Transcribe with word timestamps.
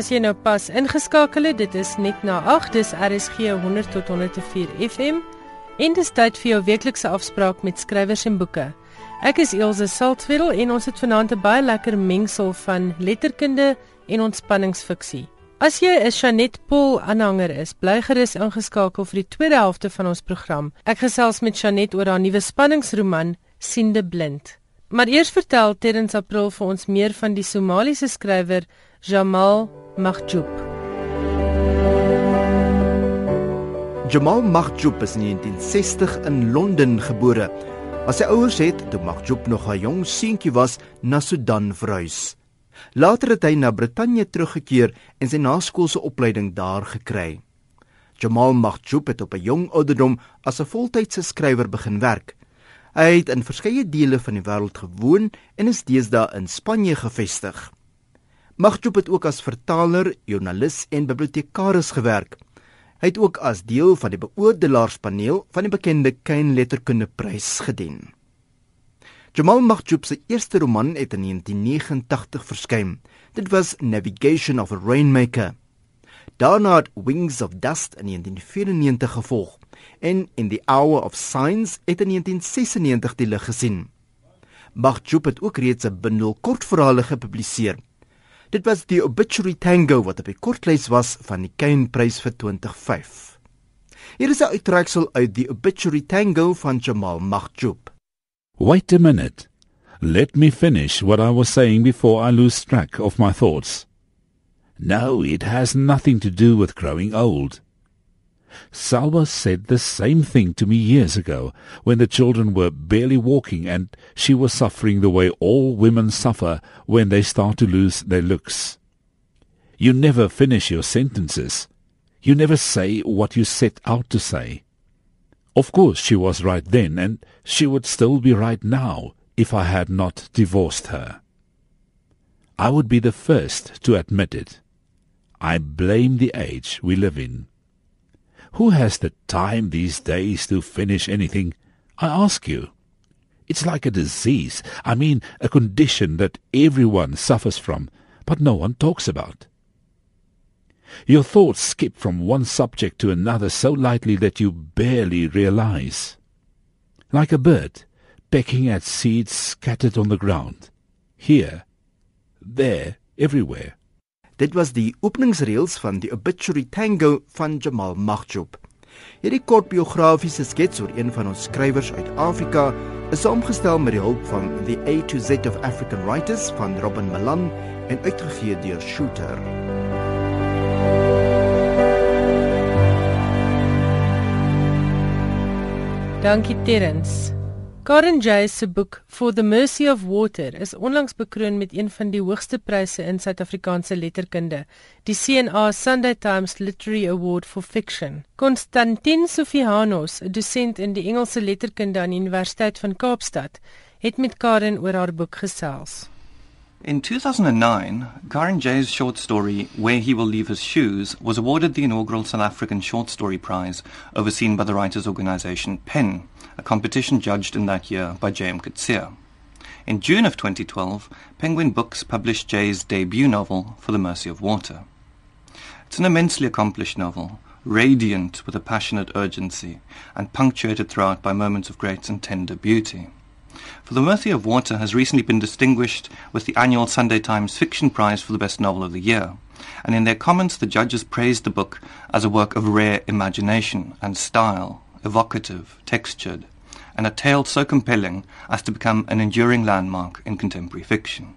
As 0.00 0.08
jy 0.08 0.16
nou 0.16 0.32
pas 0.32 0.70
ingeskakel 0.72 1.44
het, 1.50 1.58
dit 1.58 1.74
is 1.76 1.90
net 2.00 2.22
na 2.24 2.38
8, 2.48 2.70
dis 2.72 2.94
RSG 2.96 3.50
100 3.60 3.90
tot 3.92 4.08
104 4.08 4.70
FM 4.86 5.18
en 5.76 5.96
dis 5.96 6.10
tyd 6.16 6.38
vir 6.40 6.48
jou 6.54 6.60
weeklikse 6.70 7.08
afspraak 7.10 7.60
met 7.66 7.82
skrywers 7.82 8.22
en 8.30 8.38
boeke. 8.40 8.70
Ek 9.28 9.42
is 9.44 9.52
Elsje 9.52 9.90
Saltzwedel 9.92 10.54
en 10.64 10.72
ons 10.78 10.88
het 10.88 11.02
vanaand 11.02 11.34
'n 11.36 11.42
baie 11.44 11.60
lekker 11.60 11.98
mengsel 11.98 12.54
van 12.64 12.94
letterkunde 12.98 13.76
en 14.08 14.20
ontspanningsfiksie. 14.20 15.28
As 15.60 15.80
jy 15.80 15.92
'n 16.00 16.10
Janet 16.10 16.56
Paul 16.66 17.00
aanhanger 17.00 17.50
is, 17.50 17.74
bly 17.74 18.00
gerus 18.00 18.36
ingeskakel 18.36 19.04
vir 19.04 19.20
die 19.20 19.28
tweede 19.28 19.56
helfte 19.56 19.90
van 19.90 20.06
ons 20.06 20.22
program. 20.22 20.72
Ek 20.86 20.98
gesels 20.98 21.40
met 21.40 21.60
Janet 21.60 21.94
oor 21.94 22.06
haar 22.06 22.20
nuwe 22.20 22.40
spanningsroman 22.40 23.36
Siende 23.58 24.02
Blind. 24.04 24.56
Maar 24.88 25.08
eers 25.08 25.30
vertel 25.30 25.78
Terrence 25.78 26.16
April 26.16 26.50
vir 26.50 26.66
ons 26.66 26.86
meer 26.86 27.12
van 27.12 27.34
die 27.34 27.44
Somaliese 27.44 28.08
skrywer 28.08 28.64
Jamal 29.00 29.68
Mahjoub. 30.00 30.48
Jamal 34.08 34.42
Mahjoub 34.42 35.02
is 35.02 35.14
in 35.14 35.20
1960 35.20 36.16
in 36.24 36.52
Londen 36.52 36.96
gebore. 37.04 37.50
As 38.08 38.22
sy 38.22 38.28
ouers 38.32 38.58
het 38.64 38.80
toe 38.90 39.00
Mahjoub 39.04 39.46
nog 39.46 39.68
'n 39.68 39.78
jong 39.78 40.00
seentjie 40.06 40.52
was, 40.52 40.78
na 41.02 41.20
Sudan 41.20 41.74
verhuis. 41.74 42.36
Later 42.94 43.28
het 43.36 43.44
hy 43.44 43.54
na 43.54 43.70
Brittanje 43.70 44.24
teruggekeer 44.24 44.94
en 45.20 45.28
sy 45.28 45.36
naskoolse 45.36 46.00
opleiding 46.00 46.54
daar 46.54 46.86
gekry. 46.86 47.40
Jamal 48.16 48.52
Mahjoub 48.52 49.06
het 49.06 49.20
op 49.20 49.34
'n 49.34 49.42
jong 49.42 49.70
ouderdom 49.70 50.18
as 50.42 50.60
'n 50.60 50.66
voltydse 50.66 51.22
skrywer 51.22 51.68
begin 51.68 51.98
werk. 51.98 52.36
Hy 52.94 53.18
het 53.18 53.28
in 53.28 53.44
verskeie 53.44 53.84
dele 53.88 54.18
van 54.18 54.34
die 54.34 54.42
wêreld 54.42 54.78
gewoon 54.78 55.30
en 55.56 55.68
is 55.68 55.84
deesdae 55.84 56.34
in 56.34 56.48
Spanje 56.48 56.96
gevestig. 56.96 57.70
Magjoop 58.60 58.98
het 58.98 59.06
ook 59.08 59.24
as 59.24 59.38
vertaler, 59.40 60.10
joernalis 60.28 60.82
en 60.92 61.06
bibliotekaris 61.08 61.94
gewerk. 61.96 62.34
Hy 63.00 63.08
het 63.08 63.16
ook 63.16 63.38
as 63.40 63.62
deel 63.64 63.94
van 63.96 64.12
die 64.12 64.20
beoordelaarspaneel 64.20 65.38
van 65.56 65.64
die 65.64 65.72
bekende 65.72 66.12
Kane 66.28 66.52
Letterkundeprys 66.58 67.48
gedien. 67.64 68.12
Jamal 69.32 69.64
Magjoop 69.64 70.04
se 70.04 70.20
eerste 70.28 70.60
roman 70.60 70.92
het 70.92 71.16
in 71.16 71.24
1989 71.24 72.44
verskyn. 72.50 72.98
Dit 73.32 73.48
was 73.48 73.72
Navigation 73.80 74.60
of 74.60 74.76
a 74.76 74.80
Rainmaker. 74.84 75.54
Daarna 76.36 76.82
het 76.82 76.92
Wings 76.94 77.40
of 77.40 77.56
Dust 77.56 77.96
in 77.96 78.12
1994 78.12 79.12
gevolg 79.16 79.58
en 80.04 80.26
In 80.34 80.52
the 80.52 80.60
Hour 80.66 81.00
of 81.00 81.16
Signs 81.16 81.78
het 81.88 82.04
in 82.04 82.12
1996 82.12 83.14
die 83.14 83.26
lig 83.26 83.44
gesien. 83.44 83.86
Magjoop 84.72 85.24
het 85.24 85.40
ook 85.40 85.56
reeds 85.56 85.88
'n 85.88 85.96
bundel 86.00 86.36
kortverhale 86.40 87.02
gepubliseer. 87.02 87.88
Dit 88.50 88.64
was 88.66 88.80
die 88.90 88.98
Obituary 88.98 89.54
Tango 89.54 90.00
wat 90.02 90.18
op 90.18 90.26
die 90.26 90.34
kortlys 90.34 90.88
was 90.90 91.12
van 91.22 91.44
die 91.46 91.52
Kane 91.54 91.86
Prys 91.94 92.16
vir 92.18 92.32
2005. 92.34 93.38
Hier 94.18 94.30
is 94.30 94.40
'n 94.42 94.50
uittreksel 94.50 95.06
uit 95.12 95.34
die 95.34 95.48
Obituary 95.48 96.00
Tango 96.00 96.54
van 96.54 96.78
Jamal 96.78 97.20
Mahjoub. 97.20 97.92
Wait 98.58 98.92
a 98.92 98.98
minute. 98.98 99.46
Let 100.00 100.34
me 100.36 100.50
finish 100.50 101.00
what 101.00 101.20
I 101.20 101.30
was 101.30 101.52
saying 101.52 101.84
before 101.84 102.28
I 102.28 102.32
lose 102.32 102.64
track 102.64 102.98
of 102.98 103.18
my 103.18 103.32
thoughts. 103.32 103.86
No, 104.78 105.22
it 105.22 105.42
has 105.42 105.74
nothing 105.74 106.20
to 106.20 106.30
do 106.30 106.56
with 106.56 106.74
growing 106.74 107.14
old. 107.14 107.60
Salwa 108.72 109.26
said 109.26 109.66
the 109.66 109.78
same 109.78 110.22
thing 110.22 110.54
to 110.54 110.66
me 110.66 110.76
years 110.76 111.16
ago 111.16 111.52
when 111.84 111.98
the 111.98 112.06
children 112.06 112.54
were 112.54 112.70
barely 112.70 113.16
walking 113.16 113.68
and 113.68 113.88
she 114.14 114.34
was 114.34 114.52
suffering 114.52 115.00
the 115.00 115.10
way 115.10 115.30
all 115.40 115.76
women 115.76 116.10
suffer 116.10 116.60
when 116.86 117.08
they 117.08 117.22
start 117.22 117.56
to 117.58 117.66
lose 117.66 118.00
their 118.02 118.22
looks. 118.22 118.78
You 119.78 119.92
never 119.92 120.28
finish 120.28 120.70
your 120.70 120.82
sentences. 120.82 121.66
You 122.22 122.34
never 122.34 122.56
say 122.56 123.00
what 123.00 123.34
you 123.34 123.44
set 123.44 123.80
out 123.86 124.10
to 124.10 124.18
say. 124.18 124.64
Of 125.56 125.72
course, 125.72 125.98
she 125.98 126.14
was 126.14 126.44
right 126.44 126.64
then, 126.64 126.98
and 126.98 127.24
she 127.42 127.66
would 127.66 127.86
still 127.86 128.20
be 128.20 128.32
right 128.32 128.62
now 128.62 129.14
if 129.36 129.54
I 129.54 129.64
had 129.64 129.88
not 129.88 130.28
divorced 130.32 130.88
her. 130.88 131.22
I 132.58 132.68
would 132.68 132.88
be 132.88 132.98
the 132.98 133.12
first 133.12 133.82
to 133.84 133.96
admit 133.96 134.34
it. 134.34 134.60
I 135.40 135.56
blame 135.56 136.18
the 136.18 136.30
age 136.34 136.80
we 136.82 136.94
live 136.94 137.18
in. 137.18 137.46
Who 138.52 138.70
has 138.70 138.98
the 138.98 139.12
time 139.26 139.70
these 139.70 140.00
days 140.00 140.46
to 140.48 140.60
finish 140.60 141.08
anything? 141.08 141.54
I 141.98 142.06
ask 142.08 142.48
you. 142.48 142.70
It's 143.48 143.66
like 143.66 143.86
a 143.86 143.90
disease. 143.90 144.62
I 144.84 144.94
mean, 144.94 145.22
a 145.40 145.48
condition 145.48 146.16
that 146.18 146.38
everyone 146.54 147.16
suffers 147.16 147.58
from, 147.58 147.90
but 148.26 148.40
no 148.40 148.54
one 148.54 148.74
talks 148.74 149.08
about. 149.08 149.46
Your 151.06 151.22
thoughts 151.22 151.60
skip 151.60 151.96
from 151.96 152.20
one 152.20 152.44
subject 152.44 152.98
to 153.00 153.10
another 153.10 153.48
so 153.48 153.72
lightly 153.72 154.16
that 154.16 154.40
you 154.40 154.52
barely 154.52 155.26
realize. 155.28 156.16
Like 157.12 157.32
a 157.32 157.38
bird 157.38 157.84
pecking 158.30 158.68
at 158.68 158.82
seeds 158.82 159.32
scattered 159.32 159.98
on 159.98 160.08
the 160.08 160.16
ground. 160.16 160.70
Here, 161.16 161.64
there, 162.40 162.96
everywhere. 163.18 163.76
Dit 164.40 164.54
was 164.56 164.70
die 164.72 164.94
openingsreels 165.04 165.74
van 165.82 165.98
die 166.00 166.08
Obituary 166.12 166.64
Tango 166.72 167.18
van 167.36 167.58
Jamal 167.60 167.92
Mahjoub. 167.94 168.56
Hierdie 169.20 169.42
kort 169.44 169.66
biografiese 169.68 170.46
skets 170.48 170.80
oor 170.80 170.92
een 170.96 171.10
van 171.12 171.28
ons 171.28 171.42
skrywers 171.44 171.90
uit 171.92 172.08
Afrika 172.16 172.70
is 173.12 173.20
saamgestel 173.20 173.76
met 173.78 173.92
die 173.92 174.00
hulp 174.00 174.22
van 174.30 174.48
The 174.64 174.78
A 174.88 174.94
to 175.12 175.20
Z 175.20 175.44
of 175.44 175.58
African 175.60 176.06
Writers 176.08 176.48
van 176.56 176.78
Robin 176.80 177.10
Malan 177.12 177.50
en 177.92 178.00
uitgegee 178.00 178.56
deur 178.64 178.80
Shooter. 178.80 179.36
Dankie 186.24 186.56
Terrence. 186.64 187.39
Karen 187.82 188.20
Jay 188.20 188.46
se 188.46 188.66
boek 188.66 189.02
For 189.08 189.32
the 189.32 189.42
Mercy 189.42 189.86
of 189.88 190.02
Water 190.04 190.54
is 190.60 190.74
onlangs 190.74 191.14
bekroon 191.16 191.58
met 191.58 191.72
een 191.72 191.88
van 191.90 192.10
die 192.10 192.20
hoogste 192.20 192.58
pryse 192.58 193.02
in 193.02 193.18
Suid-Afrikaanse 193.18 193.96
letterkunde, 193.96 194.66
die 195.08 195.16
CNA 195.16 195.72
Sunday 195.72 196.14
Times 196.14 196.58
Literary 196.58 197.08
Award 197.08 197.46
for 197.46 197.62
Fiction. 197.62 198.24
Konstantin 198.36 199.26
Sofianos, 199.26 200.20
'n 200.20 200.30
dosent 200.30 200.78
in 200.78 200.92
die 200.92 201.08
Engelse 201.08 201.40
letterkunde 201.40 202.00
aan 202.00 202.10
die 202.10 202.20
Universiteit 202.20 202.78
van 202.78 202.96
Kaapstad, 202.96 203.60
het 203.98 204.16
met 204.16 204.36
Karen 204.36 204.78
oor 204.78 204.94
haar 204.94 205.14
boek 205.14 205.36
gesels. 205.36 206.08
In 206.82 207.00
2009, 207.00 208.06
Karen 208.28 208.58
Jay's 208.58 208.92
short 208.92 209.18
story 209.18 209.68
Where 209.74 210.00
He 210.00 210.14
Will 210.14 210.28
Leave 210.28 210.48
His 210.48 210.62
Shoes 210.62 211.16
was 211.20 211.38
awarded 211.38 211.74
the 211.74 211.82
inaugural 211.82 212.24
South 212.24 212.42
African 212.42 212.82
Short 212.82 213.10
Story 213.10 213.38
Prize 213.38 213.82
overseen 214.12 214.56
by 214.56 214.64
the 214.64 214.74
writers' 214.74 215.06
organization 215.06 215.78
PEN 215.84 216.22
a 216.60 216.62
competition 216.62 217.20
judged 217.20 217.56
in 217.56 217.64
that 217.64 217.90
year 217.90 218.18
by 218.20 218.30
J.M. 218.30 218.60
Coetzee. 218.60 219.16
In 219.86 220.00
June 220.00 220.26
of 220.26 220.36
2012, 220.36 221.08
Penguin 221.38 221.70
Books 221.70 222.02
published 222.02 222.48
Jayes' 222.48 222.84
debut 222.84 223.26
novel, 223.26 223.76
For 223.80 223.92
the 223.92 223.98
Mercy 223.98 224.28
of 224.28 224.42
Water. 224.42 224.80
It's 225.86 225.98
an 225.98 226.04
immensely 226.04 226.46
accomplished 226.46 226.98
novel, 226.98 227.40
radiant 227.64 228.44
with 228.44 228.54
a 228.54 228.60
passionate 228.60 229.10
urgency, 229.14 229.80
and 230.14 230.34
punctuated 230.34 230.90
throughout 230.90 231.22
by 231.22 231.32
moments 231.32 231.70
of 231.70 231.78
great 231.78 232.10
and 232.10 232.22
tender 232.22 232.56
beauty. 232.56 233.08
For 233.82 233.94
the 233.94 234.02
Mercy 234.02 234.30
of 234.30 234.44
Water 234.44 234.76
has 234.76 234.94
recently 234.94 235.22
been 235.22 235.38
distinguished 235.38 236.10
with 236.30 236.44
the 236.44 236.56
annual 236.56 236.86
Sunday 236.86 237.20
Times 237.20 237.56
Fiction 237.56 237.88
Prize 237.88 238.20
for 238.20 238.32
the 238.32 238.38
Best 238.38 238.60
Novel 238.60 238.84
of 238.84 238.92
the 238.92 239.00
Year, 239.00 239.32
and 239.82 239.94
in 239.94 240.04
their 240.04 240.14
comments 240.14 240.58
the 240.58 240.66
judges 240.66 241.04
praised 241.04 241.44
the 241.44 241.50
book 241.50 241.80
as 242.12 242.22
a 242.22 242.28
work 242.28 242.54
of 242.54 242.68
rare 242.68 243.00
imagination 243.06 243.94
and 244.02 244.14
style, 244.14 244.82
evocative, 245.04 245.78
textured, 245.86 246.44
and 246.96 247.06
a 247.06 247.10
tale 247.10 247.44
so 247.44 247.64
compelling 247.64 248.24
as 248.48 248.62
to 248.62 248.72
become 248.72 249.04
an 249.08 249.20
enduring 249.20 249.64
landmark 249.64 250.22
in 250.24 250.36
contemporary 250.36 250.84
fiction. 250.84 251.34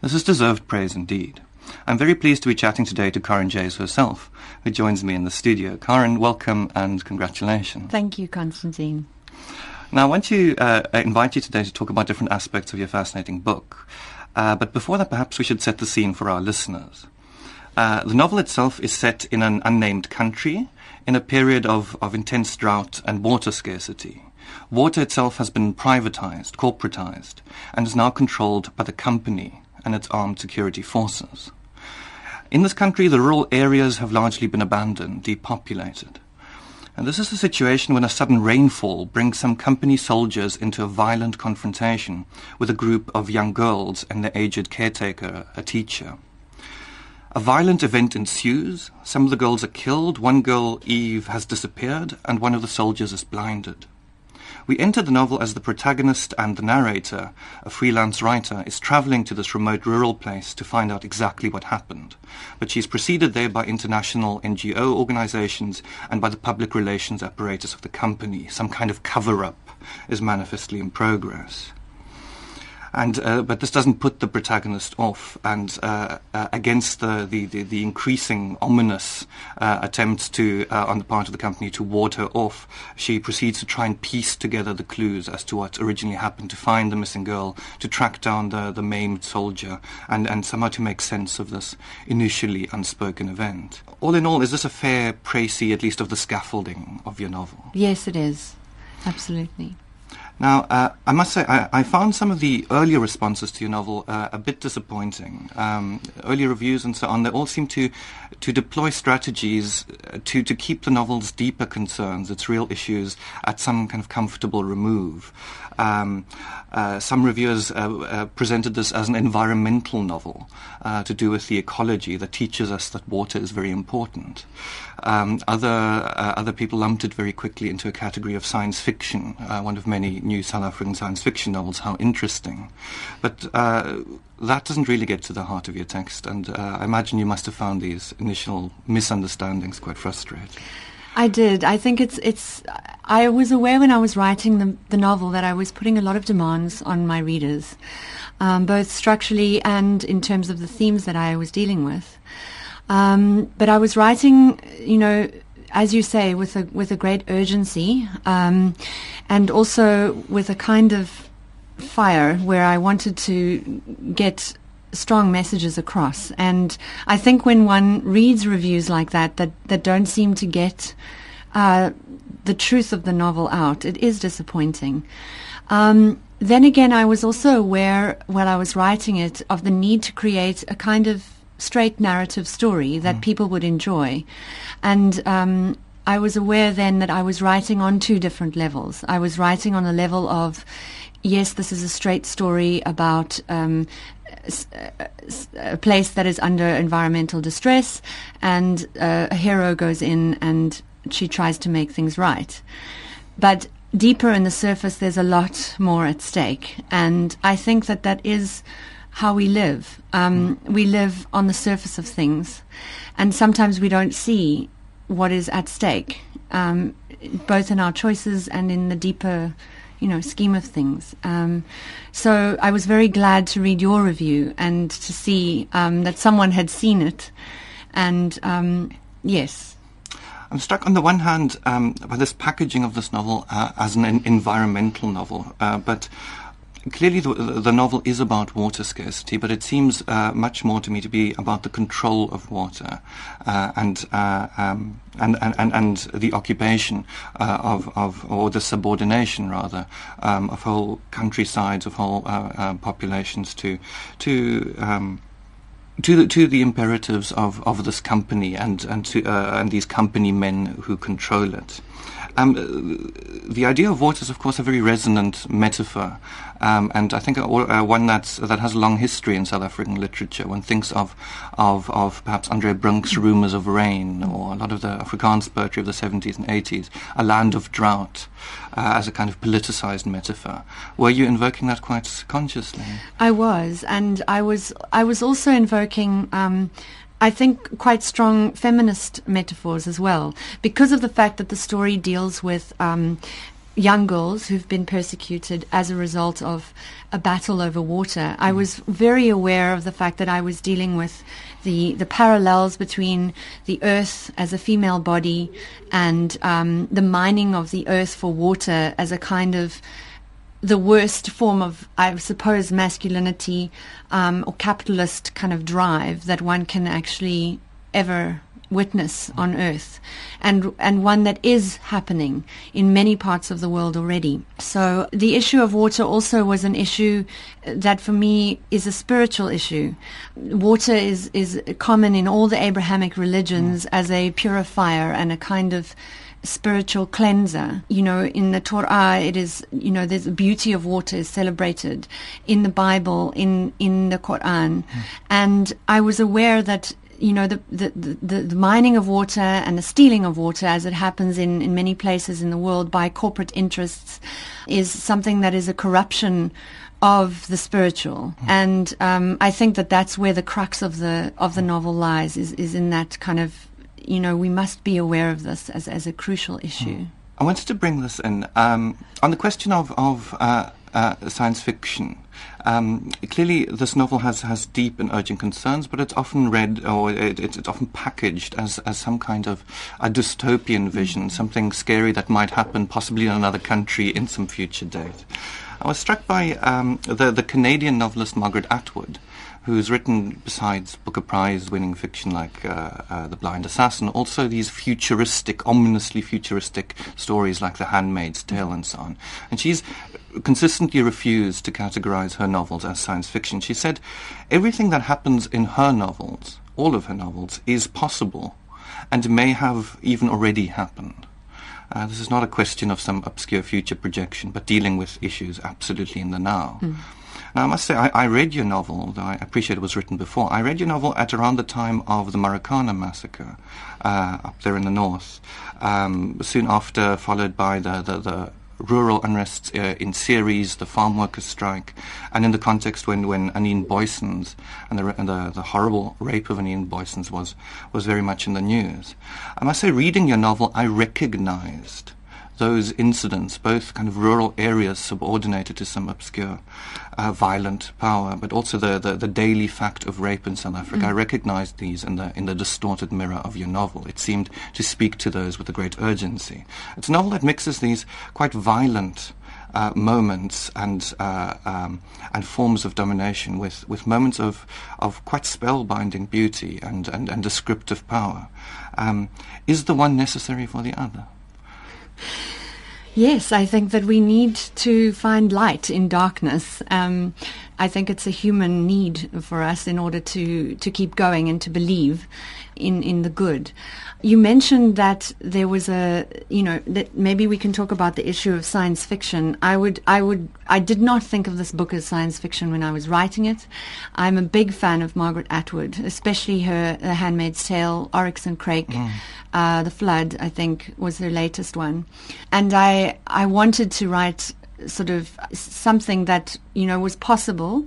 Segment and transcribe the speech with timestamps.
[0.00, 1.40] This has deserved praise indeed.
[1.86, 4.30] I'm very pleased to be chatting today to Karen Jayes herself,
[4.64, 5.76] who joins me in the studio.
[5.76, 7.90] Karen, welcome and congratulations.
[7.90, 9.06] Thank you, Constantine.
[9.90, 12.88] Now, I want to uh, invite you today to talk about different aspects of your
[12.88, 13.86] fascinating book.
[14.34, 17.06] Uh, but before that, perhaps we should set the scene for our listeners.
[17.76, 20.68] Uh, the novel itself is set in an unnamed country
[21.06, 24.22] in a period of, of intense drought and water scarcity.
[24.70, 27.36] Water itself has been privatized, corporatized,
[27.74, 31.50] and is now controlled by the company and its armed security forces.
[32.50, 36.20] In this country, the rural areas have largely been abandoned, depopulated.
[36.96, 40.86] And this is a situation when a sudden rainfall brings some company soldiers into a
[40.86, 42.26] violent confrontation
[42.58, 46.18] with a group of young girls and their aged caretaker, a teacher.
[47.34, 48.90] A violent event ensues.
[49.04, 50.18] Some of the girls are killed.
[50.18, 53.86] One girl, Eve, has disappeared, and one of the soldiers is blinded.
[54.66, 57.30] We enter the novel as the protagonist and the narrator,
[57.62, 61.64] a freelance writer, is traveling to this remote rural place to find out exactly what
[61.64, 62.16] happened.
[62.58, 67.80] But she's preceded there by international NGO organizations and by the public relations apparatus of
[67.80, 68.46] the company.
[68.48, 69.70] Some kind of cover up
[70.06, 71.72] is manifestly in progress
[72.92, 75.38] and uh, but this doesn't put the protagonist off.
[75.44, 79.26] And uh, uh, against the, the, the, increasing ominous
[79.58, 83.18] uh, attempts to uh, on the part of the company to ward her off, she
[83.18, 86.92] proceeds to try and piece together the clues as to what originally happened, to find
[86.92, 91.00] the missing girl, to track down the, the maimed soldier, and, and somehow to make
[91.00, 93.82] sense of this initially unspoken event.
[94.00, 97.30] All in all, is this a fair précis, at least, of the scaffolding of your
[97.30, 97.64] novel?
[97.74, 98.54] Yes, it is.
[99.06, 99.76] Absolutely.
[100.42, 103.70] Now, uh, I must say, I, I, found some of the earlier responses to your
[103.70, 105.48] novel uh, a bit disappointing.
[105.54, 107.90] Um, earlier reviews and so on, they all seem to
[108.40, 113.60] to deploy strategies uh, to to keep the novel's deeper concerns, its real issues, at
[113.60, 115.32] some kind of comfortable remove.
[115.78, 116.26] Um,
[116.72, 120.48] uh, some reviewers uh, uh, presented this as an environmental novel
[120.82, 124.46] uh, to do with the ecology that teaches us that water is very important.
[125.02, 129.36] Um, other uh, other people lumped it very quickly into a category of science fiction,
[129.40, 131.80] uh, one of many new South African science fiction novels.
[131.80, 132.72] How interesting!
[133.20, 137.26] But that doesn't really get to the heart of your text, and I imagine you
[137.26, 140.62] must have found these initial misunderstandings quite frustrating.
[141.14, 141.64] I did.
[141.64, 142.62] I think it's it's.
[143.04, 146.02] I was aware when I was writing the the novel that I was putting a
[146.02, 147.76] lot of demands on my readers,
[148.40, 152.18] um, both structurally and in terms of the themes that I was dealing with.
[152.88, 155.30] Um, but I was writing, you know,
[155.72, 158.74] as you say, with a with a great urgency, um,
[159.28, 161.28] and also with a kind of
[161.76, 163.58] fire where I wanted to
[164.14, 164.54] get
[164.92, 166.30] strong messages across.
[166.32, 170.94] And I think when one reads reviews like that, that, that don't seem to get
[171.54, 171.90] uh,
[172.44, 175.04] the truth of the novel out, it is disappointing.
[175.70, 180.02] Um, then again, I was also aware while I was writing it of the need
[180.04, 181.28] to create a kind of
[181.58, 183.22] straight narrative story that mm.
[183.22, 184.24] people would enjoy.
[184.82, 189.04] And um, I was aware then that I was writing on two different levels.
[189.06, 190.64] I was writing on a level of
[191.22, 193.86] yes, this is a straight story about um,
[195.56, 198.02] a place that is under environmental distress,
[198.40, 202.62] and uh, a hero goes in and she tries to make things right.
[203.38, 203.66] But
[203.96, 208.20] deeper in the surface, there's a lot more at stake, and I think that that
[208.24, 208.62] is
[209.10, 210.00] how we live.
[210.12, 210.72] Um, mm.
[210.72, 212.62] We live on the surface of things,
[213.18, 214.68] and sometimes we don't see
[215.08, 216.94] what is at stake, um,
[217.46, 219.54] both in our choices and in the deeper
[220.02, 221.14] you know, scheme of things.
[221.22, 221.64] Um,
[222.10, 226.50] so I was very glad to read your review and to see um, that someone
[226.50, 227.30] had seen it.
[227.94, 228.90] And um,
[229.22, 229.76] yes.
[230.50, 233.94] I'm struck on the one hand um, by this packaging of this novel uh, as
[233.94, 236.08] an environmental novel, uh, but
[236.90, 240.90] clearly the, the, novel is about water scarcity, but it seems uh, much more to
[240.90, 243.00] me to be about the control of water
[243.46, 247.04] uh, and, uh, um, and, and, and the occupation
[247.38, 249.86] uh, of, of, or the subordination rather,
[250.20, 253.78] um, of whole countrysides, of whole uh, uh, populations to,
[254.18, 255.20] to um,
[256.00, 260.32] to the, to the imperatives of, of this company and and to and these company
[260.32, 261.82] men who control it.
[262.36, 263.12] Um,
[263.44, 266.18] the idea of water is, of course, a very resonant metaphor,
[266.62, 269.96] um, and I think uh, one that's, that has a long history in South African
[269.96, 270.46] literature.
[270.46, 271.14] One thinks of,
[271.58, 275.80] of, of perhaps Andre Brink's Rumours of Rain, or a lot of the Afrikaans poetry
[275.80, 278.28] of the 70s and 80s, A Land of Drought,
[278.76, 280.62] uh, as a kind of politicized metaphor.
[280.96, 282.84] Were you invoking that quite consciously?
[283.18, 286.28] I was, and I was, I was also invoking.
[286.32, 286.70] Um,
[287.22, 291.96] I think, quite strong feminist metaphors as well, because of the fact that the story
[291.96, 293.20] deals with um,
[293.76, 296.74] young girls who've been persecuted as a result of
[297.12, 298.34] a battle over water.
[298.40, 298.56] I mm.
[298.56, 301.22] was very aware of the fact that I was dealing with
[301.62, 303.32] the the parallels between
[303.66, 305.48] the earth as a female body
[305.92, 309.80] and um, the mining of the earth for water as a kind of
[310.62, 313.70] the worst form of, I suppose, masculinity
[314.10, 317.58] um, or capitalist kind of drive that one can actually
[317.92, 318.40] ever
[318.70, 320.00] witness on earth
[320.40, 322.42] and and one that is happening
[322.72, 326.74] in many parts of the world already so the issue of water also was an
[326.74, 327.22] issue
[327.66, 329.94] that for me is a spiritual issue
[330.36, 333.88] water is is common in all the abrahamic religions mm.
[333.92, 335.94] as a purifier and a kind of
[336.42, 337.82] spiritual cleanser.
[337.88, 341.28] You know, in the Torah, it is, you know, there's the beauty of water is
[341.28, 342.08] celebrated
[342.46, 344.82] in the Bible, in, in the Quran.
[344.82, 344.84] Mm.
[345.30, 349.78] And I was aware that you know, the, the, the, the, mining of water and
[349.78, 353.08] the stealing of water, as it happens in, in many places in the world by
[353.08, 354.20] corporate interests,
[354.66, 356.50] is something that is a corruption
[357.00, 358.34] of the spiritual.
[358.42, 358.48] Mm.
[358.48, 362.36] And um, I think that that's where the crux of the of the novel lies,
[362.36, 363.68] is, is in that kind of,
[364.08, 366.98] you know, we must be aware of this as, as a crucial issue.
[366.98, 367.06] Mm.
[367.38, 371.60] I wanted to bring this in um, on the question of, of uh, uh, science
[371.60, 372.18] fiction.
[372.64, 377.10] Um, clearly, this novel has, has deep and urgent concerns, but it's often read or
[377.10, 379.64] it, it's, it's often packaged as, as some kind of
[380.00, 384.84] a dystopian vision, something scary that might happen possibly in another country in some future
[384.84, 385.24] date.
[385.80, 389.18] I was struck by um, the, the Canadian novelist Margaret Atwood,
[389.64, 394.68] who's written, besides Booker Prize winning fiction like uh, uh, The Blind Assassin, also these
[394.68, 399.16] futuristic, ominously futuristic stories like The Handmaid's Tale and so on.
[399.50, 399.82] And she's
[400.42, 403.60] consistently refused to categorize her novels as science fiction.
[403.60, 404.00] She said
[404.50, 408.56] everything that happens in her novels, all of her novels, is possible
[409.10, 411.26] and may have even already happened.
[411.92, 415.60] Uh, this is not a question of some obscure future projection, but dealing with issues
[415.60, 416.78] absolutely in the now.
[416.80, 416.96] Mm.
[417.54, 420.16] Now, I must say, I, I, read your novel, though I appreciate it was written
[420.16, 420.50] before.
[420.50, 423.58] I read your novel at around the time of the Marikana massacre
[424.00, 425.38] uh, up there in the north,
[425.80, 431.18] um, soon after, followed by the, the, the rural unrest uh, in Ceres, the farm
[431.18, 431.94] workers' strike,
[432.32, 434.54] and in the context when, when Anene Booysens
[434.88, 437.54] and, the, and the, the horrible rape of Anene Booysens was,
[437.92, 439.14] was very much in the news.
[439.58, 442.12] I must say, reading your novel, I recognized
[442.58, 446.60] those incidents, both kind of rural areas subordinated to some obscure
[447.18, 451.04] uh, violent power, but also the, the, the, daily fact of rape in South Africa.
[451.04, 451.08] Mm.
[451.08, 454.06] I recognized these in the, in the distorted mirror of your novel.
[454.06, 456.64] It seemed to speak to those with a great urgency.
[456.96, 459.32] It's a novel that mixes these quite violent
[459.74, 462.02] uh, moments and uh, um,
[462.34, 464.66] and forms of domination with, with moments of
[464.98, 468.48] of quite spellbinding beauty and, and, and descriptive power.
[468.98, 469.30] Um,
[469.66, 471.26] is the one necessary for the other?
[473.14, 476.82] Yes, I think that we need to find light in darkness.
[476.90, 477.34] Um,
[477.78, 481.60] I think it's a human need for us in order to, to keep going and
[481.60, 482.26] to believe
[482.74, 483.72] in, in the good.
[484.24, 488.28] You mentioned that there was a, you know, that maybe we can talk about the
[488.28, 489.56] issue of science fiction.
[489.60, 492.84] I would, I would, I did not think of this book as science fiction when
[492.84, 493.66] I was writing it.
[494.14, 498.90] I'm a big fan of Margaret Atwood, especially her The Handmaid's Tale, Oryx and Crake,
[498.90, 499.10] mm.
[499.52, 502.06] uh, The Flood, I think was her latest one.
[502.52, 504.52] And I, I wanted to write
[504.86, 507.86] sort of something that, you know, was possible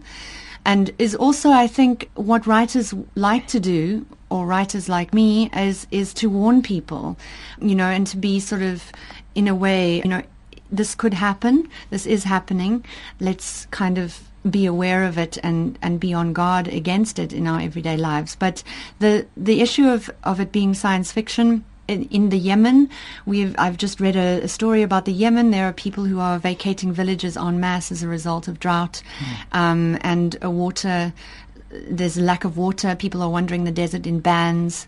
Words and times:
and 0.65 0.92
is 0.98 1.15
also, 1.15 1.50
I 1.51 1.68
think, 1.68 2.10
what 2.15 2.48
writers 2.48 2.94
like 3.13 3.48
to 3.48 3.60
do, 3.60 4.06
or 4.29 4.46
writers 4.46 4.89
like 4.89 5.13
me, 5.13 5.50
is 5.55 5.88
is 5.91 6.13
to 6.15 6.29
warn 6.29 6.62
people, 6.62 7.17
you 7.62 7.75
know, 7.75 7.88
and 7.88 8.08
to 8.08 8.17
be 8.17 8.39
sort 8.39 8.62
of, 8.62 8.91
in 9.34 9.48
a 9.48 9.55
way, 9.55 9.98
you 9.98 10.10
know, 10.10 10.24
this 10.72 10.96
could 10.96 11.13
happen, 11.13 11.70
this 11.89 12.05
is 12.05 12.24
happening. 12.24 12.84
Let's 13.20 13.67
kind 13.67 13.98
of 13.98 14.22
be 14.50 14.65
aware 14.65 15.03
of 15.03 15.17
it 15.17 15.38
and, 15.44 15.77
and 15.82 16.00
be 16.00 16.13
on 16.13 16.34
guard 16.34 16.67
against 16.67 17.17
it 17.17 17.34
in 17.34 17.48
our 17.48 17.60
everyday 17.62 17.98
lives. 17.98 18.36
But 18.36 18.63
the 19.00 19.25
the 19.36 19.62
issue 19.62 19.88
of, 19.88 20.10
of 20.24 20.39
it 20.39 20.51
being 20.51 20.74
science 20.74 21.12
fiction 21.12 21.63
in, 21.88 22.03
in, 22.10 22.29
the 22.29 22.38
Yemen. 22.38 22.89
We've 23.25 23.55
I've 23.58 23.77
just 23.77 24.00
read 24.00 24.15
a, 24.15 24.41
a, 24.44 24.48
story 24.48 24.82
about 24.82 25.05
the 25.05 25.13
Yemen. 25.13 25.51
There 25.51 25.67
are 25.67 25.74
people 25.74 26.05
who 26.05 26.20
are 26.20 26.39
vacating 26.39 26.91
villages 26.91 27.38
en 27.38 27.60
masse 27.60 27.91
as 27.91 28.01
a 28.01 28.08
result 28.08 28.48
of 28.48 28.60
drought 28.60 29.01
mm. 29.20 29.58
um, 29.58 29.98
and 30.01 30.38
a 30.41 30.50
water. 30.50 31.13
There's 31.69 32.17
a 32.17 32.22
lack 32.22 32.43
of 32.43 32.57
water. 32.57 32.95
People 32.95 33.22
are 33.22 33.29
wandering 33.29 33.63
the 33.63 33.72
desert 33.72 34.05
in 34.05 34.19
bands. 34.19 34.88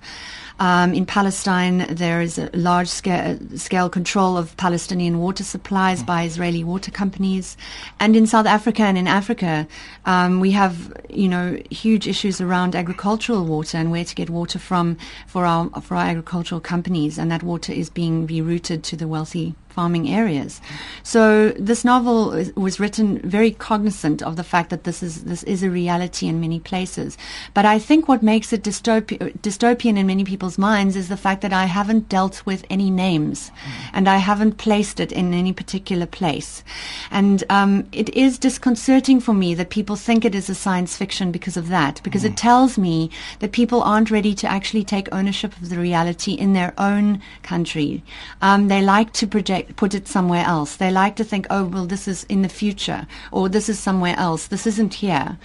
Um, 0.60 0.94
in 0.94 1.06
Palestine, 1.06 1.86
there 1.90 2.20
is 2.20 2.40
a 2.40 2.50
large 2.54 2.88
scale, 2.88 3.38
scale 3.56 3.90
control 3.90 4.38
of 4.38 4.58
Palestinian 4.58 5.20
water 5.20 5.44
supplies 5.44 6.02
by 6.02 6.24
Israeli 6.24 6.64
water 6.64 6.90
companies. 6.90 7.58
And 8.00 8.16
in 8.16 8.26
South 8.26 8.48
Africa 8.48 8.84
and 8.84 8.98
in 8.98 9.08
Africa, 9.08 9.68
um, 10.06 10.40
we 10.40 10.52
have, 10.52 10.94
you 11.10 11.28
know, 11.28 11.60
huge 11.70 12.08
issues 12.08 12.42
around 12.42 12.76
agricultural 12.76 13.46
water 13.46 13.78
and 13.78 13.92
where 13.92 14.06
to 14.06 14.16
get 14.16 14.30
water 14.30 14.58
from 14.58 14.98
for 15.28 15.46
our, 15.46 15.70
for 15.82 15.96
our 15.96 16.06
agricultural 16.06 16.62
companies. 16.62 17.20
And 17.20 17.30
that 17.32 17.44
water 17.44 17.72
is 17.72 17.90
being 17.90 18.28
rerouted 18.28 18.82
to 18.84 18.96
the 18.96 19.08
wealthy 19.08 19.56
farming 19.78 20.10
areas. 20.22 20.60
So 21.04 21.24
this 21.70 21.86
novel 21.86 22.18
was 22.56 22.80
written 22.80 23.08
very 23.38 23.52
cognizant 23.52 24.20
of 24.24 24.36
the 24.36 24.50
fact 24.54 24.70
that 24.72 24.86
this 24.86 25.04
is 25.08 25.14
this 25.32 25.44
is 25.44 25.62
a 25.62 25.70
reality 25.82 26.26
in 26.28 26.42
many 26.42 26.60
places. 26.60 27.10
But 27.54 27.66
I 27.76 27.78
think 27.88 28.02
what 28.08 28.32
makes 28.34 28.52
it 28.52 28.64
dystopi- 28.64 29.38
dystopian 29.48 29.96
in 30.00 30.08
many 30.08 30.24
people's 30.24 30.58
minds 30.58 30.96
is 30.96 31.08
the 31.10 31.24
fact 31.26 31.42
that 31.42 31.54
I 31.54 31.66
haven't 31.66 32.10
dealt 32.10 32.38
with 32.50 32.66
any 32.76 32.90
names, 32.90 33.52
and 33.94 34.08
I 34.08 34.18
haven't 34.30 34.64
placed 34.66 35.00
it 35.00 35.12
in 35.12 35.34
any 35.34 35.54
particular 35.54 36.08
place. 36.08 36.64
And 37.12 37.44
um, 37.50 37.74
it 37.92 38.10
is 38.26 38.40
disconcerting 38.40 39.20
for 39.22 39.36
me 39.44 39.56
that 39.56 39.78
people 39.78 39.96
think 39.96 40.26
it 40.26 40.36
is 40.36 40.50
a 40.50 40.56
science 40.56 40.98
fiction 40.98 41.32
because 41.32 41.58
of 41.60 41.68
that, 41.70 42.02
because 42.04 42.24
mm. 42.24 42.30
it 42.30 42.38
tells 42.38 42.78
me 42.78 42.96
that 43.40 43.52
people 43.60 43.82
aren't 43.84 44.10
ready 44.18 44.34
to 44.42 44.48
actually 44.48 44.86
take 44.86 45.08
ownership 45.12 45.54
of 45.62 45.70
the 45.70 45.80
reality 45.90 46.34
in 46.34 46.54
their 46.54 46.74
own 46.78 47.22
country. 47.44 48.02
Um, 48.42 48.70
they 48.70 48.82
like 48.82 49.14
to 49.20 49.28
project 49.28 49.67
put 49.76 49.94
it 49.94 50.08
somewhere 50.08 50.46
else. 50.46 50.76
They 50.76 50.92
like 50.92 51.16
to 51.18 51.24
think, 51.24 51.48
oh, 51.50 51.66
well, 51.66 51.86
this 51.86 52.08
is 52.08 52.24
in 52.26 52.42
the 52.42 52.50
future, 52.50 53.08
or 53.32 53.50
this 53.50 53.70
is 53.70 53.80
somewhere 53.80 54.16
else. 54.18 54.48
This 54.48 54.66
isn't 54.68 54.96
here. 54.96 55.38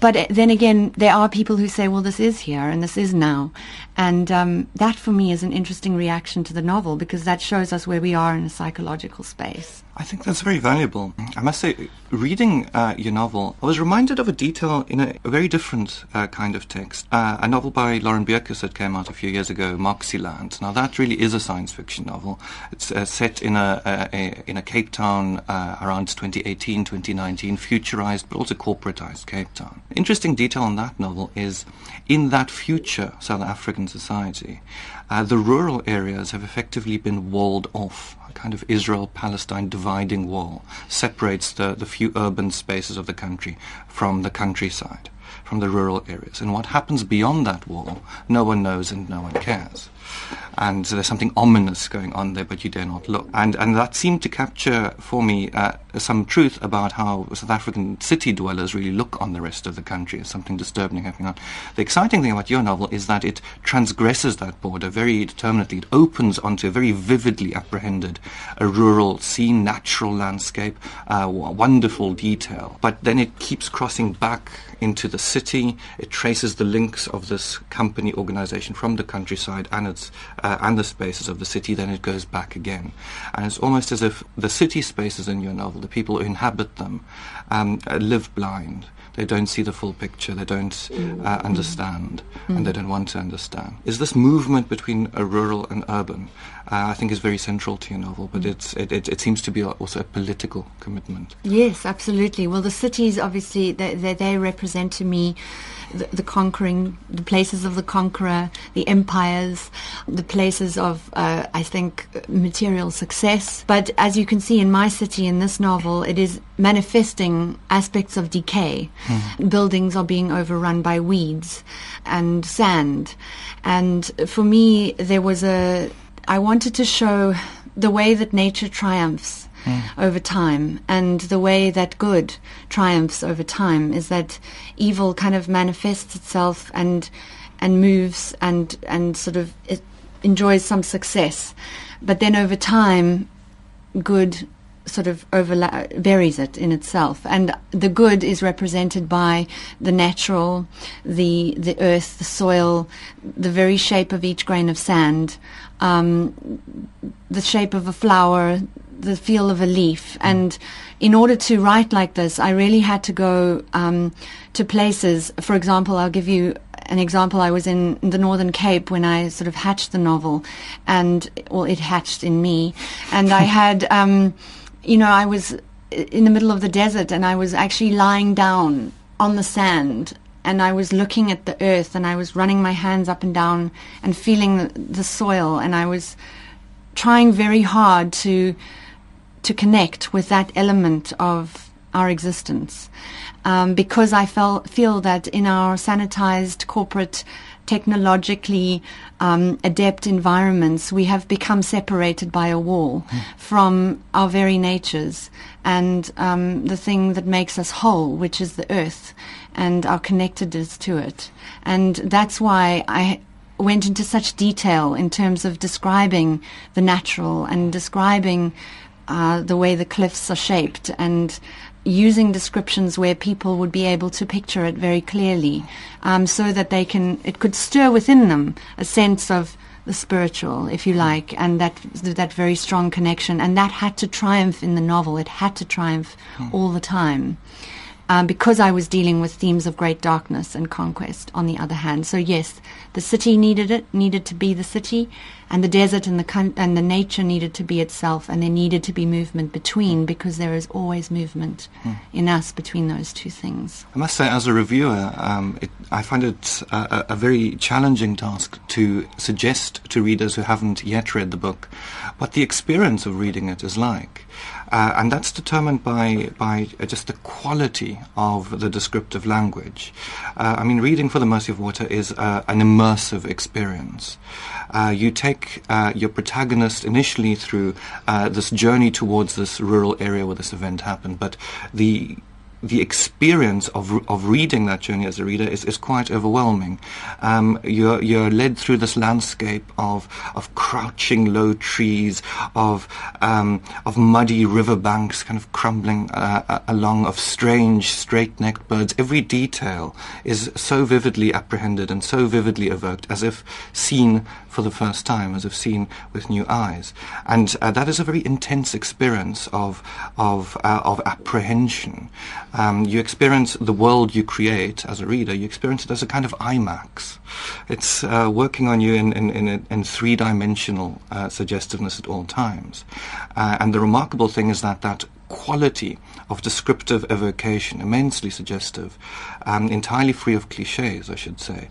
But 0.00 0.16
uh, 0.16 0.26
then 0.30 0.50
again, 0.50 0.92
there 0.96 1.14
are 1.14 1.28
people 1.28 1.56
who 1.56 1.68
say, 1.68 1.88
well, 1.88 2.02
this 2.02 2.20
is 2.20 2.40
here 2.40 2.68
and 2.68 2.82
this 2.82 2.96
is 2.96 3.14
now. 3.14 3.52
And 3.96 4.30
um, 4.30 4.68
that 4.74 4.96
for 4.96 5.12
me 5.12 5.32
is 5.32 5.42
an 5.42 5.52
interesting 5.52 5.96
reaction 5.96 6.44
to 6.44 6.52
the 6.52 6.62
novel 6.62 6.96
because 6.96 7.24
that 7.24 7.40
shows 7.40 7.72
us 7.72 7.86
where 7.86 8.00
we 8.00 8.14
are 8.14 8.36
in 8.36 8.44
a 8.44 8.50
psychological 8.50 9.24
space. 9.24 9.82
I 9.98 10.04
think 10.04 10.24
that's 10.24 10.42
very 10.42 10.58
valuable. 10.58 11.14
I 11.36 11.40
must 11.40 11.58
say, 11.58 11.88
reading 12.10 12.66
uh, 12.74 12.94
your 12.98 13.14
novel, 13.14 13.56
I 13.62 13.66
was 13.66 13.80
reminded 13.80 14.18
of 14.18 14.28
a 14.28 14.32
detail 14.32 14.84
in 14.88 15.00
a, 15.00 15.14
a 15.24 15.30
very 15.30 15.48
different 15.48 16.04
uh, 16.12 16.26
kind 16.26 16.54
of 16.54 16.68
text. 16.68 17.06
Uh, 17.10 17.38
a 17.40 17.48
novel 17.48 17.70
by 17.70 17.96
Lauren 17.96 18.26
Beukes 18.26 18.60
that 18.60 18.74
came 18.74 18.94
out 18.94 19.08
a 19.08 19.14
few 19.14 19.30
years 19.30 19.48
ago, 19.48 19.76
Moxyland. 19.76 20.60
Now, 20.60 20.70
that 20.72 20.98
really 20.98 21.18
is 21.18 21.32
a 21.32 21.40
science 21.40 21.72
fiction 21.72 22.04
novel. 22.04 22.38
It's 22.72 22.92
uh, 22.92 23.06
set 23.06 23.40
in 23.40 23.56
a, 23.56 23.80
a, 24.12 24.42
in 24.46 24.58
a 24.58 24.62
Cape 24.62 24.90
Town 24.90 25.38
uh, 25.48 25.78
around 25.80 26.08
2018, 26.08 26.84
2019, 26.84 27.56
futurized 27.56 28.24
but 28.28 28.36
also 28.36 28.54
corporatized 28.54 29.24
Cape 29.24 29.52
Town. 29.54 29.80
Interesting 29.94 30.34
detail 30.34 30.64
on 30.64 30.76
that 30.76 31.00
novel 31.00 31.30
is 31.34 31.64
in 32.06 32.28
that 32.28 32.50
future 32.50 33.14
South 33.18 33.40
African 33.40 33.85
society, 33.88 34.60
uh, 35.10 35.22
the 35.22 35.38
rural 35.38 35.82
areas 35.86 36.30
have 36.30 36.42
effectively 36.42 36.96
been 36.96 37.30
walled 37.30 37.68
off. 37.72 38.16
A 38.28 38.32
kind 38.32 38.54
of 38.54 38.64
Israel-Palestine 38.68 39.68
dividing 39.68 40.26
wall 40.28 40.64
separates 40.88 41.52
the, 41.52 41.74
the 41.74 41.86
few 41.86 42.12
urban 42.16 42.50
spaces 42.50 42.96
of 42.96 43.06
the 43.06 43.14
country 43.14 43.56
from 43.88 44.22
the 44.22 44.30
countryside 44.30 45.10
from 45.46 45.60
the 45.60 45.68
rural 45.70 46.04
areas. 46.08 46.40
And 46.40 46.52
what 46.52 46.66
happens 46.66 47.04
beyond 47.04 47.46
that 47.46 47.66
wall, 47.68 48.02
no 48.28 48.44
one 48.44 48.62
knows 48.62 48.90
and 48.90 49.08
no 49.08 49.20
one 49.22 49.32
cares 49.32 49.88
and 50.58 50.86
so 50.86 50.96
there's 50.96 51.06
something 51.06 51.32
ominous 51.36 51.88
going 51.88 52.12
on 52.14 52.32
there, 52.32 52.44
but 52.44 52.64
you 52.64 52.70
dare 52.70 52.86
not 52.86 53.08
look. 53.08 53.28
And 53.34 53.54
and 53.56 53.76
that 53.76 53.94
seemed 53.94 54.22
to 54.22 54.28
capture 54.28 54.94
for 54.98 55.22
me 55.22 55.50
uh, 55.50 55.72
some 55.98 56.24
truth 56.24 56.62
about 56.62 56.92
how 56.92 57.28
South 57.34 57.50
African 57.50 58.00
city 58.00 58.32
dwellers 58.32 58.74
really 58.74 58.90
look 58.90 59.20
on 59.20 59.32
the 59.32 59.40
rest 59.42 59.66
of 59.66 59.76
the 59.76 59.82
country 59.82 60.20
as 60.20 60.28
something 60.28 60.56
disturbing 60.56 61.04
happening 61.04 61.28
on. 61.28 61.34
The 61.74 61.82
exciting 61.82 62.22
thing 62.22 62.32
about 62.32 62.50
your 62.50 62.62
novel 62.62 62.88
is 62.90 63.06
that 63.06 63.24
it 63.24 63.40
transgresses 63.62 64.38
that 64.38 64.60
border 64.60 64.88
very 64.88 65.24
determinately. 65.24 65.78
It 65.78 65.86
opens 65.92 66.38
onto 66.38 66.68
a 66.68 66.70
very 66.70 66.92
vividly 66.92 67.54
apprehended 67.54 68.18
a 68.58 68.66
rural 68.66 69.18
scene, 69.18 69.62
natural 69.62 70.14
landscape, 70.14 70.78
uh, 71.06 71.28
wonderful 71.30 72.14
detail. 72.14 72.78
But 72.80 73.04
then 73.04 73.18
it 73.18 73.38
keeps 73.38 73.68
crossing 73.68 74.12
back 74.14 74.50
into 74.80 75.08
the 75.08 75.18
city. 75.18 75.35
It 75.36 76.10
traces 76.10 76.54
the 76.54 76.64
links 76.64 77.06
of 77.08 77.28
this 77.28 77.58
company 77.70 78.12
organization 78.14 78.74
from 78.74 78.96
the 78.96 79.04
countryside 79.04 79.68
and 79.70 79.86
its 79.86 80.10
uh, 80.42 80.58
and 80.60 80.78
the 80.78 80.84
spaces 80.84 81.28
of 81.28 81.38
the 81.38 81.44
city. 81.44 81.74
Then 81.74 81.90
it 81.90 82.02
goes 82.02 82.24
back 82.24 82.56
again, 82.56 82.92
and 83.34 83.46
it's 83.46 83.58
almost 83.58 83.92
as 83.92 84.02
if 84.02 84.22
the 84.36 84.48
city 84.48 84.82
spaces 84.82 85.28
in 85.28 85.42
your 85.42 85.52
novel, 85.52 85.80
the 85.80 85.88
people 85.88 86.18
who 86.18 86.24
inhabit 86.24 86.76
them, 86.76 87.04
um, 87.50 87.80
live 87.98 88.34
blind. 88.34 88.86
They 89.16 89.24
don't 89.24 89.46
see 89.46 89.62
the 89.62 89.72
full 89.72 89.94
picture. 89.94 90.34
They 90.34 90.44
don't 90.44 90.90
uh, 91.24 91.40
understand, 91.42 92.22
mm. 92.48 92.56
and 92.56 92.66
they 92.66 92.72
don't 92.72 92.88
want 92.88 93.08
to 93.08 93.18
understand. 93.18 93.76
Is 93.84 93.98
this 93.98 94.14
movement 94.14 94.68
between 94.68 95.10
a 95.14 95.24
rural 95.24 95.66
and 95.70 95.84
urban? 95.88 96.28
Uh, 96.70 96.88
I 96.88 96.94
think 96.94 97.12
is 97.12 97.18
very 97.18 97.38
central 97.38 97.76
to 97.78 97.90
your 97.94 98.00
novel, 98.00 98.28
but 98.32 98.42
mm. 98.42 98.50
it's 98.50 98.74
it, 98.74 98.92
it, 98.92 99.08
it, 99.08 99.20
seems 99.20 99.40
to 99.42 99.50
be 99.50 99.64
also 99.64 100.00
a 100.00 100.04
political 100.04 100.66
commitment. 100.80 101.34
Yes, 101.44 101.86
absolutely. 101.86 102.46
Well, 102.46 102.62
the 102.62 102.70
cities 102.70 103.18
obviously 103.18 103.72
they, 103.72 103.94
they, 103.94 104.14
they 104.14 104.36
represent 104.36 104.92
to 104.94 105.04
me 105.04 105.34
the, 105.96 106.08
the, 106.16 106.22
conquering, 106.22 106.96
the 107.10 107.22
places 107.22 107.64
of 107.64 107.74
the 107.74 107.82
conqueror, 107.82 108.50
the 108.74 108.86
empires, 108.86 109.70
the 110.06 110.22
places 110.22 110.78
of, 110.78 111.10
uh, 111.14 111.46
I 111.52 111.62
think, 111.62 112.06
material 112.28 112.90
success. 112.90 113.64
But 113.66 113.90
as 113.98 114.16
you 114.16 114.26
can 114.26 114.40
see 114.40 114.60
in 114.60 114.70
my 114.70 114.88
city 114.88 115.26
in 115.26 115.38
this 115.40 115.58
novel, 115.58 116.02
it 116.02 116.18
is 116.18 116.40
manifesting 116.58 117.58
aspects 117.70 118.16
of 118.16 118.30
decay. 118.30 118.90
Mm. 119.06 119.50
Buildings 119.50 119.96
are 119.96 120.04
being 120.04 120.30
overrun 120.30 120.82
by 120.82 121.00
weeds 121.00 121.64
and 122.04 122.44
sand. 122.44 123.14
And 123.64 124.10
for 124.26 124.44
me, 124.44 124.92
there 124.92 125.22
was 125.22 125.42
a, 125.42 125.90
I 126.28 126.38
wanted 126.38 126.74
to 126.74 126.84
show 126.84 127.34
the 127.76 127.90
way 127.90 128.14
that 128.14 128.32
nature 128.32 128.68
triumphs 128.68 129.48
mm. 129.64 129.82
over 129.98 130.18
time. 130.18 130.80
And 130.88 131.20
the 131.22 131.38
way 131.38 131.70
that 131.70 131.98
good 131.98 132.36
triumphs 132.68 133.22
over 133.22 133.42
time 133.42 133.92
is 133.92 134.08
that 134.08 134.38
evil 134.76 135.14
kind 135.14 135.34
of 135.34 135.48
manifests 135.48 136.14
itself 136.16 136.70
and 136.74 137.10
and 137.60 137.80
moves 137.80 138.34
and 138.40 138.76
and 138.86 139.16
sort 139.16 139.36
of 139.36 139.52
enjoys 140.22 140.64
some 140.64 140.82
success, 140.82 141.54
but 142.02 142.20
then 142.20 142.36
over 142.36 142.56
time, 142.56 143.28
good 144.02 144.46
sort 144.86 145.06
of 145.06 145.28
overla- 145.30 146.02
buries 146.02 146.38
it 146.38 146.56
in 146.56 146.72
itself. 146.72 147.20
And 147.26 147.54
the 147.70 147.88
good 147.88 148.24
is 148.24 148.42
represented 148.42 149.08
by 149.08 149.46
the 149.80 149.92
natural, 149.92 150.66
the 151.04 151.54
the 151.58 151.78
earth, 151.80 152.18
the 152.18 152.24
soil, 152.24 152.88
the 153.36 153.50
very 153.50 153.76
shape 153.76 154.12
of 154.12 154.24
each 154.24 154.46
grain 154.46 154.68
of 154.68 154.78
sand, 154.78 155.36
um, 155.80 156.34
the 157.30 157.40
shape 157.40 157.74
of 157.74 157.88
a 157.88 157.92
flower, 157.92 158.60
the 158.98 159.16
feel 159.16 159.50
of 159.50 159.60
a 159.60 159.66
leaf. 159.66 160.16
And 160.20 160.56
in 161.00 161.14
order 161.14 161.36
to 161.36 161.60
write 161.60 161.92
like 161.92 162.14
this, 162.14 162.38
I 162.38 162.50
really 162.50 162.80
had 162.80 163.02
to 163.04 163.12
go 163.12 163.64
um, 163.72 164.14
to 164.54 164.64
places. 164.64 165.32
For 165.40 165.54
example, 165.54 165.96
I'll 165.96 166.10
give 166.10 166.28
you 166.28 166.54
an 166.88 166.98
example. 166.98 167.40
I 167.40 167.50
was 167.50 167.66
in 167.66 167.98
the 168.00 168.18
Northern 168.18 168.52
Cape 168.52 168.90
when 168.90 169.04
I 169.04 169.28
sort 169.28 169.48
of 169.48 169.54
hatched 169.54 169.92
the 169.92 169.98
novel, 169.98 170.44
and 170.86 171.28
well, 171.50 171.64
it 171.64 171.78
hatched 171.78 172.24
in 172.24 172.40
me, 172.40 172.74
and 173.12 173.32
I 173.32 173.42
had, 173.60 173.86
um, 173.90 174.34
you 174.86 174.96
know, 174.96 175.08
I 175.08 175.26
was 175.26 175.56
in 175.90 176.24
the 176.24 176.30
middle 176.30 176.50
of 176.50 176.60
the 176.60 176.68
desert, 176.68 177.12
and 177.12 177.24
I 177.24 177.36
was 177.36 177.54
actually 177.54 177.92
lying 177.92 178.34
down 178.34 178.92
on 179.18 179.36
the 179.36 179.42
sand. 179.42 180.18
And 180.44 180.62
I 180.62 180.72
was 180.72 180.92
looking 180.92 181.32
at 181.32 181.44
the 181.44 181.60
earth, 181.60 181.94
and 181.94 182.06
I 182.06 182.14
was 182.14 182.36
running 182.36 182.62
my 182.62 182.70
hands 182.70 183.08
up 183.08 183.22
and 183.22 183.34
down 183.34 183.72
and 184.02 184.16
feeling 184.16 184.68
the, 184.68 185.02
soil, 185.02 185.58
and 185.58 185.74
I 185.74 185.86
was 185.86 186.16
trying 186.94 187.32
very 187.32 187.62
hard 187.62 188.12
to 188.24 188.54
to 189.42 189.54
connect 189.54 190.12
with 190.12 190.28
that 190.28 190.50
element 190.56 191.12
of 191.20 191.70
our 191.94 192.10
existence. 192.10 192.90
Um, 193.44 193.74
because 193.74 194.12
I 194.12 194.26
felt, 194.26 194.68
feel 194.68 195.00
that 195.02 195.28
in 195.28 195.46
our 195.46 195.76
sanitized 195.76 196.66
corporate 196.66 197.22
technologically 197.66 198.82
um, 199.20 199.58
adept 199.64 200.06
environments, 200.06 200.92
we 200.92 201.04
have 201.04 201.28
become 201.28 201.62
separated 201.62 202.32
by 202.32 202.48
a 202.48 202.58
wall 202.58 203.04
mm. 203.08 203.22
from 203.36 204.02
our 204.14 204.28
very 204.28 204.58
natures 204.58 205.30
and 205.64 206.12
um, 206.16 206.66
the 206.66 206.76
thing 206.76 207.14
that 207.14 207.26
makes 207.26 207.58
us 207.58 207.70
whole, 207.70 208.16
which 208.16 208.40
is 208.40 208.54
the 208.54 208.70
earth 208.72 209.12
and 209.54 209.84
our 209.84 209.98
connectedness 209.98 210.78
to 210.78 210.96
it. 210.96 211.30
And 211.64 211.96
that's 211.96 212.40
why 212.40 212.84
I 212.88 213.20
went 213.58 213.86
into 213.86 214.04
such 214.04 214.36
detail 214.36 214.94
in 214.94 215.10
terms 215.10 215.44
of 215.44 215.58
describing 215.58 216.42
the 216.74 216.82
natural 216.82 217.46
and 217.46 217.72
describing 217.72 218.52
uh, 219.08 219.40
the 219.40 219.56
way 219.56 219.74
the 219.74 219.84
cliffs 219.84 220.30
are 220.30 220.36
shaped 220.36 220.90
and 220.98 221.38
using 221.86 222.32
descriptions 222.32 222.98
where 222.98 223.14
people 223.14 223.56
would 223.58 223.72
be 223.72 223.84
able 223.84 224.10
to 224.10 224.26
picture 224.26 224.64
it 224.64 224.74
very 224.74 225.00
clearly 225.00 225.64
um, 226.02 226.26
so 226.26 226.52
that 226.52 226.70
they 226.70 226.84
can 226.84 227.20
it 227.24 227.38
could 227.38 227.54
stir 227.54 227.90
within 227.90 228.28
them 228.28 228.54
a 228.76 228.84
sense 228.84 229.30
of 229.30 229.56
the 229.86 229.94
spiritual 229.94 230.66
if 230.66 230.84
you 230.86 230.92
like 230.92 231.32
and 231.40 231.60
that 231.60 231.76
that 231.94 232.32
very 232.32 232.56
strong 232.56 232.90
connection. 232.90 233.40
And 233.40 233.56
that 233.56 233.70
had 233.70 233.96
to 233.98 234.08
triumph 234.08 234.62
in 234.62 234.74
the 234.74 234.80
novel. 234.80 235.16
It 235.16 235.28
had 235.28 235.54
to 235.56 235.64
triumph 235.64 236.16
mm. 236.36 236.52
all 236.52 236.72
the 236.72 236.80
time 236.80 237.38
um, 238.08 238.26
because 238.26 238.60
I 238.60 238.70
was 238.70 238.88
dealing 238.88 239.20
with 239.20 239.32
themes 239.32 239.66
of 239.66 239.76
great 239.76 240.00
darkness 240.00 240.54
and 240.54 240.70
conquest 240.70 241.30
on 241.34 241.46
the 241.46 241.58
other 241.58 241.74
hand. 241.74 242.06
So 242.06 242.16
yes, 242.16 242.60
the 242.92 243.00
city 243.00 243.36
needed 243.36 243.70
it, 243.70 243.84
needed 243.92 244.24
to 244.26 244.34
be 244.34 244.54
the 244.54 244.64
city, 244.64 245.08
and 245.50 245.62
the 245.62 245.68
desert 245.68 246.06
and 246.06 246.18
the 246.18 246.52
and 246.56 246.76
the 246.76 246.82
nature 246.82 247.22
needed 247.22 247.54
to 247.54 247.64
be 247.64 247.80
itself, 247.80 248.28
and 248.28 248.42
there 248.42 248.50
needed 248.50 248.82
to 248.84 248.92
be 248.92 249.06
movement 249.06 249.52
between 249.52 250.06
because 250.06 250.38
there 250.38 250.54
is 250.54 250.66
always 250.70 251.10
movement 251.10 251.68
hmm. 251.82 251.92
in 252.12 252.28
us 252.28 252.52
between 252.52 252.88
those 252.88 253.12
two 253.12 253.30
things. 253.30 253.86
I 253.94 253.98
must 253.98 254.16
say, 254.16 254.28
as 254.28 254.46
a 254.46 254.52
reviewer, 254.52 255.12
um, 255.16 255.58
it, 255.62 255.70
I 255.90 256.02
find 256.02 256.24
it 256.24 256.62
a, 256.72 257.06
a, 257.10 257.16
very 257.16 257.56
challenging 257.56 258.16
task 258.16 258.58
to 258.68 259.08
suggest 259.18 259.80
to 259.90 260.02
readers 260.02 260.34
who 260.34 260.42
haven't 260.42 260.84
yet 260.84 261.14
read 261.14 261.30
the 261.30 261.36
book 261.36 261.68
what 262.18 262.32
the 262.32 262.42
experience 262.42 263.06
of 263.06 263.18
reading 263.18 263.48
it 263.48 263.62
is 263.62 263.76
like. 263.76 264.24
Uh, 264.72 264.94
and 264.96 265.12
that's 265.12 265.30
determined 265.32 265.84
by, 265.84 266.30
by 266.38 266.68
uh, 266.80 266.86
just 266.86 267.06
the 267.06 267.12
quality 267.12 267.98
of 268.16 268.60
the 268.60 268.68
descriptive 268.68 269.26
language. 269.26 269.92
Uh, 270.36 270.56
I 270.58 270.64
mean, 270.64 270.80
reading 270.80 271.08
For 271.08 271.18
the 271.18 271.26
Mercy 271.26 271.52
of 271.52 271.60
Water 271.60 271.86
is 271.86 272.12
uh, 272.12 272.42
an 272.48 272.60
immersive 272.60 273.24
experience. 273.24 274.18
Uh, 274.70 274.92
you 274.96 275.10
take 275.10 275.62
uh, 275.68 275.92
your 275.94 276.08
protagonist 276.08 276.84
initially 276.84 277.34
through 277.34 277.74
this 278.06 278.50
journey 278.50 278.90
towards 278.90 279.36
this 279.36 279.60
rural 279.60 279.96
area 280.00 280.26
where 280.26 280.34
this 280.36 280.52
event 280.52 280.80
happened, 280.82 281.18
but 281.18 281.36
the 281.72 282.16
the 282.66 282.80
experience 282.80 283.68
of 283.68 284.06
of 284.08 284.26
reading 284.26 284.66
that 284.66 284.80
journey 284.80 285.06
as 285.06 285.18
a 285.18 285.24
reader 285.24 285.44
is, 285.44 285.64
is 285.64 285.76
quite 285.76 286.10
overwhelming. 286.10 286.78
Um, 287.20 287.58
you're 287.64 288.02
you're 288.02 288.30
led 288.30 288.58
through 288.58 288.78
this 288.78 288.96
landscape 288.96 289.64
of 289.78 290.08
of 290.34 290.54
crouching 290.54 291.32
low 291.32 291.54
trees, 291.54 292.22
of 292.54 292.88
um, 293.20 293.62
of 293.84 293.96
muddy 293.96 294.44
riverbanks, 294.44 295.22
kind 295.22 295.38
of 295.38 295.50
crumbling 295.52 296.10
uh, 296.12 296.44
uh 296.48 296.58
along, 296.68 297.06
of 297.06 297.18
strange 297.18 297.90
straight-necked 297.90 298.68
birds. 298.68 298.94
Every 298.98 299.20
detail 299.20 299.94
is 300.24 300.50
so 300.54 300.84
vividly 300.84 301.32
apprehended 301.32 301.90
and 301.90 302.02
so 302.02 302.26
vividly 302.26 302.68
evoked, 302.68 303.06
as 303.10 303.22
if 303.22 303.44
seen 303.72 304.26
for 304.56 304.62
the 304.62 304.70
first 304.70 305.04
time, 305.04 305.34
as 305.34 305.44
I've 305.44 305.54
seen 305.54 305.86
with 306.14 306.30
new 306.30 306.46
eyes. 306.48 306.94
And 307.26 307.54
uh, 307.60 307.70
that 307.72 307.88
is 307.88 308.00
a 308.00 308.04
very 308.04 308.22
intense 308.24 308.74
experience 308.74 309.48
of 309.52 309.82
of 310.16 310.56
uh, 310.64 310.80
of 310.82 310.98
apprehension. 311.04 312.08
Um, 312.54 312.86
you 312.86 312.98
experience 312.98 313.58
the 313.60 313.74
world 313.84 314.14
you 314.14 314.24
create 314.24 314.86
as 314.86 314.98
a 315.02 315.06
reader. 315.06 315.34
You 315.34 315.44
experience 315.44 315.84
it 315.84 315.90
as 315.90 316.02
a 316.02 316.06
kind 316.06 316.24
of 316.24 316.32
IMAX. 316.40 317.18
It's 317.68 318.02
uh, 318.02 318.30
working 318.32 318.66
on 318.66 318.80
you 318.80 318.94
in 318.94 319.12
in, 319.12 319.28
in, 319.30 319.66
in 319.70 319.84
three-dimensional 319.84 321.02
uh, 321.10 321.28
suggestiveness 321.28 321.98
at 321.98 322.06
all 322.08 322.24
times. 322.24 322.86
Uh, 323.36 323.58
and 323.60 323.74
the 323.74 323.80
remarkable 323.80 324.28
thing 324.28 324.48
is 324.48 324.62
that 324.62 324.80
that 324.80 325.04
quality 325.28 325.98
of 326.28 326.42
descriptive 326.42 327.04
evocation, 327.10 327.80
immensely 327.80 328.30
suggestive, 328.30 328.98
um, 329.44 329.68
entirely 329.68 330.12
free 330.12 330.34
of 330.34 330.48
cliches, 330.48 331.08
I 331.08 331.14
should 331.14 331.40
say, 331.40 331.68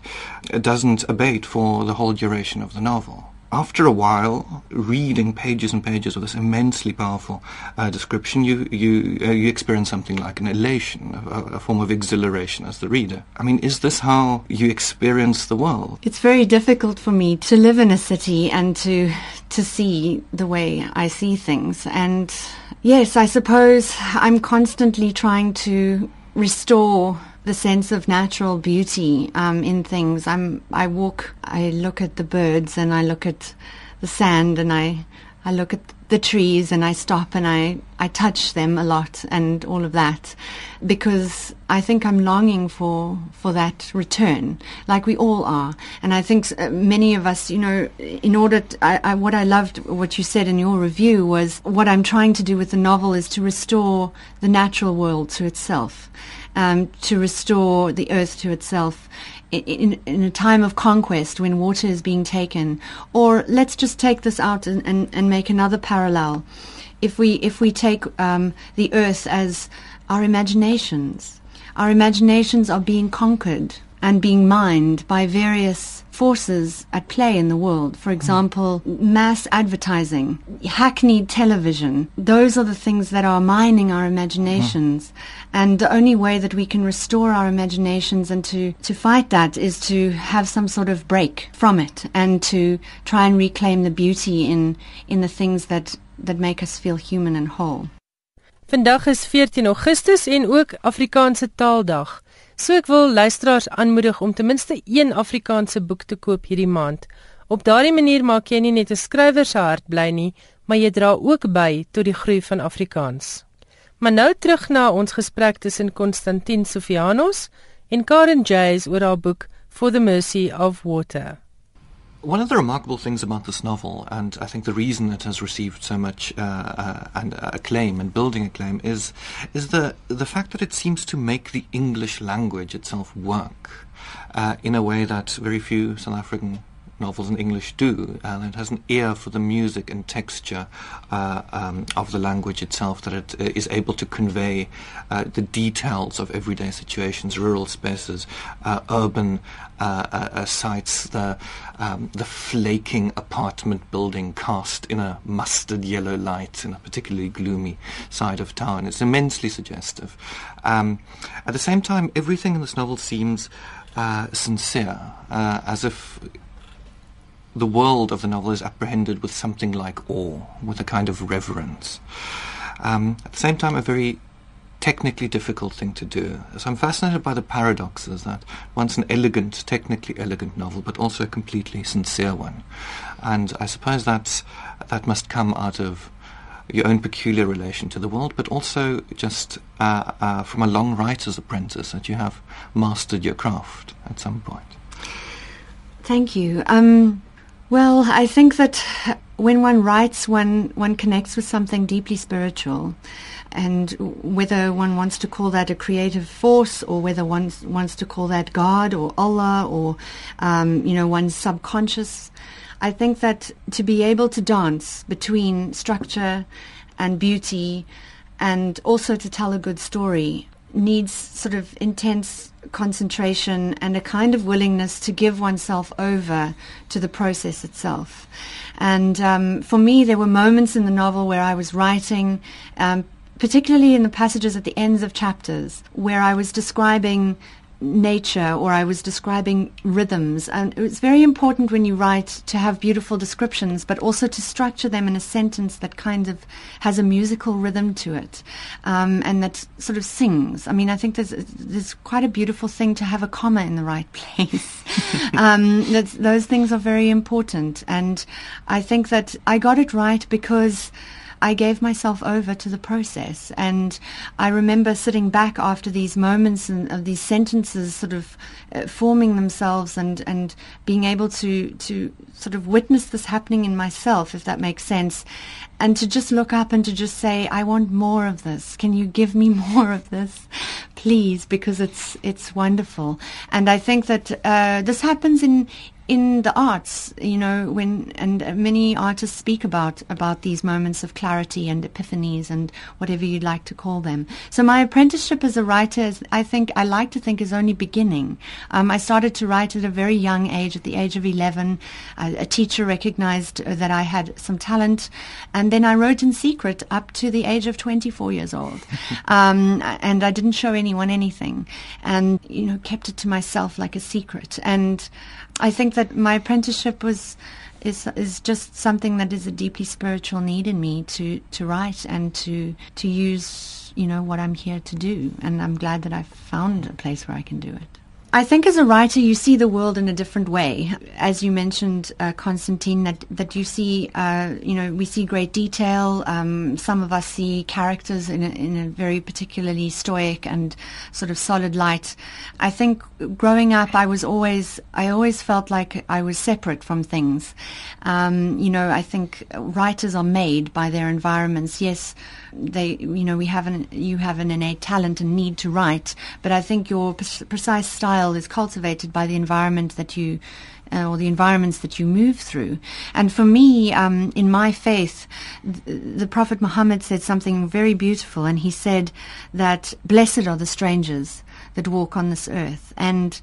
it 0.50 0.62
doesn't 0.62 1.04
abate 1.08 1.44
for 1.46 1.84
the 1.84 1.94
whole 1.94 2.12
duration 2.12 2.62
of 2.62 2.72
the 2.74 2.80
novel. 2.80 3.32
after 3.52 3.86
a 3.86 3.92
while, 3.92 4.64
reading 4.70 5.32
pages 5.32 5.72
and 5.72 5.82
pages 5.82 6.16
of 6.16 6.22
this 6.22 6.34
immensely 6.34 6.92
powerful 6.92 7.42
uh, 7.78 7.90
description, 7.90 8.44
you 8.44 8.66
you 8.70 9.18
uh, 9.26 9.30
you 9.30 9.48
experience 9.48 9.88
something 9.88 10.16
like 10.16 10.40
an 10.40 10.46
elation, 10.46 11.14
a, 11.14 11.54
a, 11.54 11.60
form 11.60 11.80
of 11.80 11.90
exhilaration 11.90 12.66
as 12.66 12.78
the 12.78 12.88
reader. 12.88 13.22
I 13.36 13.42
mean, 13.42 13.58
is 13.60 13.80
this 13.80 14.00
how 14.00 14.44
you 14.48 14.68
experience 14.68 15.46
the 15.46 15.56
world? 15.56 15.98
It's 16.02 16.18
very 16.18 16.44
difficult 16.44 16.98
for 16.98 17.12
me 17.12 17.36
to 17.48 17.56
live 17.56 17.78
in 17.78 17.90
a 17.90 17.98
city 17.98 18.50
and 18.50 18.76
to 18.76 19.12
to 19.50 19.64
see 19.64 20.22
the 20.32 20.46
way 20.46 20.86
I 20.94 21.08
see 21.08 21.36
things. 21.36 21.86
And 21.86 22.34
yes, 22.86 23.16
I 23.16 23.26
suppose 23.26 23.94
I'm 23.98 24.38
constantly 24.38 25.12
trying 25.12 25.54
to 25.54 26.08
restore 26.36 27.18
the 27.44 27.52
sense 27.52 27.90
of 27.90 28.06
natural 28.06 28.58
beauty 28.58 29.30
um, 29.34 29.64
in 29.64 29.82
things. 29.82 30.26
I'm 30.28 30.62
I 30.72 30.86
walk, 30.86 31.34
I 31.42 31.70
look 31.70 32.00
at 32.00 32.14
the 32.14 32.24
birds, 32.24 32.78
and 32.78 32.94
I 32.94 33.02
look 33.02 33.26
at 33.26 33.54
the 34.00 34.06
sand, 34.06 34.58
and 34.60 34.72
I 34.72 35.04
I 35.44 35.52
look 35.52 35.74
at 35.74 35.80
the 36.08 36.18
trees, 36.18 36.72
and 36.72 36.84
I 36.84 36.92
stop 36.92 37.34
and 37.34 37.46
I 37.46 37.78
I 37.98 38.08
touch 38.08 38.52
them 38.52 38.78
a 38.78 38.84
lot, 38.84 39.24
and 39.30 39.64
all 39.64 39.84
of 39.84 39.92
that, 39.92 40.36
because 40.84 41.54
I 41.68 41.80
think 41.80 42.04
I'm 42.04 42.24
longing 42.24 42.68
for 42.68 43.18
for 43.32 43.52
that 43.52 43.90
return, 43.94 44.58
like 44.86 45.06
we 45.06 45.16
all 45.16 45.44
are. 45.44 45.74
And 46.02 46.14
I 46.14 46.22
think 46.22 46.52
uh, 46.58 46.70
many 46.70 47.14
of 47.14 47.26
us, 47.26 47.50
you 47.50 47.58
know, 47.58 47.88
in 47.98 48.36
order, 48.36 48.60
to, 48.60 48.78
I, 48.82 49.00
I, 49.02 49.14
what 49.14 49.34
I 49.34 49.44
loved 49.44 49.78
what 49.86 50.18
you 50.18 50.24
said 50.24 50.46
in 50.48 50.58
your 50.58 50.78
review 50.78 51.26
was 51.26 51.60
what 51.64 51.88
I'm 51.88 52.02
trying 52.02 52.34
to 52.34 52.42
do 52.42 52.56
with 52.56 52.70
the 52.70 52.76
novel 52.76 53.14
is 53.14 53.28
to 53.30 53.42
restore 53.42 54.12
the 54.40 54.48
natural 54.48 54.94
world 54.94 55.30
to 55.30 55.44
itself 55.44 56.10
um, 56.56 56.88
to 57.02 57.20
restore 57.20 57.92
the 57.92 58.10
earth 58.10 58.40
to 58.40 58.50
itself 58.50 59.08
in, 59.52 60.00
in, 60.06 60.22
a 60.22 60.30
time 60.30 60.62
of 60.62 60.76
conquest 60.76 61.40
when 61.40 61.58
water 61.58 61.86
is 61.86 62.02
being 62.02 62.24
taken. 62.24 62.80
Or 63.12 63.44
let's 63.48 63.76
just 63.76 63.98
take 63.98 64.22
this 64.22 64.40
out 64.40 64.66
and, 64.66 64.86
and, 64.86 65.08
and 65.12 65.30
make 65.30 65.50
another 65.50 65.78
parallel. 65.78 66.44
If 67.00 67.18
we, 67.18 67.34
if 67.34 67.60
we 67.60 67.72
take 67.72 68.04
um, 68.20 68.54
the 68.74 68.92
earth 68.92 69.26
as 69.26 69.68
our 70.08 70.24
imaginations, 70.24 71.40
our 71.76 71.90
imaginations 71.90 72.70
are 72.70 72.80
being 72.80 73.10
conquered 73.10 73.76
and 74.02 74.22
being 74.22 74.48
mined 74.48 75.06
by 75.06 75.26
various 75.26 75.95
forces 76.16 76.86
at 76.92 77.08
play 77.08 77.36
in 77.36 77.48
the 77.48 77.62
world. 77.66 77.96
For 77.96 78.10
example, 78.10 78.80
mass 78.86 79.46
advertising, 79.52 80.38
hackneyed 80.64 81.28
television. 81.28 82.08
Those 82.16 82.56
are 82.56 82.64
the 82.64 82.82
things 82.86 83.10
that 83.10 83.26
are 83.26 83.40
mining 83.40 83.92
our 83.92 84.06
imaginations. 84.06 85.12
Uh-huh. 85.12 85.60
And 85.60 85.78
the 85.78 85.92
only 85.92 86.14
way 86.14 86.38
that 86.38 86.54
we 86.54 86.66
can 86.66 86.84
restore 86.84 87.32
our 87.32 87.46
imaginations 87.46 88.30
and 88.30 88.42
to, 88.46 88.72
to 88.88 88.94
fight 88.94 89.28
that 89.30 89.58
is 89.58 89.78
to 89.88 90.12
have 90.12 90.48
some 90.48 90.68
sort 90.68 90.88
of 90.88 91.06
break 91.06 91.50
from 91.52 91.78
it 91.78 92.06
and 92.14 92.42
to 92.44 92.78
try 93.04 93.26
and 93.26 93.36
reclaim 93.36 93.82
the 93.82 93.90
beauty 93.90 94.50
in, 94.50 94.76
in 95.08 95.20
the 95.20 95.34
things 95.38 95.66
that, 95.66 95.96
that 96.18 96.38
make 96.38 96.62
us 96.62 96.78
feel 96.78 96.96
human 96.96 97.36
and 97.36 97.48
whole. 97.48 97.88
Vandag 98.68 99.06
is 99.06 99.24
14 99.24 99.66
Augustus 99.66 100.26
en 100.26 100.46
ook 100.46 100.74
Afrikaanse 100.80 101.48
Taaldag. 101.54 102.22
So 102.56 102.72
ek 102.72 102.86
wil 102.88 103.10
luisteraars 103.12 103.68
aanmoedig 103.68 104.20
om 104.24 104.32
ten 104.32 104.46
minste 104.48 104.80
een 104.84 105.12
Afrikaanse 105.12 105.80
boek 105.84 106.06
te 106.08 106.16
koop 106.16 106.46
hierdie 106.48 106.68
maand. 106.68 107.04
Op 107.52 107.64
daardie 107.68 107.92
manier 107.92 108.24
maak 108.24 108.48
jy 108.48 108.62
nie 108.64 108.72
net 108.72 108.90
'n 108.90 108.96
skrywer 108.96 109.44
se 109.44 109.58
hart 109.58 109.84
bly 109.88 110.08
nie, 110.10 110.32
maar 110.64 110.78
jy 110.78 110.90
dra 110.90 111.12
ook 111.12 111.52
by 111.52 111.84
tot 111.92 112.04
die 112.04 112.14
groei 112.14 112.40
van 112.42 112.60
Afrikaans. 112.60 113.44
Maar 113.98 114.12
nou 114.12 114.34
terug 114.34 114.68
na 114.68 114.90
ons 114.90 115.12
gesprek 115.12 115.58
tussen 115.58 115.92
Konstantin 115.92 116.64
Sofianos 116.64 117.50
en 117.90 118.04
Karen 118.04 118.42
Jays 118.42 118.86
oor 118.86 119.00
haar 119.00 119.18
boek 119.18 119.48
For 119.68 119.90
the 119.90 120.00
Mercy 120.00 120.50
of 120.50 120.82
Water. 120.82 121.45
One 122.22 122.40
of 122.40 122.48
the 122.48 122.56
remarkable 122.56 122.98
things 122.98 123.22
about 123.22 123.44
this 123.44 123.62
novel, 123.62 124.08
and 124.10 124.36
I 124.40 124.46
think 124.46 124.64
the 124.64 124.72
reason 124.72 125.12
it 125.12 125.22
has 125.22 125.40
received 125.40 125.84
so 125.84 125.96
much 125.96 126.32
uh, 126.36 126.40
uh, 126.42 127.08
and 127.14 127.34
uh, 127.34 127.50
acclaim 127.52 128.00
and 128.00 128.12
building 128.12 128.44
acclaim, 128.44 128.80
is 128.82 129.12
is 129.54 129.68
the 129.68 129.94
the 130.08 130.26
fact 130.26 130.50
that 130.52 130.62
it 130.62 130.72
seems 130.72 131.04
to 131.06 131.16
make 131.16 131.52
the 131.52 131.64
English 131.72 132.20
language 132.20 132.74
itself 132.74 133.16
work 133.16 133.86
uh, 134.34 134.56
in 134.64 134.74
a 134.74 134.82
way 134.82 135.04
that 135.04 135.30
very 135.40 135.60
few 135.60 135.96
South 135.96 136.14
African 136.14 136.64
novels 136.98 137.28
in 137.28 137.36
English 137.36 137.74
do, 137.76 138.18
and 138.24 138.44
it 138.44 138.54
has 138.54 138.70
an 138.70 138.82
ear 138.88 139.14
for 139.14 139.30
the 139.30 139.38
music 139.38 139.90
and 139.90 140.08
texture 140.08 140.66
uh, 141.10 141.42
um, 141.52 141.86
of 141.94 142.10
the 142.10 142.18
language 142.18 142.62
itself, 142.62 143.02
that 143.02 143.12
it 143.12 143.40
uh, 143.40 143.52
is 143.54 143.68
able 143.70 143.92
to 143.94 144.06
convey 144.06 144.68
uh, 145.10 145.24
the 145.24 145.42
details 145.42 146.18
of 146.18 146.30
everyday 146.30 146.70
situations, 146.70 147.38
rural 147.38 147.66
spaces, 147.66 148.26
uh, 148.64 148.80
urban 148.90 149.40
uh, 149.78 150.44
sites, 150.46 151.08
the 151.08 151.36
um, 151.78 152.10
the 152.14 152.24
flaking 152.24 153.12
apartment 153.16 153.90
building 153.90 154.32
cast 154.32 154.86
in 154.86 154.98
a 154.98 155.18
mustard 155.24 155.84
yellow 155.84 156.16
light 156.16 156.64
in 156.64 156.72
a 156.72 156.78
particularly 156.78 157.28
gloomy 157.28 157.78
side 158.10 158.40
of 158.40 158.54
town. 158.54 158.86
It's 158.86 159.00
immensely 159.00 159.48
suggestive. 159.48 160.16
Um, 160.64 160.98
at 161.44 161.52
the 161.52 161.58
same 161.58 161.82
time, 161.82 162.10
everything 162.16 162.54
in 162.54 162.60
this 162.60 162.76
novel 162.76 162.96
seems 162.96 163.50
sincere, 164.32 165.00
as 165.30 165.84
if 165.84 166.20
the 167.54 167.66
world 167.66 168.12
of 168.12 168.20
the 168.20 168.28
novel 168.28 168.50
is 168.50 168.60
apprehended 168.60 169.22
with 169.22 169.30
something 169.30 169.72
like 169.72 170.10
awe, 170.10 170.42
with 170.62 170.78
a 170.80 170.84
kind 170.84 171.08
of 171.08 171.30
reverence. 171.30 172.00
Um, 172.80 173.16
at 173.24 173.32
the 173.32 173.38
same 173.38 173.56
time, 173.56 173.74
a 173.74 173.80
very 173.80 174.18
technically 174.86 175.26
difficult 175.26 175.72
thing 175.72 175.92
to 175.92 176.04
do. 176.04 176.40
So 176.58 176.70
I'm 176.70 176.76
fascinated 176.76 177.20
by 177.20 177.34
the 177.34 177.42
paradoxes 177.42 178.22
that 178.22 178.44
once 178.76 178.96
an 178.96 179.04
elegant, 179.10 179.66
technically 179.66 180.16
elegant 180.16 180.56
novel, 180.56 180.80
but 180.80 180.96
also 180.96 181.24
a 181.24 181.26
completely 181.26 181.82
sincere 181.82 182.36
one. 182.36 182.62
And 183.20 183.52
I 183.58 183.66
suppose 183.66 184.04
that's, 184.04 184.44
that 184.86 185.04
must 185.04 185.28
come 185.28 185.54
out 185.54 185.80
of 185.80 186.08
your 186.72 186.86
own 186.86 187.00
peculiar 187.00 187.46
relation 187.46 187.88
to 187.88 187.98
the 187.98 188.06
world, 188.06 188.34
but 188.36 188.46
also 188.46 189.00
just 189.16 189.58
uh, 189.80 190.12
uh, 190.20 190.44
from 190.44 190.62
a 190.62 190.68
long 190.68 190.94
writer's 190.94 191.36
apprentice 191.36 191.90
that 191.90 192.08
you 192.08 192.14
have 192.14 192.40
mastered 192.72 193.24
your 193.24 193.34
craft 193.34 193.92
at 194.08 194.20
some 194.20 194.40
point. 194.42 194.70
Thank 196.04 196.36
you. 196.36 196.62
Um, 196.66 197.22
well, 197.70 198.04
I 198.06 198.28
think 198.28 198.54
that 198.54 198.76
when 199.36 199.62
one 199.62 199.82
writes, 199.82 200.28
one 200.28 200.70
one 200.76 200.94
connects 200.94 201.34
with 201.34 201.44
something 201.44 201.86
deeply 201.86 202.16
spiritual, 202.16 202.94
and 203.56 203.90
whether 204.22 204.72
one 204.72 204.96
wants 204.96 205.18
to 205.18 205.26
call 205.26 205.50
that 205.50 205.70
a 205.70 205.74
creative 205.74 206.28
force, 206.28 206.82
or 206.84 207.00
whether 207.00 207.24
one 207.24 207.50
wants 207.64 207.96
to 207.96 208.06
call 208.06 208.28
that 208.28 208.52
God 208.52 208.94
or 208.94 209.12
Allah, 209.16 209.66
or 209.68 209.96
um, 210.38 210.86
you 210.86 210.94
know 210.94 211.08
one's 211.08 211.34
subconscious, 211.34 212.30
I 212.80 212.92
think 212.92 213.20
that 213.20 213.50
to 213.72 213.82
be 213.82 214.02
able 214.02 214.28
to 214.28 214.40
dance 214.40 215.02
between 215.04 215.72
structure 215.72 216.44
and 216.98 217.18
beauty, 217.18 217.86
and 218.38 218.78
also 218.84 219.16
to 219.16 219.30
tell 219.30 219.52
a 219.52 219.58
good 219.58 219.78
story, 219.78 220.48
needs 220.74 221.12
sort 221.12 221.54
of 221.54 221.76
intense 221.80 222.52
concentration 222.72 223.74
and 223.74 223.96
a 223.96 224.00
kind 224.00 224.34
of 224.34 224.46
willingness 224.46 225.00
to 225.00 225.12
give 225.12 225.40
oneself 225.40 225.92
over 225.98 226.54
to 226.88 227.00
the 227.00 227.08
process 227.08 227.64
itself. 227.64 228.26
And 228.78 229.20
um, 229.20 229.62
for 229.62 229.78
me, 229.78 230.04
there 230.04 230.18
were 230.18 230.26
moments 230.26 230.76
in 230.76 230.84
the 230.84 230.90
novel 230.90 231.26
where 231.26 231.42
I 231.42 231.54
was 231.54 231.72
writing, 231.72 232.40
um, 232.76 233.04
particularly 233.38 233.94
in 233.94 234.02
the 234.02 234.08
passages 234.08 234.56
at 234.56 234.64
the 234.64 234.76
ends 234.76 235.02
of 235.02 235.12
chapters, 235.12 235.82
where 235.92 236.20
I 236.20 236.34
was 236.34 236.52
describing 236.52 237.36
nature 237.80 238.52
or 238.52 238.72
I 238.72 238.84
was 238.84 239.02
describing 239.02 239.72
rhythms. 239.84 240.48
And 240.48 240.76
it's 240.78 241.00
very 241.00 241.22
important 241.22 241.70
when 241.70 241.84
you 241.84 241.94
write 241.94 242.42
to 242.46 242.56
have 242.56 242.80
beautiful 242.80 243.18
descriptions, 243.18 243.84
but 243.84 243.98
also 243.98 244.26
to 244.26 244.42
structure 244.42 244.88
them 244.88 245.06
in 245.06 245.14
a 245.14 245.20
sentence 245.20 245.76
that 245.76 245.96
kind 245.96 246.28
of 246.28 246.46
has 246.80 246.98
a 246.98 247.02
musical 247.02 247.54
rhythm 247.54 247.94
to 247.96 248.14
it 248.14 248.42
um, 248.84 249.22
and 249.24 249.42
that 249.42 249.66
sort 249.78 249.98
of 249.98 250.04
sings. 250.04 250.66
I 250.66 250.72
mean, 250.72 250.88
I 250.88 250.96
think 250.96 251.16
there's, 251.16 251.30
there's 251.30 251.94
quite 251.94 252.24
a 252.24 252.28
beautiful 252.28 252.68
thing 252.68 252.94
to 252.96 253.04
have 253.04 253.22
a 253.22 253.28
comma 253.28 253.62
in 253.62 253.76
the 253.76 253.84
right 253.84 254.10
place. 254.12 254.82
um, 255.34 255.84
those 256.18 256.46
things 256.46 256.72
are 256.72 256.78
very 256.78 257.10
important. 257.10 257.84
And 257.86 258.24
I 258.68 258.80
think 258.80 259.10
that 259.10 259.36
I 259.46 259.58
got 259.58 259.78
it 259.78 259.92
right 259.92 260.26
because 260.30 260.90
I 261.42 261.54
gave 261.54 261.82
myself 261.82 262.22
over 262.22 262.54
to 262.54 262.68
the 262.68 262.78
process. 262.78 263.52
And 263.56 263.98
I 264.38 264.48
remember 264.48 264.94
sitting 264.94 265.30
back 265.30 265.58
after 265.58 265.90
these 265.90 266.16
moments 266.16 266.68
and 266.68 266.90
of 266.90 267.04
these 267.04 267.20
sentences 267.20 267.94
sort 267.94 268.12
of 268.12 268.36
uh, 268.72 268.86
forming 268.86 269.36
themselves 269.36 269.96
and, 269.96 270.22
and 270.26 270.54
being 270.84 271.04
able 271.04 271.28
to, 271.28 271.70
to 271.70 272.12
sort 272.32 272.54
of 272.54 272.66
witness 272.66 273.06
this 273.06 273.26
happening 273.26 273.64
in 273.64 273.76
myself, 273.76 274.34
if 274.34 274.44
that 274.44 274.60
makes 274.60 274.82
sense. 274.82 275.24
And 275.78 275.96
to 275.98 276.06
just 276.06 276.32
look 276.32 276.52
up 276.52 276.72
and 276.72 276.84
to 276.84 276.92
just 276.92 277.18
say, 277.18 277.48
I 277.48 277.62
want 277.62 277.90
more 277.90 278.26
of 278.26 278.42
this. 278.42 278.76
Can 278.76 278.92
you 278.92 279.06
give 279.06 279.34
me 279.34 279.48
more 279.74 279.92
of 279.92 280.08
this? 280.10 280.48
Please, 280.94 281.44
because 281.44 281.80
it's, 281.80 282.16
it's 282.22 282.54
wonderful. 282.54 283.20
And 283.50 283.68
I 283.68 283.78
think 283.78 284.06
that, 284.06 284.40
uh, 284.44 284.82
this 284.82 285.02
happens 285.02 285.42
in, 285.42 285.68
in 286.08 286.42
the 286.42 286.54
arts, 286.58 287.12
you 287.20 287.36
know, 287.36 287.70
when 287.72 288.12
and 288.12 288.56
many 288.56 288.96
artists 288.96 289.36
speak 289.36 289.64
about 289.64 290.02
about 290.08 290.42
these 290.42 290.62
moments 290.62 291.02
of 291.02 291.14
clarity 291.14 291.68
and 291.68 291.82
epiphanies 291.82 292.48
and 292.48 292.70
whatever 292.98 293.24
you'd 293.24 293.42
like 293.42 293.64
to 293.64 293.74
call 293.74 294.00
them. 294.00 294.26
So 294.50 294.62
my 294.62 294.80
apprenticeship 294.82 295.42
as 295.42 295.56
a 295.56 295.64
writer, 295.64 296.02
is, 296.02 296.22
I 296.30 296.44
think 296.44 296.70
I 296.76 296.84
like 296.84 297.10
to 297.12 297.20
think, 297.20 297.40
is 297.40 297.52
only 297.52 297.72
beginning. 297.72 298.38
Um, 298.70 298.90
I 298.90 298.98
started 298.98 299.34
to 299.36 299.48
write 299.48 299.74
at 299.74 299.84
a 299.84 299.88
very 299.88 300.14
young 300.14 300.48
age, 300.48 300.76
at 300.76 300.84
the 300.84 300.94
age 300.94 301.16
of 301.16 301.26
eleven. 301.26 301.80
Uh, 302.16 302.34
a 302.38 302.46
teacher 302.46 302.84
recognized 302.84 303.64
that 303.64 303.90
I 303.90 304.02
had 304.02 304.38
some 304.38 304.58
talent, 304.58 305.10
and 305.52 305.72
then 305.72 305.84
I 305.84 305.96
wrote 305.96 306.22
in 306.22 306.32
secret 306.32 306.84
up 306.88 307.10
to 307.12 307.32
the 307.32 307.44
age 307.44 307.66
of 307.66 307.76
twenty-four 307.76 308.30
years 308.30 308.54
old, 308.54 308.86
um, 309.24 309.82
and 309.82 310.22
I 310.22 310.30
didn't 310.30 310.52
show 310.52 310.72
anyone 310.72 311.10
anything, 311.10 311.66
and 312.04 312.38
you 312.48 312.66
know, 312.66 312.78
kept 312.84 313.08
it 313.08 313.16
to 313.18 313.28
myself 313.28 313.76
like 313.76 313.96
a 313.96 314.00
secret 314.00 314.60
and. 314.62 315.08
I 315.58 315.70
think 315.70 315.94
that 315.94 316.14
my 316.16 316.34
apprenticeship 316.34 317.02
was 317.02 317.36
is 317.80 318.06
is 318.16 318.40
just 318.40 318.74
something 318.74 319.16
that 319.18 319.32
is 319.32 319.46
a 319.46 319.50
deeply 319.50 319.84
spiritual 319.84 320.40
need 320.40 320.66
in 320.66 320.80
me 320.80 321.02
to 321.04 321.40
to 321.52 321.66
write 321.66 322.04
and 322.06 322.34
to 322.34 322.74
to 322.96 323.08
use 323.08 323.92
you 323.94 324.06
know 324.06 324.22
what 324.22 324.38
I'm 324.38 324.54
here 324.54 324.80
to 324.80 324.96
do 324.96 325.32
and 325.42 325.62
I'm 325.62 325.76
glad 325.76 326.02
that 326.02 326.12
I've 326.12 326.26
found 326.26 326.86
a 326.86 326.92
place 326.92 327.26
where 327.26 327.36
I 327.36 327.42
can 327.42 327.60
do 327.60 327.70
it. 327.70 327.98
I 328.36 328.44
think 328.44 328.66
as 328.66 328.76
a 328.76 328.84
writer, 328.84 329.18
you 329.18 329.34
see 329.34 329.56
the 329.56 329.66
world 329.66 329.96
in 329.96 330.10
a 330.10 330.12
different 330.12 330.50
way. 330.50 330.92
As 331.16 331.42
you 331.42 331.50
mentioned, 331.50 332.12
uh, 332.20 332.34
Constantine, 332.34 333.04
that, 333.04 333.24
that 333.30 333.56
you 333.56 333.64
see, 333.64 334.10
uh, 334.14 334.56
you 334.60 334.74
know, 334.74 334.92
we 334.92 335.06
see 335.06 335.24
great 335.24 335.54
detail. 335.54 336.22
Um, 336.26 336.76
some 336.76 337.02
of 337.02 337.14
us 337.14 337.24
see 337.24 337.64
characters 337.64 338.28
in 338.28 338.42
a, 338.42 338.50
in 338.50 338.76
a 338.76 338.88
very 338.90 339.22
particularly 339.22 339.88
stoic 339.88 340.46
and 340.46 340.76
sort 341.12 341.30
of 341.30 341.38
solid 341.38 341.74
light. 341.74 342.14
I 342.60 342.68
think 342.68 343.02
growing 343.38 343.72
up, 343.72 343.94
I 343.94 344.04
was 344.04 344.22
always, 344.22 344.80
I 344.92 345.08
always 345.08 345.40
felt 345.40 345.70
like 345.70 346.04
I 346.10 346.20
was 346.20 346.36
separate 346.36 346.84
from 346.84 347.04
things. 347.04 347.54
Um, 348.02 348.58
you 348.58 348.68
know, 348.68 348.90
I 348.90 349.00
think 349.00 349.46
writers 349.56 350.14
are 350.14 350.22
made 350.22 350.74
by 350.74 350.90
their 350.90 351.08
environments. 351.08 351.80
Yes, 351.80 352.14
they, 352.58 352.96
you 352.96 353.24
know, 353.24 353.36
we 353.36 353.46
have 353.46 353.66
an, 353.66 353.86
you 353.90 354.16
have 354.18 354.38
an 354.38 354.50
innate 354.50 354.80
talent 354.80 355.20
and 355.20 355.36
need 355.36 355.58
to 355.58 355.70
write, 355.70 356.14
but 356.42 356.52
I 356.52 356.62
think 356.62 356.90
your 356.90 357.14
precise 357.14 357.86
style 357.86 358.34
is 358.34 358.48
cultivated 358.48 359.12
by 359.12 359.26
the 359.26 359.36
environment 359.36 359.96
that 359.96 360.16
you, 360.16 360.38
uh, 360.92 361.08
or 361.08 361.16
the 361.16 361.26
environments 361.26 361.78
that 361.78 361.98
you 361.98 362.06
move 362.06 362.38
through. 362.38 362.78
And 363.14 363.32
for 363.32 363.44
me, 363.44 363.92
um, 363.92 364.32
in 364.34 364.50
my 364.50 364.72
faith, 364.72 365.26
th- 365.62 365.82
the 366.16 366.26
Prophet 366.26 366.60
Muhammad 366.60 367.02
said 367.02 367.22
something 367.22 367.68
very 367.68 367.94
beautiful, 367.94 368.44
and 368.44 368.58
he 368.58 368.70
said 368.70 369.12
that 369.52 369.94
blessed 370.04 370.46
are 370.46 370.56
the 370.56 370.66
strangers 370.66 371.42
that 371.74 371.88
walk 371.88 372.16
on 372.16 372.30
this 372.30 372.48
earth, 372.48 372.94
and 372.96 373.40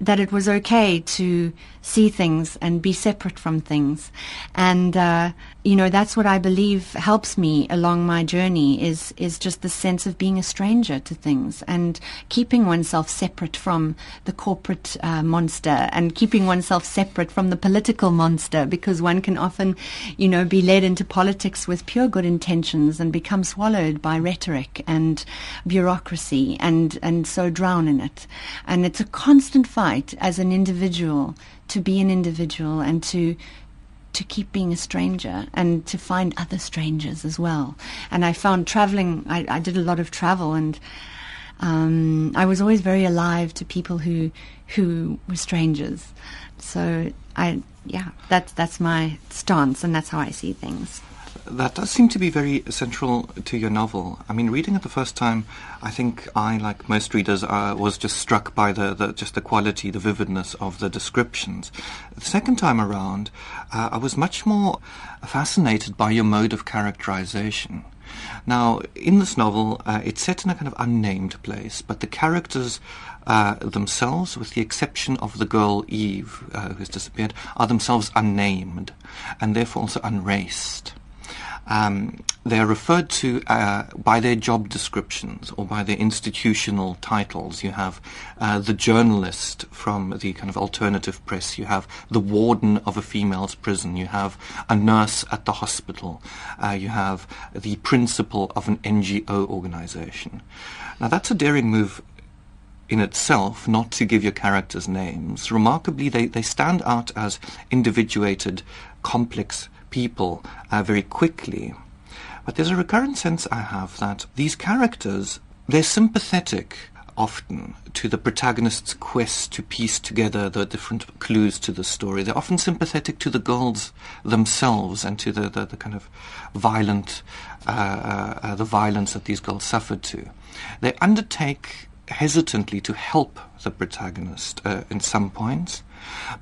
that 0.00 0.18
it 0.18 0.32
was 0.32 0.48
okay 0.48 1.00
to 1.00 1.52
see 1.80 2.08
things 2.08 2.58
and 2.60 2.82
be 2.82 2.92
separate 2.92 3.38
from 3.38 3.60
things. 3.60 4.10
And, 4.54 4.96
uh, 4.96 5.32
you 5.62 5.76
know, 5.76 5.88
that's 5.88 6.16
what 6.16 6.26
I 6.26 6.38
believe 6.38 6.92
helps 6.94 7.38
me 7.38 7.66
along 7.70 8.06
my 8.06 8.24
journey 8.24 8.82
is, 8.82 9.14
is 9.16 9.38
just 9.38 9.62
the 9.62 9.68
sense 9.68 10.06
of 10.06 10.18
being 10.18 10.38
a 10.38 10.42
stranger 10.42 10.98
to 10.98 11.14
things 11.14 11.62
and 11.62 12.00
keeping 12.28 12.66
oneself 12.66 13.08
separate 13.08 13.56
from 13.56 13.94
the 14.24 14.32
corporate 14.32 14.96
uh, 15.02 15.22
monster 15.22 15.88
and 15.92 16.14
keeping 16.14 16.46
oneself 16.46 16.84
separate 16.84 17.30
from 17.30 17.50
the 17.50 17.56
political 17.56 18.10
monster 18.10 18.66
because 18.66 19.00
one 19.00 19.20
can 19.20 19.38
often, 19.38 19.76
you 20.16 20.26
know, 20.26 20.44
be 20.44 20.62
led 20.62 20.82
into 20.82 21.04
politics 21.04 21.68
with 21.68 21.86
pure 21.86 22.08
good 22.08 22.24
intentions 22.24 22.98
and 22.98 23.12
become 23.12 23.44
swallowed 23.44 24.02
by 24.02 24.18
rhetoric 24.18 24.82
and 24.86 25.24
bureaucracy 25.66 26.56
and, 26.60 26.98
and 27.02 27.26
so 27.26 27.48
drown 27.48 27.86
in 27.86 28.00
it. 28.00 28.26
And 28.66 28.84
it's 28.84 29.00
a 29.00 29.04
constant 29.04 29.66
fight 29.66 29.83
as 30.18 30.38
an 30.38 30.52
individual 30.52 31.34
to 31.68 31.80
be 31.80 32.00
an 32.00 32.10
individual 32.10 32.80
and 32.80 33.02
to 33.02 33.36
to 34.14 34.24
keep 34.24 34.52
being 34.52 34.72
a 34.72 34.76
stranger 34.76 35.46
and 35.54 35.84
to 35.86 35.98
find 35.98 36.32
other 36.36 36.58
strangers 36.58 37.24
as 37.24 37.36
well. 37.36 37.76
And 38.12 38.24
I 38.24 38.32
found 38.32 38.66
traveling. 38.66 39.24
I, 39.28 39.44
I 39.48 39.58
did 39.58 39.76
a 39.76 39.80
lot 39.80 39.98
of 39.98 40.10
travel, 40.10 40.54
and 40.54 40.78
um, 41.60 42.32
I 42.36 42.46
was 42.46 42.60
always 42.60 42.80
very 42.80 43.04
alive 43.04 43.52
to 43.54 43.64
people 43.64 43.98
who 43.98 44.30
who 44.68 45.18
were 45.28 45.36
strangers. 45.36 46.12
So 46.58 47.12
I, 47.36 47.60
yeah, 47.84 48.10
that's 48.28 48.52
that's 48.52 48.78
my 48.78 49.18
stance, 49.30 49.84
and 49.84 49.94
that's 49.94 50.08
how 50.08 50.20
I 50.20 50.30
see 50.30 50.52
things 50.52 51.02
that 51.46 51.74
does 51.74 51.90
seem 51.90 52.08
to 52.08 52.18
be 52.18 52.30
very 52.30 52.64
central 52.70 53.24
to 53.44 53.56
your 53.56 53.70
novel. 53.70 54.18
I 54.28 54.32
mean, 54.32 54.50
reading 54.50 54.74
it 54.74 54.82
the 54.82 54.88
first 54.88 55.16
time, 55.16 55.46
I 55.82 55.90
think 55.90 56.26
I, 56.34 56.56
like 56.56 56.88
most 56.88 57.12
readers, 57.14 57.44
uh, 57.44 57.74
was 57.76 57.98
just 57.98 58.16
struck 58.16 58.54
by 58.54 58.72
the, 58.72 58.94
the, 58.94 59.12
just 59.12 59.34
the 59.34 59.40
quality, 59.40 59.90
the 59.90 59.98
vividness 59.98 60.54
of 60.54 60.78
the 60.78 60.88
descriptions. 60.88 61.70
The 62.14 62.22
second 62.22 62.56
time 62.56 62.80
around, 62.80 63.30
uh, 63.72 63.90
I 63.92 63.98
was 63.98 64.16
much 64.16 64.46
more 64.46 64.78
fascinated 65.26 65.96
by 65.96 66.10
your 66.10 66.24
mode 66.24 66.52
of 66.52 66.64
characterization. 66.64 67.84
Now, 68.46 68.80
in 68.94 69.18
this 69.18 69.36
novel, 69.36 69.80
uh, 69.84 70.00
it's 70.04 70.22
set 70.22 70.44
in 70.44 70.50
a 70.50 70.54
kind 70.54 70.66
of 70.66 70.74
unnamed 70.78 71.42
place, 71.42 71.82
but 71.82 72.00
the 72.00 72.06
characters 72.06 72.80
uh, 73.26 73.54
themselves, 73.54 74.36
with 74.36 74.50
the 74.50 74.60
exception 74.60 75.16
of 75.18 75.38
the 75.38 75.46
girl 75.46 75.84
Eve, 75.88 76.44
uh, 76.52 76.70
who's 76.74 76.88
disappeared, 76.88 77.34
are 77.56 77.66
themselves 77.66 78.10
unnamed 78.14 78.92
and 79.40 79.56
therefore 79.56 79.82
also 79.82 80.00
unraced 80.02 80.92
um, 81.66 82.22
they're 82.44 82.66
referred 82.66 83.08
to 83.08 83.42
uh, 83.46 83.84
by 83.96 84.20
their 84.20 84.36
job 84.36 84.68
descriptions 84.68 85.50
or 85.56 85.64
by 85.64 85.82
their 85.82 85.96
institutional 85.96 86.96
titles. 87.00 87.62
You 87.64 87.70
have 87.70 88.00
uh, 88.38 88.58
the 88.58 88.74
journalist 88.74 89.64
from 89.70 90.18
the 90.18 90.34
kind 90.34 90.50
of 90.50 90.56
alternative 90.56 91.24
press. 91.24 91.58
You 91.58 91.64
have 91.64 91.88
the 92.10 92.20
warden 92.20 92.78
of 92.78 92.96
a 92.96 93.02
female's 93.02 93.54
prison. 93.54 93.96
You 93.96 94.06
have 94.06 94.36
a 94.68 94.76
nurse 94.76 95.24
at 95.32 95.46
the 95.46 95.52
hospital. 95.52 96.22
Uh, 96.62 96.70
you 96.70 96.88
have 96.88 97.26
the 97.54 97.76
principal 97.76 98.52
of 98.54 98.68
an 98.68 98.76
NGO 98.78 99.48
organization. 99.48 100.42
Now 101.00 101.08
that's 101.08 101.30
a 101.30 101.34
daring 101.34 101.70
move 101.70 102.02
in 102.88 103.00
itself 103.00 103.66
not 103.66 103.90
to 103.90 104.04
give 104.04 104.22
your 104.22 104.32
characters 104.32 104.86
names. 104.86 105.50
Remarkably, 105.50 106.10
they, 106.10 106.26
they 106.26 106.42
stand 106.42 106.82
out 106.84 107.10
as 107.16 107.40
individuated, 107.70 108.62
complex 109.02 109.68
people 109.94 110.42
uh, 110.72 110.82
very 110.82 111.02
quickly. 111.02 111.72
But 112.44 112.56
there's 112.56 112.72
a 112.72 112.76
recurrent 112.76 113.16
sense 113.16 113.46
I 113.52 113.60
have 113.60 113.96
that 114.00 114.26
these 114.34 114.56
characters, 114.56 115.38
they're 115.68 115.84
sympathetic 115.84 116.76
often 117.16 117.74
to 117.92 118.08
the 118.08 118.18
protagonist's 118.18 118.92
quest 118.92 119.52
to 119.52 119.62
piece 119.62 120.00
together 120.00 120.50
the 120.50 120.66
different 120.66 121.20
clues 121.20 121.60
to 121.60 121.70
the 121.70 121.84
story. 121.84 122.24
They're 122.24 122.36
often 122.36 122.58
sympathetic 122.58 123.20
to 123.20 123.30
the 123.30 123.38
girls 123.38 123.92
themselves 124.24 125.04
and 125.04 125.16
to 125.20 125.30
the, 125.30 125.48
the, 125.48 125.64
the 125.64 125.76
kind 125.76 125.94
of 125.94 126.08
violent, 126.56 127.22
uh, 127.68 127.70
uh, 127.70 128.38
uh 128.42 128.54
the 128.56 128.64
violence 128.64 129.12
that 129.12 129.26
these 129.26 129.38
girls 129.38 129.62
suffered 129.62 130.02
to. 130.14 130.28
They 130.80 130.94
undertake 130.94 131.86
hesitantly 132.08 132.80
to 132.80 132.94
help 132.94 133.38
the 133.62 133.70
protagonist 133.70 134.60
uh, 134.64 134.82
in 134.90 134.98
some 134.98 135.30
points, 135.30 135.84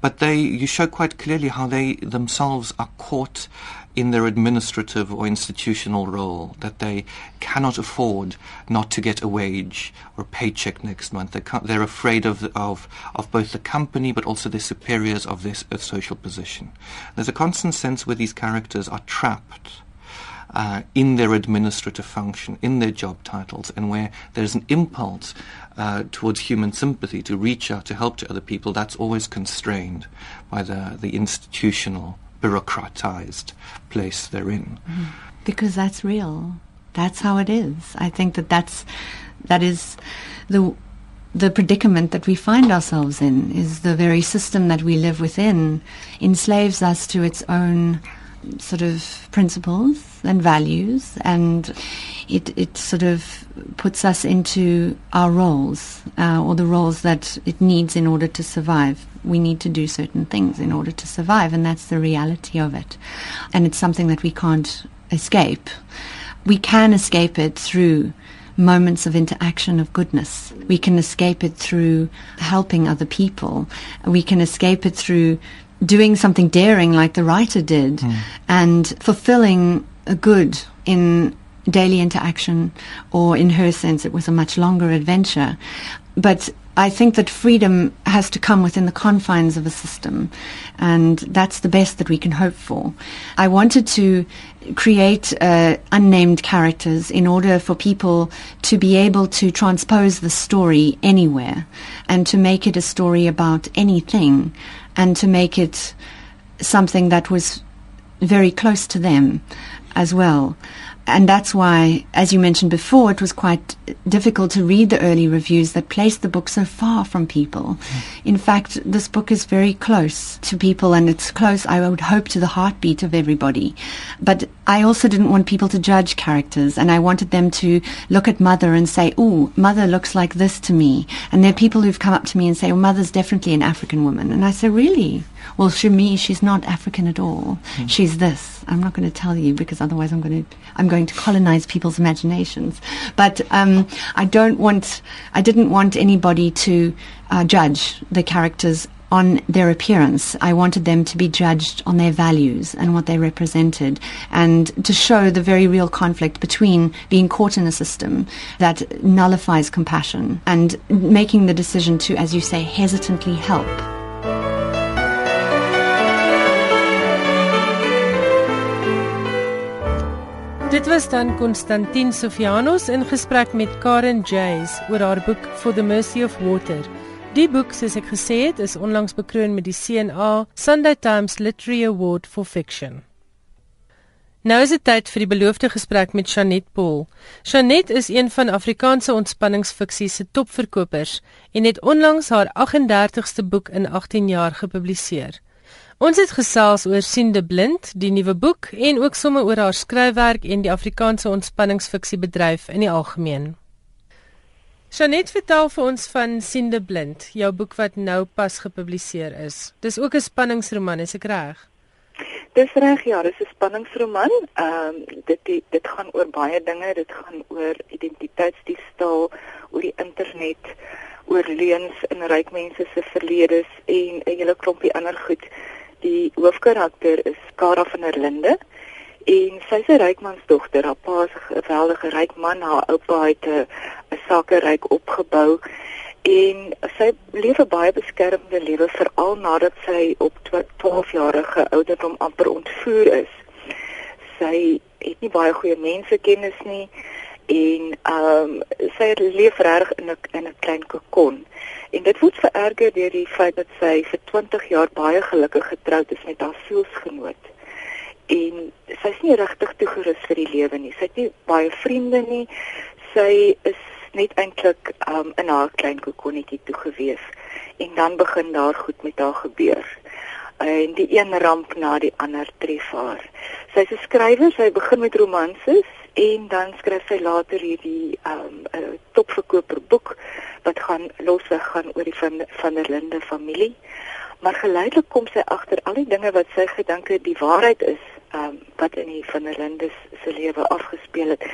but 0.01 0.19
they, 0.19 0.37
you 0.37 0.67
show 0.67 0.87
quite 0.87 1.19
clearly 1.19 1.49
how 1.49 1.67
they 1.67 1.95
themselves 1.97 2.73
are 2.79 2.91
caught 2.99 3.49
in 3.95 4.11
their 4.11 4.27
administrative 4.27 5.13
or 5.13 5.27
institutional 5.27 6.07
role, 6.07 6.57
that 6.61 6.79
they 6.79 7.05
cannot 7.41 7.77
afford 7.77 8.37
not 8.69 8.91
to 8.91 9.01
get 9.01 9.23
a 9.23 9.29
wage 9.29 9.93
or 10.17 10.23
a 10.23 10.27
paycheck 10.27 10.83
next 10.83 11.13
month. 11.13 11.33
They 11.33 11.43
they're 11.63 11.83
afraid 11.83 12.25
of, 12.25 12.45
of, 12.57 12.89
of 13.15 13.31
both 13.31 13.53
the 13.53 13.59
company 13.59 14.13
but 14.13 14.25
also 14.25 14.49
their 14.49 14.61
superiors 14.61 15.27
of 15.27 15.43
their 15.43 15.55
uh, 15.71 15.77
social 15.77 16.17
position. 16.17 16.73
There's 17.15 17.29
a 17.29 17.33
constant 17.33 17.75
sense 17.75 18.07
where 18.07 18.17
these 18.17 18.33
characters 18.33 18.89
are 18.89 19.01
trapped 19.01 19.83
uh, 20.55 20.83
in 20.95 21.17
their 21.17 21.35
administrative 21.35 22.05
function, 22.05 22.59
in 22.63 22.79
their 22.79 22.91
job 22.91 23.23
titles, 23.25 23.73
and 23.77 23.89
where 23.89 24.11
there's 24.35 24.55
an 24.55 24.65
impulse 24.69 25.35
uh, 25.77 26.05
towards 26.13 26.41
human 26.41 26.73
sympathy 26.73 27.23
to 27.23 27.37
reach 27.37 27.71
out 27.71 27.85
to 27.87 27.95
help 27.95 28.17
to 28.19 28.31
other 28.31 28.41
people, 28.41 28.73
that's 28.73 28.97
always 28.97 29.27
constrained 29.27 30.07
by 30.51 30.63
the, 30.63 30.99
the 31.01 31.15
institutional, 31.15 32.19
bureaucratized 32.41 33.53
place 33.91 34.27
they're 34.27 34.51
in. 34.51 34.79
Mm-hmm. 34.89 35.05
Because 35.45 35.75
that's 35.75 36.05
real. 36.05 36.57
That's 36.93 37.21
how 37.21 37.39
it 37.39 37.49
is. 37.49 37.95
I 37.97 38.11
think 38.11 38.35
that 38.35 38.49
that's 38.49 38.85
that 39.47 39.63
is 39.63 39.97
the 40.49 40.75
the 41.35 41.51
predicament 41.51 42.11
that 42.11 42.27
we 42.27 42.35
find 42.35 42.71
ourselves 42.71 43.23
in 43.23 43.51
is 43.53 43.81
the 43.81 43.97
very 43.97 44.21
system 44.21 44.69
that 44.69 44.83
we 44.83 44.97
live 44.99 45.19
within 45.19 45.81
enslaves 46.21 46.83
us 46.83 47.07
to 47.07 47.23
its 47.23 47.43
own 47.49 48.01
sort 48.59 48.83
of 48.83 49.29
principles 49.31 50.21
and 50.25 50.43
values, 50.43 51.17
and 51.23 51.73
it, 52.29 52.57
it 52.57 52.77
sort 52.77 53.03
of 53.03 53.47
puts 53.77 54.05
us 54.05 54.25
into 54.25 54.97
our 55.13 55.31
roles 55.31 56.03
uh, 56.19 56.43
or 56.43 56.55
the 56.55 56.67
roles 56.67 57.03
that 57.03 57.39
it 57.47 57.61
needs 57.61 57.97
in 57.97 58.07
order 58.07 58.27
to 58.27 58.43
survive. 58.43 59.07
We 59.25 59.39
need 59.39 59.61
to 59.61 59.69
do 59.69 59.87
certain 59.87 60.27
things 60.27 60.59
in 60.59 60.73
order 60.73 60.93
to 60.93 61.07
survive, 61.07 61.53
and 61.53 61.65
that's 61.65 61.87
the 61.87 61.99
reality 61.99 62.59
of 62.59 62.75
it. 62.75 62.97
And 63.53 63.67
it's 63.67 63.79
something 63.79 64.09
that 64.09 64.23
we 64.23 64.31
can't 64.31 64.85
escape. 65.11 65.71
We 66.45 66.59
can 66.59 66.93
escape 66.93 67.39
it 67.39 67.59
through 67.59 68.13
moments 68.57 69.07
of 69.07 69.17
interaction 69.17 69.81
of 69.81 69.93
goodness. 69.93 70.53
We 70.69 70.79
can 70.79 70.99
escape 70.99 71.43
it 71.43 71.55
through 71.55 72.09
helping 72.39 72.87
other 72.87 73.07
people. 73.07 73.67
We 74.07 74.23
can 74.23 74.41
escape 74.41 74.85
it 74.85 74.95
through 74.95 75.39
doing 75.85 76.17
something 76.17 76.49
daring 76.49 76.93
like 76.93 77.15
the 77.15 77.25
writer 77.25 77.63
did 77.63 77.99
mm. 77.99 78.17
and 78.49 78.95
fulfilling 79.01 79.87
a 80.07 80.15
good 80.15 80.61
in 80.85 81.37
daily 81.69 82.01
interaction 82.01 82.73
or 83.13 83.37
in 83.37 83.51
her 83.51 83.71
sense 83.71 84.05
it 84.05 84.13
was 84.13 84.29
a 84.29 84.33
much 84.33 84.59
longer 84.59 84.91
adventure 84.91 85.57
but 86.17 86.51
I 86.77 86.89
think 86.89 87.17
that 87.17 87.29
freedom 87.29 87.95
has 88.07 88.31
to 88.31 88.39
come 88.39 88.63
within 88.63 88.87
the 88.87 88.93
confines 88.93 89.59
of 89.59 89.67
a 89.67 89.71
system, 89.71 90.31
and 90.79 91.19
that's 91.19 91.61
the 91.61 91.69
best 91.69 91.99
that 91.99 92.09
we 92.09 92.17
can 92.17 92.33
hope 92.33 92.55
for. 92.55 92.95
I 93.37 93.49
wanted 93.49 93.87
to 93.89 94.25
create 94.75 95.35
uh, 95.43 95.77
unnamed 95.91 96.43
characters 96.43 97.11
in 97.11 97.27
order 97.27 97.59
for 97.59 97.75
people 97.75 98.31
to 98.63 98.79
be 98.79 98.97
able 98.97 99.27
to 99.27 99.51
transpose 99.51 100.21
the 100.21 100.31
story 100.31 100.99
anywhere 101.03 101.67
and 102.09 102.27
to 102.29 102.39
make 102.39 102.67
it 102.67 102.77
a 102.77 102.83
story 102.83 103.27
about 103.27 103.69
anything 103.75 104.55
and 104.97 105.17
to 105.17 105.27
make 105.27 105.59
it 105.59 105.95
something 106.61 107.09
that 107.09 107.31
was 107.31 107.63
very 108.21 108.51
close 108.51 108.87
to 108.87 108.99
them 108.99 109.43
as 109.95 110.15
well 110.15 110.57
and 111.07 111.29
that's 111.29 111.55
why, 111.55 112.07
as 112.15 112.33
you 112.33 112.39
mentioned 112.39 112.71
before, 112.71 113.11
it 113.11 113.21
was 113.21 113.33
quite 113.33 113.77
difficult 114.09 114.53
to 114.53 114.65
read 114.65 114.91
the 114.91 115.01
early 115.01 115.27
reviews 115.27 115.73
that 115.73 115.89
placed 115.89 116.23
the 116.23 116.29
book 116.29 116.49
so 116.49 116.65
far 116.65 117.05
from 117.05 117.27
people. 117.27 117.75
Mm. 117.75 118.03
In 118.25 118.37
fact, 118.37 118.79
this 118.85 119.09
book 119.09 119.33
is 119.33 119.45
very 119.45 119.75
close 119.75 120.39
to 120.39 120.57
people, 120.57 120.95
and 120.95 121.11
it's 121.11 121.33
close, 121.33 121.67
I 121.67 121.89
would 121.89 122.01
hope, 122.01 122.29
to 122.29 122.41
the 122.41 122.47
heartbeat 122.47 123.03
of 123.03 123.15
everybody. 123.15 123.75
But 124.21 124.49
I 124.73 124.81
also 124.83 125.07
didn't 125.07 125.29
want 125.29 125.47
people 125.47 125.69
to 125.69 125.79
judge 125.79 126.17
characters, 126.17 126.79
and 126.79 126.91
I 126.91 126.99
wanted 126.99 127.31
them 127.31 127.51
to 127.61 127.83
look 128.09 128.27
at 128.27 128.41
Mother 128.41 128.73
and 128.73 128.89
say, 128.89 129.13
"Oh, 129.19 129.53
Mother 129.55 129.87
looks 129.87 130.15
like 130.15 130.33
this 130.35 130.59
to 130.61 130.73
me." 130.73 131.07
And 131.31 131.45
there 131.45 131.51
are 131.51 131.65
people 131.65 131.83
who've 131.83 131.99
come 131.99 132.15
up 132.15 132.25
to 132.29 132.39
me 132.39 132.49
and 132.49 132.57
say, 132.57 132.73
"Oh, 132.73 132.77
Mother's 132.77 133.11
definitely 133.11 133.53
an 133.53 133.61
African 133.61 134.03
woman," 134.03 134.33
and 134.33 134.47
I 134.47 134.51
say, 134.51 134.71
"Really?" 134.71 135.25
well, 135.57 135.71
to 135.71 135.91
me, 135.91 136.17
she's 136.17 136.43
not 136.43 136.65
African 136.65 137.07
at 137.07 137.19
all. 137.19 137.59
Mm. 137.77 137.91
She's 137.91 138.19
this. 138.19 138.65
I'm 138.67 138.81
not 138.81 138.95
going 138.95 139.09
to 139.09 139.15
tell 139.15 139.37
you 139.37 139.55
because 139.55 139.81
otherwise 139.81 140.13
I'm 140.13 140.21
going 140.21 140.45
to 140.45 140.57
I'm 140.77 140.89
going 140.89 141.07
to 141.07 141.15
colonize 141.15 141.67
people's 141.67 141.99
imaginations. 141.99 142.81
But 143.17 143.41
um, 143.51 143.87
I 144.15 144.25
don't 144.25 144.59
want 144.59 145.03
I 145.35 145.43
didn't 145.43 145.71
want 145.71 145.97
anybody 145.97 146.51
to 146.51 146.95
uh, 147.31 147.45
judge 147.45 148.01
the 148.11 148.23
characters 148.23 148.89
on 149.13 149.41
their 149.47 149.69
appearance. 149.69 150.35
I 150.41 150.55
wanted 150.55 150.87
them 150.87 151.05
to 151.05 151.19
be 151.19 151.29
judged 151.29 151.83
on 151.85 151.99
their 151.99 152.11
values 152.11 152.75
and 152.75 152.95
what 152.95 153.05
they 153.05 153.19
represented, 153.19 154.01
and 154.31 154.73
to 154.85 154.93
show 154.95 155.31
the 155.31 155.43
very 155.43 155.67
real 155.67 155.89
conflict 155.89 156.41
between 156.41 156.95
being 157.11 157.29
caught 157.29 157.59
in 157.59 157.67
a 157.67 157.73
system 157.73 158.27
that 158.59 158.81
nullifies 159.05 159.69
compassion 159.69 160.41
and 160.47 160.77
making 160.89 161.45
the 161.45 161.55
decision 161.55 161.99
to, 161.99 162.17
as 162.17 162.35
you 162.35 162.41
say, 162.41 162.63
hesitantly 162.63 163.35
help. 163.35 163.69
Dit 170.73 170.87
was 170.87 171.07
dan 171.09 171.37
Konstantin 171.37 172.13
Sofianos 172.13 172.89
in 172.89 173.05
gesprek 173.05 173.53
met 173.53 173.69
Karen 173.81 174.23
Jayes 174.25 174.81
oor 174.89 175.05
haar 175.05 175.21
boek 175.27 175.45
For 175.61 175.75
the 175.75 175.83
Mercy 175.83 176.23
of 176.25 176.33
Water. 176.41 177.02
Die 177.33 177.47
boek, 177.49 177.71
soos 177.73 177.95
ek 177.97 178.11
gesê 178.13 178.37
het, 178.51 178.59
is 178.61 178.75
onlangs 178.77 179.15
bekroon 179.17 179.55
met 179.57 179.65
die 179.65 179.73
CNA 179.73 180.45
Sunday 180.53 180.93
Times 181.01 181.39
Literary 181.41 181.87
Award 181.89 182.27
for 182.29 182.45
Fiction. 182.45 182.99
Nou 184.45 184.59
is 184.61 184.75
dit 184.75 184.83
tyd 184.85 185.09
vir 185.09 185.25
die 185.25 185.29
beloofde 185.31 185.71
gesprek 185.73 186.13
met 186.13 186.29
Janet 186.29 186.67
Paul. 186.77 187.07
Janet 187.49 187.89
is 187.89 188.11
een 188.13 188.29
van 188.35 188.53
Afrikaanse 188.53 189.15
ontspanningsfiksie 189.17 190.11
se 190.13 190.27
topverkopers 190.37 191.23
en 191.57 191.65
het 191.65 191.81
onlangs 191.81 192.29
haar 192.29 192.53
38ste 192.53 193.47
boek 193.49 193.73
in 193.73 193.89
18 193.89 194.29
jaar 194.29 194.53
gepubliseer. 194.61 195.41
Ons 196.05 196.21
het 196.21 196.37
gesels 196.37 196.85
oor 196.85 197.01
Siende 197.01 197.41
Blind, 197.41 197.95
die 197.97 198.13
nuwe 198.13 198.37
boek 198.37 198.75
en 198.77 199.01
ook 199.01 199.17
sommer 199.17 199.49
oor 199.49 199.57
haar 199.57 199.81
skryfwerk 199.81 200.45
en 200.45 200.69
die 200.69 200.73
Afrikaanse 200.73 201.33
ontspanningsfiksiebedryf 201.33 202.69
in 202.69 202.85
die 202.85 202.93
algemeen. 202.93 203.55
Janet 204.93 205.31
vertel 205.33 205.71
vir 205.73 205.87
ons 205.89 206.03
van 206.13 206.35
Siende 206.45 206.77
Blind, 206.85 207.31
jou 207.33 207.49
boek 207.57 207.79
wat 207.79 207.95
nou 207.97 208.27
pas 208.37 208.59
gepubliseer 208.61 209.33
is. 209.41 209.73
Dis 209.81 209.97
ook 209.99 210.15
'n 210.15 210.21
spanningsroman, 210.21 211.01
is 211.01 211.15
ek 211.15 211.25
reg? 211.25 211.57
Dis 212.53 212.73
reg, 212.75 213.05
ja, 213.05 213.23
dis 213.23 213.41
'n 213.41 213.49
spanningsroman. 213.55 214.31
Ehm 214.55 214.89
um, 214.89 215.23
dit 215.25 215.41
die, 215.43 215.65
dit 215.71 215.89
gaan 215.89 216.13
oor 216.13 216.29
baie 216.29 216.63
dinge, 216.63 216.95
dit 216.95 217.13
gaan 217.13 217.45
oor 217.49 217.75
identiteitsdiefstal, 217.89 219.31
oor 219.71 219.81
die 219.81 219.95
internet, 219.97 220.65
oor 221.25 221.45
leuns 221.49 221.97
in 222.11 222.21
ryk 222.23 222.53
mense 222.53 222.87
se 222.95 223.03
verledes 223.03 223.71
en 223.85 224.21
'n 224.21 224.37
hele 224.37 224.55
klompie 224.55 224.93
ander 224.93 225.17
goed 225.17 225.45
die 226.03 226.33
hoofkarakter 226.35 227.23
is 227.27 227.39
Kara 227.55 227.85
van 227.85 228.01
der 228.01 228.19
Linde 228.19 228.59
en 229.25 229.61
sy's 229.69 229.89
'n 229.89 230.01
rykmansdogter. 230.05 230.85
Haar 230.85 231.01
pa 231.05 231.23
is 231.25 231.35
'n 231.35 231.63
geweldige 231.63 232.09
ryk 232.09 232.37
man, 232.37 232.61
haar 232.61 232.85
oupa 232.87 233.23
het 233.27 233.47
'n 233.47 233.67
'n 234.11 234.19
sakeryk 234.29 234.91
opgebou 234.91 235.61
en 236.23 236.75
sy 236.99 237.13
leef 237.33 237.59
'n 237.59 237.69
baie 237.69 237.93
beskermde 237.93 238.63
lewe 238.63 238.89
veral 238.89 239.35
nadat 239.37 239.73
sy 239.87 240.15
op 240.19 240.33
12 240.77 241.13
jarige 241.13 241.71
ouderdom 241.71 242.15
amper 242.19 242.49
ontvoer 242.49 243.07
is. 243.07 243.33
Sy 244.39 244.81
het 244.99 245.21
nie 245.21 245.31
baie 245.31 245.53
goeie 245.53 245.77
mensekennis 245.77 246.59
nie 246.65 246.89
en 247.47 247.99
ehm 248.03 248.51
um, 248.51 248.63
sy 248.99 249.15
leef 249.19 249.59
reg 249.59 249.93
in 249.93 250.11
'n 250.11 250.17
in 250.33 250.47
'n 250.47 250.57
klein 250.59 250.87
kokon. 250.87 251.47
En 251.91 252.03
dit 252.03 252.19
word 252.19 252.35
vererger 252.35 252.93
deur 252.93 253.11
die 253.11 253.27
feit 253.27 253.57
dat 253.57 253.67
sy 253.81 254.05
vir 254.11 254.21
20 254.25 254.69
jaar 254.69 254.89
baie 254.93 255.23
gelukkig 255.23 255.69
getroud 255.69 256.11
is 256.13 256.25
met 256.27 256.41
haar 256.41 256.57
sielsgenoot. 256.67 257.52
En 258.27 258.73
sy's 259.03 259.23
nie 259.23 259.37
regtig 259.37 259.75
toegerus 259.77 260.27
vir 260.29 260.37
die 260.37 260.49
lewe 260.53 260.79
nie. 260.79 260.93
Sy 260.99 261.09
het 261.09 261.17
nie 261.17 261.31
baie 261.51 261.71
vriende 261.83 262.23
nie. 262.29 262.45
Sy 263.15 263.57
is 263.69 263.81
net 264.13 264.33
eintlik 264.41 264.93
um, 265.09 265.33
in 265.41 265.49
haar 265.49 265.73
klein 265.81 266.01
kokonnetjie 266.01 266.61
toegewees. 266.69 267.25
En 267.79 267.95
dan 267.95 268.17
begin 268.17 268.53
daar 268.53 268.75
goed 268.75 269.03
met 269.03 269.19
haar 269.19 269.35
gebeur. 269.35 269.99
En 270.63 270.95
die 270.95 271.09
een 271.11 271.39
ramp 271.39 271.75
na 271.77 271.99
die 271.99 272.13
ander 272.17 272.49
tref 272.59 272.91
haar. 272.93 273.25
Sy's 273.75 273.91
'n 273.91 274.05
skrywer, 274.05 274.53
sy 274.53 274.71
begin 274.71 275.01
met 275.01 275.15
romanses 275.15 275.89
en 276.13 276.49
dan 276.49 276.75
skryf 276.79 277.07
sy 277.09 277.19
later 277.25 277.61
hierdie 277.61 278.19
um 278.29 278.67
'n 278.77 278.99
topverkoper 279.13 279.81
boek 279.89 280.17
wat 280.63 280.79
gaan 280.81 281.09
losweg 281.17 281.65
gaan 281.73 281.89
oor 281.95 282.05
die 282.05 282.15
van 282.15 282.45
van 282.49 282.75
der 282.75 282.89
Linde 282.89 283.21
familie. 283.21 283.75
Maar 284.41 284.55
geleidelik 284.55 285.09
kom 285.09 285.27
sy 285.27 285.43
agter 285.45 285.79
al 285.83 285.95
die 285.95 286.07
dinge 286.07 286.33
wat 286.33 286.47
sy 286.55 286.67
gedink 286.67 287.09
het 287.09 287.25
die 287.25 287.37
waarheid 287.39 287.83
is, 287.83 288.05
um 288.35 288.59
wat 288.77 288.97
in 288.97 289.07
die 289.07 289.25
van 289.25 289.43
der 289.43 289.59
Linde 289.59 289.91
se 290.25 290.33
lewe 290.33 290.69
afgespeel 290.69 291.29
het, 291.29 291.45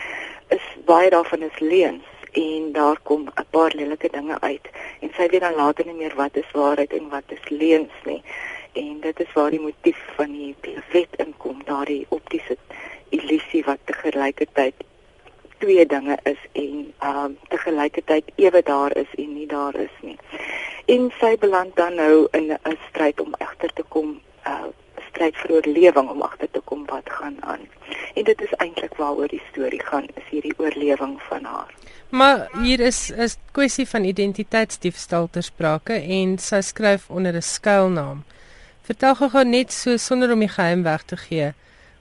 is 0.48 0.64
baie 0.84 1.10
daarvan 1.10 1.42
is 1.42 1.58
leuns 1.58 2.04
en 2.32 2.72
daar 2.72 2.98
kom 3.02 3.28
'n 3.28 3.46
paar 3.50 3.72
lelike 3.74 4.08
dinge 4.10 4.40
uit 4.40 4.66
en 5.00 5.10
sy 5.16 5.28
weet 5.28 5.40
dan 5.40 5.54
later 5.54 5.86
nie 5.86 5.94
meer 5.94 6.14
wat 6.14 6.36
is 6.36 6.50
waarheid 6.52 6.92
en 6.92 7.08
wat 7.08 7.24
is 7.26 7.48
leuns 7.48 7.96
nie. 8.04 8.22
En 8.72 9.00
dit 9.00 9.20
is 9.20 9.32
waar 9.32 9.50
die 9.50 9.60
motief 9.60 9.98
van 10.16 10.32
die 10.32 10.54
wet 10.92 11.16
inkom, 11.16 11.62
daardie 11.64 12.06
optiese 12.08 12.56
illusie 13.08 13.64
wat 13.64 13.78
te 13.84 13.92
gelykertyd 13.92 14.74
twee 15.58 15.86
dinge 15.86 16.18
is 16.22 16.42
en 16.52 16.92
ehm 16.98 17.24
um, 17.24 17.38
te 17.48 17.58
gelykertyd 17.58 18.24
ewe 18.36 18.62
daar 18.62 18.96
is 18.96 19.14
en 19.16 19.32
nie 19.34 19.46
daar 19.46 19.74
is 19.74 19.96
nie. 20.00 20.18
En 20.86 21.10
sy 21.20 21.36
beland 21.38 21.76
dan 21.76 21.94
nou 21.94 22.28
in 22.30 22.52
'n 22.52 22.78
stryd 22.88 23.20
om 23.20 23.34
egter 23.38 23.72
te 23.72 23.84
kom 23.88 24.20
uh, 24.46 24.70
stryd 25.18 25.38
vir 25.42 25.54
oorlewing 25.56 26.08
om 26.12 26.22
agter 26.22 26.48
te 26.54 26.60
kom 26.64 26.84
wat 26.86 27.08
gaan 27.10 27.36
aan. 27.42 27.64
En 28.14 28.24
dit 28.24 28.42
is 28.46 28.52
eintlik 28.62 28.94
waaroor 29.00 29.28
die 29.28 29.42
storie 29.50 29.82
gaan, 29.82 30.06
is 30.14 30.26
hierdie 30.30 30.54
oorlewing 30.58 31.16
van 31.26 31.44
haar. 31.44 31.74
Maar 32.08 32.46
hier 32.62 32.80
is 32.80 33.10
'n 33.10 33.28
kwessie 33.52 33.88
van 33.88 34.04
identiteitsdiefstal 34.04 35.28
ter 35.30 35.42
sprake 35.42 35.92
en 35.92 36.38
sy 36.38 36.60
skryf 36.60 37.10
onder 37.10 37.34
'n 37.34 37.42
skuilnaam. 37.42 38.24
Vertel 38.82 39.14
gou 39.14 39.44
net 39.44 39.72
so 39.72 39.96
sonder 39.96 40.32
om 40.32 40.38
die 40.38 40.48
geheim 40.48 40.82
weg 40.82 41.02
te 41.02 41.16
gee, 41.16 41.52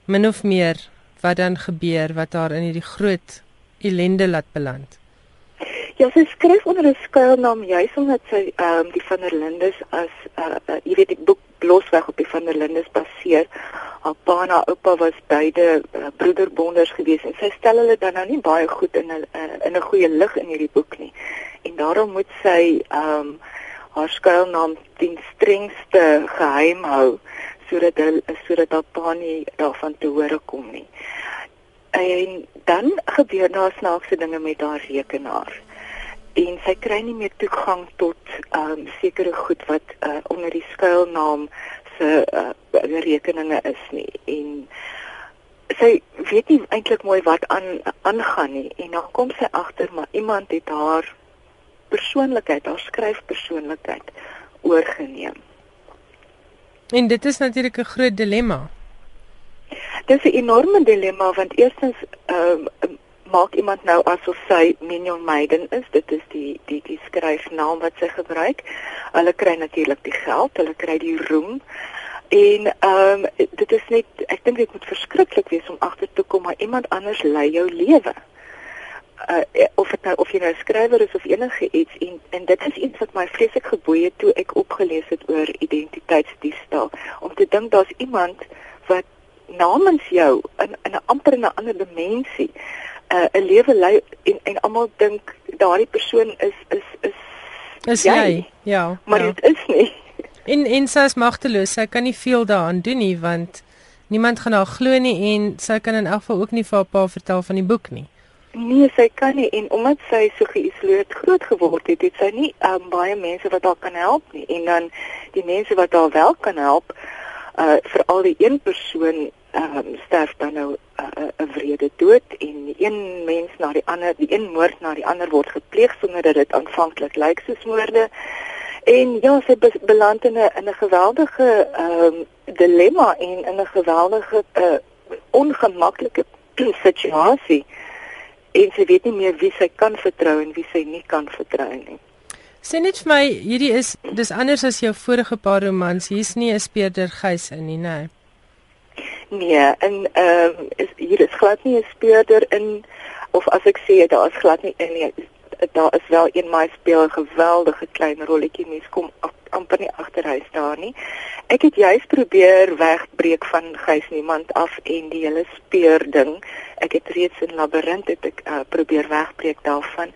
min 0.04 0.26
of 0.26 0.42
meer 0.42 0.76
wat 1.20 1.36
dan 1.36 1.58
gebeur 1.58 2.14
wat 2.14 2.32
haar 2.32 2.52
in 2.52 2.62
hierdie 2.62 2.88
groot 2.96 3.42
ellende 3.80 4.28
laat 4.28 4.46
beland. 4.52 4.98
Ja, 5.96 6.10
sy 6.10 6.24
skryf 6.24 6.64
onder 6.66 6.86
'n 6.86 6.96
skuilnaam 7.02 7.64
juis 7.64 7.94
omdat 7.94 8.20
sy 8.30 8.52
ehm 8.56 8.86
um, 8.86 8.92
die 8.92 9.02
van 9.02 9.20
der 9.20 9.34
Lindes 9.34 9.78
as 9.90 10.14
uh, 10.38 10.56
uh 10.66 10.76
jy 10.84 10.94
weet 10.94 11.08
die 11.08 11.24
boek 11.24 11.38
Blosweg 11.58 12.08
op 12.08 12.16
die 12.16 12.28
van 12.28 12.44
der 12.44 12.56
Lindes 12.56 12.90
baseer. 12.92 13.46
Haar 14.00 14.14
pa 14.24 14.42
en 14.42 14.54
haar 14.54 14.64
oupa 14.70 14.96
was 14.96 15.16
beide 15.26 15.82
uh, 15.92 16.06
broederbonders 16.16 16.90
gewees 16.90 17.24
en 17.24 17.34
sy 17.40 17.50
stel 17.56 17.80
hulle 17.82 17.96
dan 17.98 18.14
nou 18.14 18.26
nie 18.28 18.40
baie 18.40 18.68
goed 18.68 18.96
in 18.96 19.10
'n 19.12 19.24
uh, 19.34 19.66
in 19.66 19.76
'n 19.76 19.88
goeie 19.90 20.08
lig 20.08 20.36
in 20.36 20.46
hierdie 20.46 20.70
boek 20.72 20.98
nie. 20.98 21.12
En 21.62 21.76
daarom 21.76 22.12
moet 22.12 22.30
sy 22.42 22.82
ehm 22.88 23.20
um, 23.20 23.40
haar 23.96 24.08
skuilnaam 24.08 24.76
ten 24.98 25.18
strengste 25.34 26.22
geheim 26.26 26.84
hou 26.84 27.18
sodat 27.70 27.96
hulle 27.96 28.22
sodat 28.46 28.70
haar 28.70 28.88
pa 28.92 29.12
nie 29.12 29.44
daarvan 29.56 29.94
te 29.98 30.06
hore 30.06 30.40
kom 30.44 30.70
nie. 30.70 30.86
en 31.90 32.46
dan 32.64 33.00
gebeur 33.04 33.50
daar 33.50 33.74
snaakse 33.78 34.16
dinge 34.16 34.38
met 34.38 34.60
haar 34.60 34.84
rekenaar 34.88 35.60
en 36.42 36.58
sy 36.64 36.74
kry 36.84 37.00
nie 37.02 37.16
meer 37.18 37.34
toegang 37.42 37.86
tot 38.02 38.34
ehm 38.36 38.72
um, 38.74 38.86
sekere 39.00 39.32
goed 39.32 39.64
wat 39.70 39.94
uh, 40.06 40.20
onder 40.34 40.50
die 40.50 40.64
skuilnaam 40.72 41.48
se 41.98 42.10
uh, 42.42 42.52
rekeninge 43.04 43.60
is 43.72 43.84
nie 43.90 44.10
en 44.24 44.52
sy 45.78 45.90
weet 46.30 46.48
nie 46.48 46.60
eintlik 46.74 47.02
mooi 47.02 47.20
wat 47.26 47.46
aan 47.54 47.80
aangaan 48.10 48.52
nie 48.52 48.68
en 48.84 48.94
dan 48.96 49.10
kom 49.18 49.32
sy 49.38 49.48
agter 49.50 49.90
maar 49.92 50.08
iemand 50.10 50.50
het 50.54 50.68
haar 50.68 51.14
persoonlikheid, 51.88 52.66
haar 52.66 52.78
skryfpersoonlikheid 52.78 54.10
oorgeneem. 54.60 55.36
En 56.88 57.06
dit 57.06 57.24
is 57.24 57.38
natuurlik 57.38 57.78
'n 57.78 57.84
groot 57.84 58.16
dilemma. 58.16 58.70
Dit 60.06 60.24
is 60.24 60.32
'n 60.32 60.36
enorme 60.36 60.84
dilemma 60.84 61.32
want 61.32 61.58
eerstens 61.58 61.96
ehm 62.24 62.68
um, 62.80 62.98
maak 63.30 63.54
iemand 63.54 63.84
nou 63.84 64.00
asof 64.04 64.36
sy 64.48 64.76
Minion 64.80 65.24
Maiden 65.24 65.66
is. 65.70 65.84
Dit 65.90 66.12
is 66.12 66.24
die 66.28 66.60
die 66.64 66.80
die 66.84 67.00
skryfnaam 67.06 67.78
wat 67.84 67.92
sy 68.00 68.08
gebruik. 68.08 68.62
Hulle 69.12 69.32
kry 69.32 69.56
natuurlik 69.60 70.02
die 70.02 70.16
geld, 70.24 70.56
hulle 70.56 70.74
kry 70.76 70.98
die 70.98 71.16
roem. 71.28 71.60
En 72.28 72.72
ehm 72.78 73.24
um, 73.24 73.28
dit 73.36 73.72
is 73.72 73.84
net 73.88 74.24
ek 74.26 74.44
dink 74.44 74.56
dit 74.56 74.72
moet 74.72 74.84
verskriklik 74.84 75.48
wees 75.48 75.68
om 75.68 75.80
agter 75.84 76.08
te 76.12 76.22
kom 76.22 76.42
maar 76.42 76.58
iemand 76.58 76.88
anders 76.88 77.22
lei 77.22 77.50
jou 77.50 77.68
lewe. 77.72 78.14
Uh, 79.28 79.66
of 79.74 79.90
dit 79.90 80.04
nou 80.06 80.14
of 80.22 80.30
jy 80.30 80.38
nou 80.38 80.52
skrywer 80.60 81.00
is 81.02 81.14
of 81.14 81.24
enige 81.24 81.68
iets 81.70 81.96
en 82.06 82.20
en 82.30 82.44
dit 82.44 82.66
is 82.66 82.76
iets 82.86 82.98
wat 83.02 83.14
my 83.16 83.26
vreeslik 83.32 83.66
geboei 83.66 84.04
het 84.04 84.14
toe 84.22 84.32
ek 84.38 84.54
opgelees 84.56 85.08
het 85.10 85.24
oor 85.26 85.50
identiteitsdiefstal 85.58 86.90
om 87.20 87.34
te 87.34 87.46
dink 87.50 87.72
daar's 87.72 87.90
iemand 87.96 88.44
wat 88.86 89.04
namens 89.46 90.06
jou 90.08 90.40
in 90.62 90.76
in 90.82 90.94
'n 90.94 91.02
amper 91.06 91.32
in 91.32 91.40
'n 91.40 91.54
ander 91.54 91.78
dimensie 91.78 92.50
uh, 93.12 93.28
'n 93.32 93.44
lewe 93.44 93.74
lei 93.74 94.00
en 94.22 94.40
en 94.42 94.60
almal 94.60 94.90
dink 94.96 95.34
daardie 95.58 95.86
persoon 95.86 96.34
is 96.38 96.56
is 96.68 96.84
is 97.00 97.16
is 97.84 98.02
jy, 98.02 98.14
jy? 98.14 98.46
ja 98.62 98.98
maar 99.04 99.24
ja. 99.24 99.32
dit 99.32 99.44
is 99.44 99.64
nie 99.66 99.92
en 100.44 100.66
en 100.66 100.88
sy 100.88 101.04
is 101.10 101.14
magteloos 101.14 101.72
sy 101.72 101.86
kan 101.86 102.02
nie 102.02 102.16
veel 102.16 102.44
daaraan 102.44 102.80
doen 102.80 102.98
nie 102.98 103.16
want 103.18 103.62
niemand 104.06 104.40
gaan 104.40 104.52
haar 104.52 104.70
glo 104.76 104.98
nie 104.98 105.34
en 105.34 105.54
sy 105.58 105.78
kan 105.78 105.94
in 105.94 106.06
elk 106.06 106.24
geval 106.24 106.40
ook 106.40 106.50
nie 106.50 106.64
vir 106.64 106.76
haar 106.76 106.92
pa 106.92 107.08
vertel 107.08 107.42
van 107.42 107.60
die 107.60 107.68
boek 107.72 107.90
nie 107.90 108.06
Nee, 108.58 108.88
sy 108.96 109.10
kan 109.14 109.36
nie 109.36 109.48
en 109.52 109.68
omdat 109.76 110.00
sy 110.08 110.30
so 110.38 110.48
geïsoleerd 110.48 111.12
groot 111.20 111.44
geword 111.50 111.86
het, 111.86 112.00
het 112.02 112.16
sy 112.18 112.30
nie 112.32 112.48
um, 112.64 112.88
baie 112.90 113.14
mense 113.16 113.50
wat 113.52 113.66
haar 113.68 113.76
kan 113.78 113.94
help 113.94 114.24
nie. 114.32 114.46
En 114.48 114.64
dan 114.64 114.88
die 115.36 115.44
mense 115.44 115.76
wat 115.76 115.92
haar 115.92 116.08
wel 116.10 116.34
kan 116.40 116.56
help, 116.56 116.94
uh 117.60 117.76
veral 117.92 118.22
die 118.24 118.34
een 118.38 118.56
persoon 118.64 119.28
um, 119.62 119.98
sterf 120.06 120.34
dan 120.36 120.52
nou 120.52 120.70
'n 120.72 121.20
uh, 121.20 121.28
'n 121.36 121.50
wrede 121.52 121.90
dood 121.96 122.28
en 122.38 122.74
een 122.78 123.24
mens 123.24 123.50
na 123.58 123.72
die 123.72 123.86
ander, 123.86 124.14
die 124.16 124.32
een 124.32 124.50
moord 124.52 124.80
na 124.80 124.94
die 124.94 125.06
ander 125.06 125.28
word 125.28 125.50
gepleeg 125.50 125.96
sonder 126.00 126.22
dat 126.22 126.34
dit 126.34 126.52
aanvanklik 126.52 127.16
lyk 127.16 127.42
soos 127.46 127.64
moorde. 127.64 128.08
En 128.84 129.18
ja, 129.20 129.40
sy 129.46 129.56
be 129.58 129.72
beland 129.80 130.24
in 130.24 130.32
'n 130.32 130.50
in 130.56 130.68
'n 130.68 130.74
geweldige 130.74 131.68
ehm 131.72 132.04
um, 132.04 132.26
dilemma 132.44 133.16
en 133.18 133.44
in 133.44 133.60
'n 133.60 133.66
geweldige 133.66 134.44
uh, 134.54 134.78
ongemaklike 135.30 136.24
situasie. 136.84 137.64
En 138.52 138.70
sy 138.74 138.84
weet 138.84 139.04
nie 139.04 139.12
meer 139.12 139.36
wie 139.36 139.52
sy 139.58 139.70
kan 139.74 139.96
vertrou 139.96 140.40
en 140.42 140.52
wie 140.52 140.66
sy 140.72 140.82
nie 140.82 141.04
kan 141.06 141.28
vertrou 141.30 141.72
nie. 141.74 141.98
Sê 142.60 142.80
net 142.80 142.98
vir 142.98 143.12
my, 143.12 143.24
hierdie 143.24 143.72
is 143.72 143.96
dis 144.12 144.30
anders 144.30 144.64
as 144.64 144.80
jou 144.80 144.94
vorige 144.94 145.36
paar 145.36 145.62
romans. 145.62 146.08
Hier's 146.08 146.34
nie 146.34 146.52
'n 146.52 146.60
speurder 146.60 147.08
geis 147.08 147.50
in 147.50 147.66
nie, 147.66 147.78
né? 147.78 147.98
Nee. 147.98 148.17
Nee, 149.28 149.72
en 149.78 150.08
ehm 150.12 150.54
um, 150.58 150.68
is 150.76 150.88
hier 150.96 151.20
is 151.20 151.34
glad 151.34 151.62
nie 151.62 151.76
'n 151.76 151.86
speurder 151.90 152.44
in 152.48 152.84
of 153.30 153.48
as 153.48 153.64
ek 153.64 153.78
sê 153.78 154.06
daar 154.06 154.28
is 154.28 154.36
glad 154.36 154.62
nie 154.62 154.74
in 154.76 154.92
nie. 154.92 155.14
Daar 155.72 155.94
is 155.94 156.08
wel 156.08 156.28
een 156.32 156.50
my 156.50 156.70
speel 156.74 157.02
'n 157.02 157.10
geweldige 157.10 157.86
klein 157.92 158.24
rolletjie 158.24 158.66
mens 158.66 158.88
kom 158.88 159.10
amper 159.50 159.78
nie 159.78 159.90
agterhuis 159.96 160.48
daar 160.52 160.78
nie. 160.78 160.94
Ek 161.46 161.62
het 161.62 161.74
juis 161.74 162.06
probeer 162.06 162.76
wegbreek 162.76 163.44
van 163.44 163.76
Gys 163.76 164.08
niemand 164.10 164.52
af 164.52 164.78
en 164.82 165.08
die 165.08 165.24
hele 165.26 165.44
speur 165.54 166.10
ding. 166.10 166.44
Ek 166.76 166.92
het 166.92 167.08
reeds 167.08 167.40
in 167.40 167.54
labirint 167.54 168.08
het 168.08 168.24
ek 168.24 168.42
uh, 168.44 168.60
probeer 168.68 169.08
wegbreek 169.08 169.58
daarvan. 169.62 170.12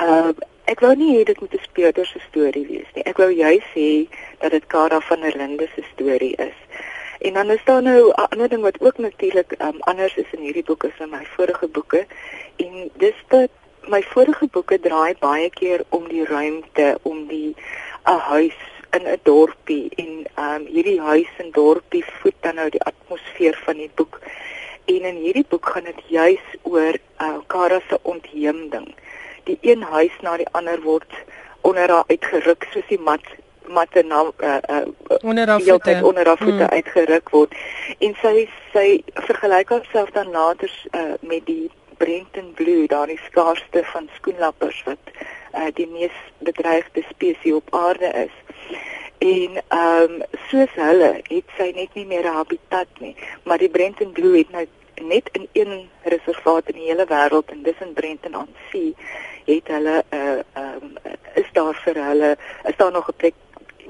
Uh 0.00 0.32
ek 0.64 0.80
wou 0.80 0.94
nie 0.96 1.18
hê 1.18 1.24
dit 1.24 1.40
moet 1.40 1.52
'n 1.54 1.62
speurder 1.62 2.06
se 2.06 2.20
storie 2.28 2.66
wees 2.66 2.90
nie. 2.94 3.04
Ek 3.04 3.16
wou 3.16 3.30
juis 3.30 3.64
sê 3.74 4.08
dat 4.38 4.50
dit 4.50 4.66
Kara 4.66 5.00
van 5.00 5.20
der 5.20 5.36
Linde 5.36 5.68
se 5.74 5.82
storie 5.92 6.36
is. 6.36 6.63
En 7.24 7.32
dan 7.32 7.50
is 7.50 7.64
daar 7.64 7.82
nou 7.82 8.08
'n 8.08 8.28
ander 8.32 8.48
ding 8.48 8.62
wat 8.62 8.80
ook 8.80 8.98
natuurlik 8.98 9.54
um, 9.58 9.80
anders 9.80 10.14
is 10.16 10.32
in 10.32 10.40
hierdie 10.40 10.64
boeke 10.64 10.86
as 10.86 10.98
in 11.04 11.10
my 11.10 11.24
vorige 11.36 11.68
boeke. 11.68 12.06
En 12.56 12.90
dis 12.96 13.18
dat 13.28 13.50
my 13.88 14.02
vorige 14.02 14.46
boeke 14.46 14.80
draai 14.80 15.14
baie 15.18 15.50
keer 15.50 15.84
om 15.88 16.08
die 16.08 16.24
ruimte, 16.24 16.98
om 17.02 17.26
die 17.26 17.56
'n 18.04 18.18
huis 18.18 18.58
in 18.90 19.06
'n 19.08 19.20
dorpie 19.22 19.88
en 19.94 20.12
um 20.46 20.66
hierdie 20.66 21.00
huis 21.00 21.30
en 21.36 21.50
dorpie 21.50 22.04
voed 22.04 22.38
dan 22.40 22.54
nou 22.54 22.68
die 22.70 22.82
atmosfeer 22.82 23.60
van 23.64 23.76
die 23.76 23.90
boek. 23.94 24.20
En 24.84 25.00
in 25.10 25.16
hierdie 25.16 25.46
boek 25.48 25.66
gaan 25.66 25.84
dit 25.84 26.02
juis 26.06 26.46
oor 26.62 26.94
uh, 27.20 27.38
Kara 27.46 27.80
se 27.88 27.98
ontheemding. 28.02 28.94
Die 29.44 29.58
een 29.60 29.82
huis 29.82 30.12
na 30.20 30.36
die 30.36 30.50
ander 30.50 30.80
word 30.80 31.12
onder 31.60 31.90
haar 31.90 32.04
uitgeruk 32.06 32.66
soos 32.70 32.88
die 32.88 33.00
mat 33.00 33.24
matte 33.68 34.02
na 34.02 34.24
uh, 34.38 34.56
uh, 34.70 34.86
onder 35.22 35.48
haar 35.48 35.60
voete 35.60 36.00
onder 36.02 36.26
haar 36.26 36.38
voete 36.38 36.64
hmm. 36.64 36.76
uitgeruk 36.78 37.28
word. 37.28 37.54
En 37.98 38.14
sy 38.22 38.48
sy 38.72 39.02
vergelyk 39.14 39.68
haarself 39.68 40.10
dan 40.10 40.30
later 40.30 40.70
uh, 40.90 41.14
met 41.20 41.46
die 41.46 41.70
Brenton 41.96 42.52
Blue 42.54 42.86
daardie 42.86 43.20
skaarsste 43.26 43.84
van 43.84 44.08
skoenlappers 44.14 44.82
wat 44.84 45.12
uh, 45.54 45.70
die 45.74 45.86
mees 45.86 46.16
bedreigde 46.38 47.04
spesies 47.08 47.54
op 47.54 47.74
aarde 47.74 48.10
is. 48.26 48.34
En 49.18 49.60
ehm 49.68 50.02
um, 50.02 50.22
soos 50.50 50.72
hulle 50.74 51.12
het 51.28 51.52
sy 51.56 51.72
net 51.74 51.94
nie 51.94 52.06
meer 52.06 52.26
'n 52.26 52.36
habitat 52.40 52.88
nie 52.98 53.16
maar 53.42 53.58
die 53.58 53.68
Brenton 53.68 54.12
Blue 54.12 54.36
het 54.38 54.50
nou 54.50 54.66
net 55.02 55.28
in 55.32 55.48
een 55.52 55.88
reservaat 56.02 56.68
in 56.68 56.74
die 56.74 56.88
hele 56.90 57.06
wêreld 57.06 57.50
en 57.50 57.62
dis 57.62 57.80
in 57.80 57.92
Brenton 57.92 58.36
on 58.36 58.48
Sea 58.70 58.92
het 59.44 59.68
hulle 59.68 60.04
'n 60.10 60.16
uh, 60.16 60.38
ehm 60.52 60.82
um, 60.82 60.96
is 61.34 61.50
daar 61.52 61.74
vir 61.84 62.04
hulle 62.04 62.36
is 62.64 62.76
daar 62.76 62.92
nog 62.92 63.08
'n 63.08 63.16
plek 63.16 63.34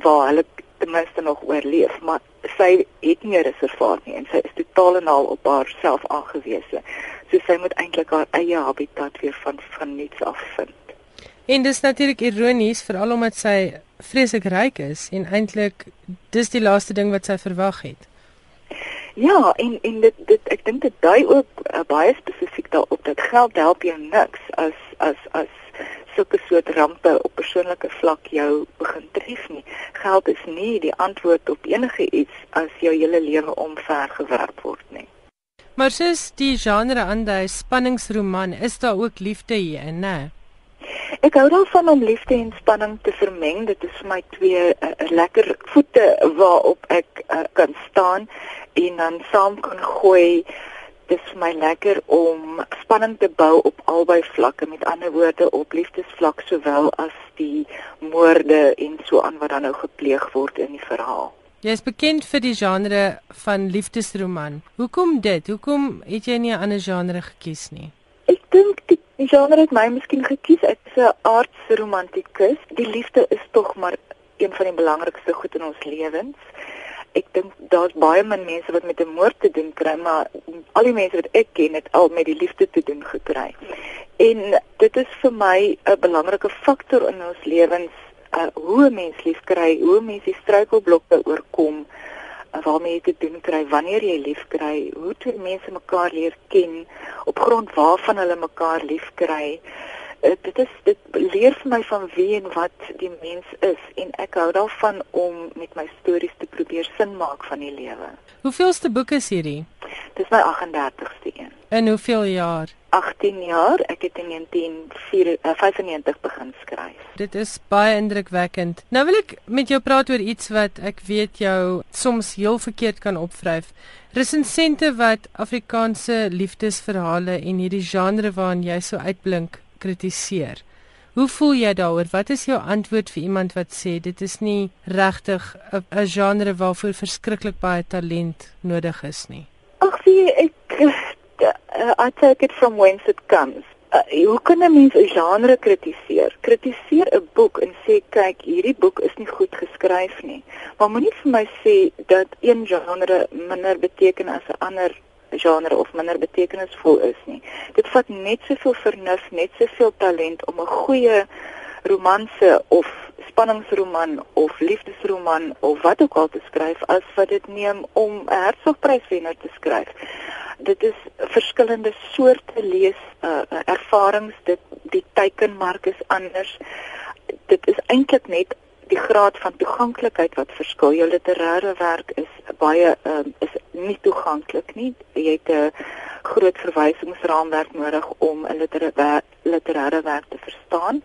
waar 0.04 0.26
hulle 0.28 0.44
ten 0.78 0.90
minste 0.90 1.22
nog 1.22 1.42
oorleef, 1.48 2.00
maar 2.00 2.20
sy 2.56 2.86
het 3.00 3.22
nie 3.22 3.38
'n 3.38 3.48
reservaat 3.50 4.06
nie 4.06 4.14
en 4.14 4.26
sy 4.30 4.40
is 4.44 4.56
totaal 4.60 4.96
en 5.00 5.08
al 5.08 5.24
op 5.24 5.44
haarself 5.44 6.06
aangewese. 6.06 6.80
So 7.30 7.38
sy 7.46 7.56
moet 7.60 7.74
eintlik 7.74 8.10
haar 8.10 8.26
eie 8.30 8.56
habitat 8.56 9.20
weer 9.20 9.38
van 9.44 9.58
van 9.78 9.96
niks 9.96 10.22
af 10.22 10.40
vind. 10.56 10.84
En 11.46 11.62
dis 11.62 11.80
natuurlik 11.80 12.20
ironies 12.20 12.82
veral 12.82 13.10
omdat 13.10 13.36
sy 13.36 13.72
vreeslik 13.98 14.44
ryk 14.44 14.78
is 14.78 15.08
en 15.12 15.26
eintlik 15.26 15.84
dis 16.30 16.48
die 16.50 16.60
laaste 16.60 16.92
ding 16.92 17.10
wat 17.10 17.24
sy 17.24 17.38
verwag 17.38 17.82
het. 17.82 18.08
Ja, 19.14 19.52
en 19.56 19.78
en 19.82 20.00
dit 20.00 20.14
dit 20.26 20.40
ek 20.44 20.64
dink 20.64 20.82
dit 20.82 20.94
dui 21.00 21.26
ook 21.26 21.46
uh, 21.74 21.80
baie 21.86 22.14
spesifiek 22.18 22.70
daarop 22.70 23.04
dat 23.04 23.20
geld 23.20 23.56
help 23.56 23.82
jou 23.82 23.98
niks 23.98 24.40
as 24.50 24.78
as 24.96 25.20
as 25.30 25.52
sulke 26.14 26.38
soort 26.48 26.68
rampe 26.76 27.14
op 27.22 27.34
persoonlike 27.34 27.90
vlak 28.00 28.30
jou 28.30 28.64
begin 28.78 29.08
tref 29.12 29.48
nie. 29.48 29.64
Geld 30.02 30.28
is 30.28 30.44
nie 30.46 30.78
die 30.80 30.94
antwoord 30.94 31.50
op 31.50 31.66
enige 31.66 32.10
iets 32.10 32.44
as 32.50 32.70
jou 32.80 32.94
hele 32.94 33.20
lewe 33.20 33.54
omvergewerp 33.54 34.64
word 34.66 34.84
nie. 34.88 35.08
Maar 35.74 35.90
soos 35.90 36.28
die 36.38 36.54
genre 36.58 37.02
aandui 37.02 37.48
spanningsroman, 37.50 38.52
is 38.52 38.78
daar 38.78 38.94
ook 38.94 39.18
liefde 39.18 39.54
hierin, 39.58 39.98
né? 40.04 40.30
Ek 41.24 41.34
hou 41.40 41.48
daarvan 41.48 41.88
om 41.88 42.02
liefde 42.04 42.34
en 42.34 42.52
spanning 42.58 42.98
te 43.02 43.12
vermeng. 43.18 43.64
Dit 43.66 43.84
is 43.86 43.94
vir 44.00 44.08
my 44.10 44.20
twee 44.36 44.64
uh, 44.74 44.90
lekker 45.10 45.54
voete 45.72 46.04
waarop 46.38 46.84
ek 46.92 47.24
uh, 47.26 47.42
kan 47.58 47.74
staan 47.88 48.28
en 48.74 49.00
dan 49.00 49.18
saam 49.30 49.56
kan 49.64 49.80
gooi 49.80 50.44
dis 51.08 51.20
vir 51.30 51.38
my 51.40 51.52
lekker 51.52 52.00
om 52.06 52.60
spanning 52.82 53.16
te 53.18 53.28
bou 53.28 53.60
op 53.70 53.80
albei 53.90 54.22
vlakke 54.34 54.66
met 54.66 54.84
ander 54.84 55.12
woorde 55.12 55.50
op 55.50 55.72
liefdesvlak 55.72 56.42
sowel 56.48 56.90
as 57.04 57.16
die 57.40 57.66
moorde 58.00 58.74
en 58.74 58.98
so 59.04 59.20
aan 59.20 59.38
wat 59.38 59.50
dan 59.54 59.66
nou 59.68 59.74
gepleeg 59.74 60.26
word 60.32 60.58
in 60.58 60.76
die 60.76 60.86
verhaal. 60.86 61.32
Jy 61.64 61.72
is 61.72 61.82
bekend 61.82 62.26
vir 62.28 62.40
die 62.44 62.54
genre 62.54 63.02
van 63.44 63.68
liefdesroman. 63.72 64.60
Hoekom 64.76 65.20
dit? 65.24 65.46
Hoekom 65.48 66.02
het 66.04 66.26
jy 66.28 66.36
nie 66.38 66.52
'n 66.52 66.60
ander 66.60 66.80
genre 66.80 67.22
gekies 67.22 67.70
nie? 67.70 67.90
Ek 68.28 68.40
dink 68.50 68.82
die, 68.86 69.00
die 69.16 69.28
genre 69.28 69.60
het 69.60 69.72
my 69.72 69.88
miskien 69.88 70.24
gekies 70.24 70.62
uit 70.62 70.78
'n 70.96 71.12
aardsromantikus. 71.22 72.60
Die 72.68 72.88
liefde 72.88 73.26
is 73.30 73.44
tog 73.52 73.74
maar 73.76 73.96
een 74.36 74.52
van 74.52 74.66
die 74.66 74.74
belangrikste 74.74 75.32
goed 75.32 75.54
in 75.54 75.64
ons 75.64 75.84
lewens 75.84 76.36
ek 77.18 77.26
dink 77.36 77.52
daar's 77.72 77.94
baie 78.04 78.22
min 78.26 78.44
mense 78.46 78.72
wat 78.74 78.86
met 78.90 79.00
'n 79.00 79.14
moord 79.18 79.36
te 79.40 79.50
doen 79.50 79.72
kry, 79.80 79.94
maar 79.96 80.26
al 80.72 80.84
die 80.88 80.96
mense 81.00 81.16
wat 81.16 81.28
ek 81.40 81.48
ken 81.52 81.74
het 81.74 81.88
al 81.92 82.08
met 82.08 82.26
die 82.26 82.38
liefde 82.42 82.66
te 82.70 82.82
doen 82.84 83.04
gekry. 83.04 83.54
En 84.16 84.60
dit 84.82 84.96
is 84.96 85.10
vir 85.22 85.32
my 85.32 85.78
'n 85.86 86.00
belangrike 86.00 86.50
faktor 86.66 87.08
in 87.08 87.22
ons 87.30 87.44
lewens, 87.44 87.94
uh, 88.36 88.46
hoe 88.54 88.90
'n 88.90 88.94
mens 88.94 89.24
lief 89.24 89.40
kry, 89.44 89.78
hoe 89.80 90.00
mense 90.00 90.24
die 90.24 90.40
struikelblokke 90.42 91.20
oorkom, 91.24 91.86
waarmee 92.64 92.94
jy 92.94 93.00
te 93.00 93.14
doen 93.18 93.40
kry 93.40 93.66
wanneer 93.66 94.02
jy 94.02 94.18
lief 94.18 94.44
kry, 94.48 94.90
hoe 94.94 95.14
twee 95.18 95.38
mense 95.38 95.70
mekaar 95.70 96.10
leer 96.12 96.36
ken, 96.48 96.86
op 97.24 97.38
grond 97.38 97.74
waarvan 97.74 98.16
hulle 98.16 98.36
mekaar 98.36 98.82
lief 98.84 99.10
kry. 99.14 99.60
Uh, 99.62 99.70
dit 100.24 100.58
is 100.58 100.72
dit 100.84 100.98
leer 101.34 101.56
vir 101.60 101.70
my 101.70 101.82
van 101.88 102.06
wie 102.14 102.30
en 102.38 102.46
wat 102.54 102.88
die 103.00 103.10
mens 103.22 103.48
is 103.60 103.80
en 104.00 104.12
ek 104.22 104.38
hou 104.40 104.50
daarvan 104.56 105.02
om 105.10 105.34
met 105.60 105.74
my 105.76 105.86
stories 106.00 106.32
te 106.38 106.46
probeer 106.56 106.88
sin 106.96 107.16
maak 107.20 107.44
van 107.44 107.58
die 107.64 107.74
lewe. 107.74 108.08
Hoeveelste 108.44 108.90
boek 108.90 109.10
is 109.16 109.28
hierdie? 109.32 109.64
Dis 110.16 110.30
my 110.30 110.40
38ste 110.46 111.32
een. 111.34 111.52
In 111.68 111.88
hoeveel 111.88 112.24
jaar? 112.24 112.68
18 112.94 113.42
jaar. 113.42 113.78
Ek 113.90 114.02
het 114.06 114.18
in 114.22 114.28
1995 114.30 116.20
begin 116.20 116.54
skryf. 116.60 117.00
Dit 117.18 117.34
is 117.34 117.58
baie 117.68 117.96
indrukwekkend. 117.98 118.84
Nou 118.94 119.04
wil 119.08 119.18
ek 119.18 119.34
met 119.44 119.68
jou 119.68 119.80
praat 119.82 120.10
oor 120.10 120.22
iets 120.22 120.48
wat 120.54 120.78
ek 120.78 121.02
weet 121.08 121.42
jou 121.42 121.82
soms 121.90 122.34
heel 122.38 122.58
verkeerd 122.58 123.02
kan 123.02 123.18
opvryf. 123.18 123.72
Resensente 124.14 124.94
wat 124.94 125.26
Afrikaanse 125.32 126.28
liefdesverhale 126.30 127.40
en 127.40 127.58
hierdie 127.58 127.82
genre 127.82 128.30
waarin 128.38 128.62
jy 128.62 128.78
so 128.80 128.96
uitblink 129.02 129.63
kritiseer. 129.84 130.62
Hoe 131.14 131.28
voel 131.30 131.52
jy 131.54 131.72
daaroor? 131.78 132.08
Wat 132.10 132.30
is 132.34 132.44
jou 132.48 132.56
antwoord 132.58 133.12
vir 133.14 133.22
iemand 133.22 133.52
wat 133.54 133.70
sê 133.70 134.00
dit 134.02 134.22
is 134.26 134.40
nie 134.40 134.70
regtig 135.00 135.44
'n 135.72 136.06
genre 136.14 136.54
waarvoor 136.62 136.94
verskriklik 137.02 137.60
baie 137.60 137.84
talent 137.86 138.50
nodig 138.60 139.02
is 139.02 139.26
nie? 139.28 139.46
Ag, 139.78 139.94
sien 140.02 140.32
ek 140.46 140.80
uh, 140.80 141.94
I 141.98 142.10
take 142.20 142.42
it 142.42 142.52
from 142.52 142.76
whence 142.76 143.02
it 143.06 143.20
comes. 143.28 143.64
Uh, 143.94 144.26
hoe 144.26 144.40
kan 144.42 144.58
'n 144.58 144.74
mens 144.74 144.94
'n 144.94 145.08
genre 145.08 145.56
kritiseer? 145.56 146.36
Kritiseer 146.40 147.08
'n 147.14 147.28
boek 147.32 147.58
en 147.58 147.72
sê 147.86 148.02
kyk, 148.10 148.42
hierdie 148.42 148.78
boek 148.78 148.98
is 148.98 149.14
nie 149.16 149.30
goed 149.36 149.54
geskryf 149.62 150.22
nie. 150.22 150.42
Maar 150.78 150.90
moenie 150.90 151.14
vir 151.22 151.30
my 151.30 151.44
sê 151.62 151.76
dat 152.06 152.26
een 152.40 152.66
genre 152.66 153.26
minder 153.30 153.78
beteken 153.78 154.28
as 154.28 154.46
'n 154.48 154.58
ander 154.58 154.90
genre 155.38 155.76
of 155.76 155.92
minder 155.92 156.18
betekenisvol 156.18 156.98
is 156.98 157.20
nie. 157.24 157.42
Dit 157.74 157.88
vat 157.88 158.08
net 158.08 158.40
soveel 158.48 158.74
vernuf, 158.74 159.30
net 159.30 159.50
soveel 159.58 159.92
talent 159.96 160.44
om 160.46 160.60
'n 160.60 160.66
goeie 160.66 161.26
romanse 161.82 162.64
of 162.68 162.86
spanningsroman 163.28 164.24
of 164.32 164.60
liefdesroman 164.60 165.54
of 165.60 165.82
wat 165.82 166.02
ook 166.02 166.14
al 166.14 166.28
te 166.28 166.40
skryf 166.46 166.82
as 166.82 167.02
wat 167.14 167.28
dit 167.28 167.46
neem 167.48 167.84
om 167.92 168.12
'n 168.26 168.42
Hertzogpryswenner 168.44 169.36
te 169.36 169.48
skryf. 169.54 169.88
Dit 170.58 170.82
is 170.82 170.98
verskillende 171.18 171.92
soorte 172.12 172.62
lees 172.62 173.00
uh, 173.20 173.42
ervarings. 173.64 174.34
Dit 174.44 174.58
die 174.82 175.04
teikenmark 175.12 175.86
is 175.86 176.00
anders. 176.06 176.58
Dit 177.46 177.66
is 177.66 177.78
eintlik 177.86 178.26
net 178.26 178.54
die 178.88 178.98
graad 178.98 179.38
van 179.38 179.56
toeganklikheid 179.56 180.34
wat 180.34 180.52
verskil. 180.52 180.92
Jou 180.92 181.08
literêre 181.10 181.74
werk 181.78 182.12
is 182.14 182.33
baie 182.64 182.96
um, 183.12 183.34
is 183.46 183.54
nie 183.72 183.98
toeganklik 184.06 184.74
nie 184.80 184.90
jy 185.14 185.38
het 185.38 185.48
'n 185.48 185.70
groot 186.30 186.58
verwysingsraamwerk 186.64 187.72
nodig 187.72 188.06
om 188.18 188.46
'n 188.46 188.58
literêre 188.62 189.22
literêre 189.44 190.02
werk 190.02 190.26
te 190.28 190.38
verstaan 190.46 191.02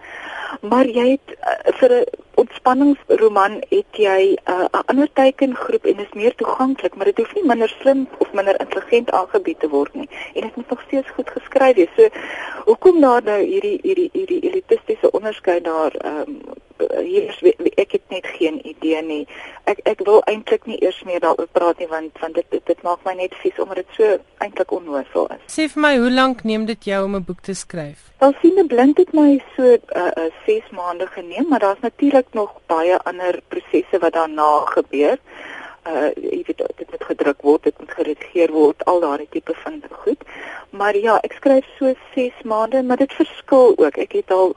maar 0.62 0.86
jy 0.86 1.10
het 1.10 1.36
uh, 1.38 1.74
vir 1.80 1.92
'n 2.00 2.06
ontspanningsroman 2.42 3.54
het 3.70 3.92
jy 3.92 4.22
'n 4.36 4.52
uh, 4.52 4.82
ander 4.86 5.10
teikengroep 5.14 5.86
en 5.86 6.00
is 6.00 6.14
meer 6.14 6.36
toeganklik, 6.36 6.96
maar 6.96 7.06
dit 7.06 7.18
hoef 7.18 7.34
nie 7.34 7.46
minder 7.46 7.70
slim 7.70 8.08
of 8.18 8.32
minder 8.32 8.60
intelligent 8.60 9.12
aangebied 9.12 9.60
te 9.60 9.70
word 9.70 9.94
nie. 9.94 10.10
En 10.34 10.42
dit 10.42 10.56
moet 10.56 10.70
nog 10.70 10.82
steeds 10.82 11.10
goed 11.10 11.30
geskryf 11.30 11.76
wees. 11.76 11.94
So 11.96 12.08
hoekom 12.66 13.02
daar 13.02 13.24
nou 13.24 13.42
hierdie 13.44 13.80
hierdie 13.82 14.10
hierdie 14.14 14.42
elitistiese 14.50 15.12
onderskeid 15.12 15.64
daar 15.64 15.92
ehm 15.92 16.20
um, 16.28 16.42
hier 16.80 17.36
ek 17.76 17.92
het 17.92 18.06
net 18.10 18.28
geen 18.38 18.60
idee 18.68 19.02
nie. 19.04 19.28
Ek 19.70 19.82
ek 19.90 20.04
wil 20.08 20.22
eintlik 20.32 20.66
nie 20.66 20.80
eers 20.84 21.00
meer 21.08 21.20
daaroor 21.24 21.50
praat 21.52 21.80
nie 21.80 21.88
want 21.92 22.20
want 22.24 22.36
dit 22.36 22.46
dit, 22.52 22.66
dit 22.66 22.84
maak 22.88 23.04
my 23.08 23.14
net 23.20 23.36
vies 23.44 23.60
omdat 23.60 23.82
dit 23.84 23.98
so 23.98 24.18
eintlik 24.44 24.72
onnoosvol 24.72 25.28
is. 25.36 25.44
Sê 25.52 25.68
vir 25.74 25.84
my, 25.86 25.94
hoe 25.98 26.12
lank 26.12 26.44
neem 26.44 26.66
dit 26.70 26.90
jou 26.92 27.04
om 27.06 27.16
'n 27.16 27.26
boek 27.28 27.42
te 27.42 27.54
skryf? 27.54 28.10
Wel 28.20 28.34
sien 28.42 28.60
'n 28.60 28.68
blind 28.68 28.98
het 28.98 29.14
my 29.14 29.42
so 29.56 29.64
'n 29.64 29.82
uh, 29.96 30.12
uh, 30.24 30.32
6 30.46 30.70
maande 30.72 31.08
geneem, 31.08 31.48
maar 31.50 31.60
daar's 31.60 31.82
natuurlik 31.82 32.28
nog 32.32 32.52
baie 32.66 32.98
ander 32.98 33.42
prosesse 33.48 34.00
wat 34.00 34.14
daarna 34.14 34.66
gebeur. 34.66 35.18
Uh 35.88 36.12
jy 36.16 36.44
weet 36.46 36.58
dit 36.78 36.92
moet 36.92 37.04
gedruk 37.04 37.42
word, 37.42 37.64
dit 37.64 37.80
moet 37.80 37.92
geredigeer 37.92 38.52
word, 38.52 38.86
al 38.86 39.00
daardie 39.00 39.30
tipe 39.30 39.54
van 39.64 39.82
goed. 39.90 40.24
Maar 40.70 40.98
ja, 40.98 41.18
ek 41.24 41.34
skryf 41.40 41.66
so 41.78 41.94
6 42.16 42.42
maande, 42.44 42.84
maar 42.84 42.98
dit 42.98 43.14
verskil 43.14 43.74
ook. 43.78 43.98
Ek 43.98 44.12
het 44.12 44.32
al 44.32 44.56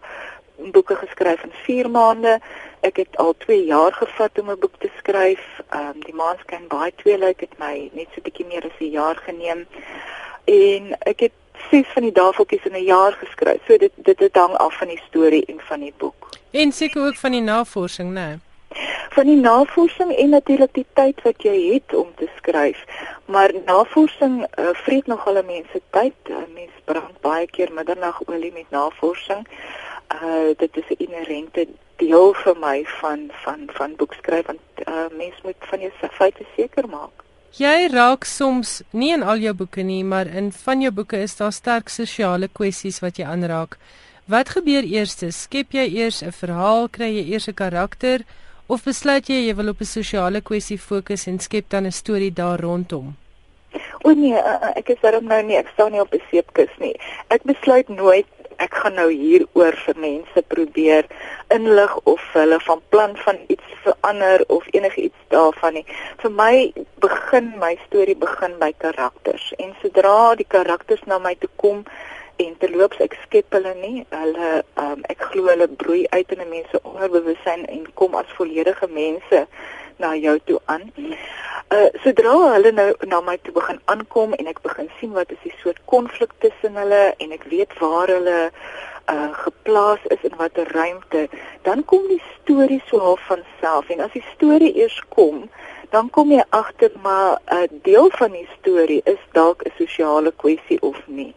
boeke 0.70 0.96
geskryf 0.96 1.42
in 1.42 1.52
4 1.52 1.90
maande. 1.90 2.40
Ek 2.80 2.96
het 2.96 3.16
al 3.16 3.34
2 3.38 3.64
jaar 3.64 3.92
gevat 3.92 4.38
om 4.38 4.50
'n 4.50 4.58
boek 4.58 4.76
te 4.78 4.90
skryf. 4.98 5.44
Ehm 5.70 5.86
um, 5.86 6.00
die 6.00 6.14
Maanskyn 6.14 6.68
baie 6.68 6.92
twee 6.96 7.18
lyk 7.18 7.40
het 7.40 7.58
my 7.58 7.90
net 7.92 8.06
so 8.14 8.20
bietjie 8.20 8.46
meer 8.46 8.64
as 8.64 8.78
'n 8.80 8.90
jaar 8.90 9.16
geneem. 9.16 9.66
En 10.44 10.96
ek 10.98 11.20
het 11.20 11.32
ses 11.70 11.86
van 11.94 12.02
die 12.02 12.12
daveltjies 12.12 12.64
in 12.64 12.76
'n 12.76 12.84
jaar 12.84 13.12
geskryf. 13.12 13.60
So 13.66 13.76
dit 13.76 13.92
dit 13.96 14.18
dit 14.18 14.34
hang 14.34 14.54
af 14.54 14.78
van 14.78 14.88
die 14.88 15.02
storie 15.08 15.44
en 15.46 15.60
van 15.60 15.80
die 15.80 15.94
boek. 15.96 16.28
En 16.50 16.72
seker 16.72 17.06
ook 17.06 17.16
van 17.16 17.30
die 17.30 17.40
navorsing, 17.40 18.08
né? 18.08 18.12
Nee? 18.14 18.38
Van 19.10 19.26
die 19.26 19.36
navorsing 19.36 20.16
en 20.16 20.28
natuurlik 20.28 20.74
die 20.74 20.86
tyd 20.92 21.22
wat 21.22 21.42
jy 21.42 21.72
het 21.72 21.94
om 21.94 22.08
te 22.16 22.28
skryf. 22.36 22.84
Maar 23.24 23.50
navorsing 23.64 24.46
uh, 24.58 24.68
vreet 24.72 25.06
nogal 25.06 25.36
'n 25.36 25.46
mens 25.46 25.66
se 25.72 25.80
tyd. 25.90 26.14
'n 26.28 26.52
Mens 26.54 26.70
brand 26.84 27.20
baie 27.20 27.46
keer 27.46 27.72
middernagolie 27.72 28.52
met 28.52 28.70
navorsing 28.70 29.46
uh 30.22 30.52
dit 30.58 30.76
is 30.76 30.88
'n 30.90 31.02
inherente 31.06 31.66
deel 31.96 32.34
vir 32.34 32.56
my 32.58 32.84
van 33.00 33.30
van 33.44 33.60
van 33.78 33.96
boekskryf 33.96 34.46
want 34.46 34.60
uh 34.86 35.08
mens 35.16 35.36
moet 35.42 35.56
van 35.70 35.80
jou 35.80 35.92
feite 36.10 36.44
seker 36.56 36.88
maak. 36.88 37.22
Jy 37.52 37.88
raak 37.92 38.24
soms 38.24 38.82
nie 38.90 39.12
in 39.12 39.22
al 39.22 39.36
jou 39.36 39.52
boeke 39.54 39.82
nie, 39.82 40.04
maar 40.04 40.26
in 40.26 40.52
van 40.52 40.80
jou 40.80 40.92
boeke 40.92 41.18
is 41.20 41.36
daar 41.36 41.52
sterk 41.52 41.88
sosiale 41.88 42.48
kwessies 42.48 43.00
wat 43.00 43.18
jy 43.20 43.24
aanraak. 43.24 43.76
Wat 44.24 44.48
gebeur 44.48 44.86
eers? 44.88 45.18
Skep 45.36 45.72
jy 45.76 45.84
eers 45.98 46.22
'n 46.22 46.32
verhaal, 46.32 46.88
kry 46.88 47.10
jy 47.12 47.24
eers 47.32 47.48
'n 47.48 47.54
karakter 47.54 48.24
of 48.66 48.84
besluit 48.84 49.28
jy 49.28 49.48
jy 49.48 49.54
wil 49.54 49.68
op 49.68 49.80
'n 49.80 49.84
sosiale 49.84 50.40
kwessie 50.40 50.78
fokus 50.78 51.26
en 51.26 51.38
skep 51.38 51.68
dan 51.68 51.86
'n 51.86 51.92
storie 51.92 52.32
daar 52.32 52.60
rondom? 52.60 53.16
O 54.04 54.12
nee, 54.12 54.32
uh, 54.32 54.70
ek 54.76 54.88
is 54.88 55.00
daarom 55.00 55.24
nou 55.24 55.42
nie, 55.42 55.56
ek 55.56 55.68
staan 55.74 55.92
nie 55.92 56.00
op 56.00 56.14
'n 56.14 56.22
seepkus 56.30 56.72
nie. 56.78 56.96
Ek 57.28 57.42
besluit 57.42 57.88
nooit 57.88 58.26
ek 58.56 58.74
gaan 58.74 58.94
nou 58.94 59.08
hieroor 59.10 59.76
vir 59.86 59.98
mense 59.98 60.42
probeer 60.54 61.08
inlig 61.54 61.96
of 62.04 62.22
hulle 62.32 62.58
van 62.60 62.80
plan 62.88 63.16
van 63.24 63.38
iets 63.48 63.76
verander 63.84 64.44
of 64.48 64.66
enigiets 64.70 65.28
daarvan 65.28 65.74
nie. 65.74 65.84
Vir 66.22 66.30
my 66.30 66.72
begin 67.04 67.52
my 67.58 67.76
storie 67.86 68.16
begin 68.16 68.58
by 68.58 68.72
karakters 68.78 69.52
en 69.58 69.74
sodra 69.82 70.34
die 70.40 70.48
karakters 70.48 71.04
na 71.06 71.18
my 71.18 71.34
toe 71.34 71.50
kom 71.56 71.84
en 72.42 72.54
terloops 72.58 73.00
ek 73.04 73.14
skep 73.24 73.54
hulle 73.56 73.74
nie 73.80 74.04
hulle 74.10 74.50
um, 74.80 75.02
ek 75.12 75.20
glo 75.30 75.50
hulle 75.50 75.68
broei 75.82 76.06
uit 76.14 76.32
in 76.32 76.40
'n 76.40 76.48
mens 76.48 76.70
se 76.70 76.80
onderbewussyn 76.82 77.66
en 77.66 77.86
kom 77.94 78.14
as 78.14 78.36
volledige 78.38 78.88
mense 78.88 79.46
na 79.98 80.14
jou 80.14 80.38
toe 80.44 80.60
aan. 80.64 80.92
Uh 81.72 81.88
sodra 82.04 82.32
hulle 82.54 82.72
nou 82.72 82.90
na 83.08 83.20
my 83.20 83.38
toe 83.42 83.52
begin 83.52 83.80
aankom 83.84 84.32
en 84.38 84.46
ek 84.46 84.62
begin 84.62 84.90
sien 85.00 85.12
wat 85.12 85.30
is 85.30 85.42
die 85.42 85.54
soort 85.62 85.80
konflik 85.84 86.32
tussen 86.38 86.76
hulle 86.76 87.14
en 87.18 87.32
ek 87.32 87.44
weet 87.52 87.78
waar 87.80 88.08
hulle 88.08 88.50
uh 89.12 89.30
geplaas 89.32 90.00
is 90.14 90.22
in 90.22 90.36
watter 90.36 90.68
ruimte, 90.72 91.28
dan 91.62 91.84
kom 91.84 92.06
die 92.08 92.22
storie 92.42 92.82
so 92.86 92.98
half 92.98 93.20
van 93.26 93.42
self 93.60 93.88
en 93.88 94.00
as 94.00 94.12
die 94.12 94.24
storie 94.34 94.74
eers 94.76 95.00
kom, 95.08 95.48
dan 95.90 96.10
kom 96.10 96.30
jy 96.30 96.44
agter 96.50 96.92
maar 97.02 97.40
'n 97.46 97.56
uh, 97.56 97.68
deel 97.82 98.10
van 98.10 98.32
die 98.32 98.48
storie 98.58 99.00
is 99.04 99.22
dalk 99.32 99.64
'n 99.64 99.72
sosiale 99.78 100.32
kwessie 100.36 100.80
of 100.82 101.00
nie. 101.06 101.34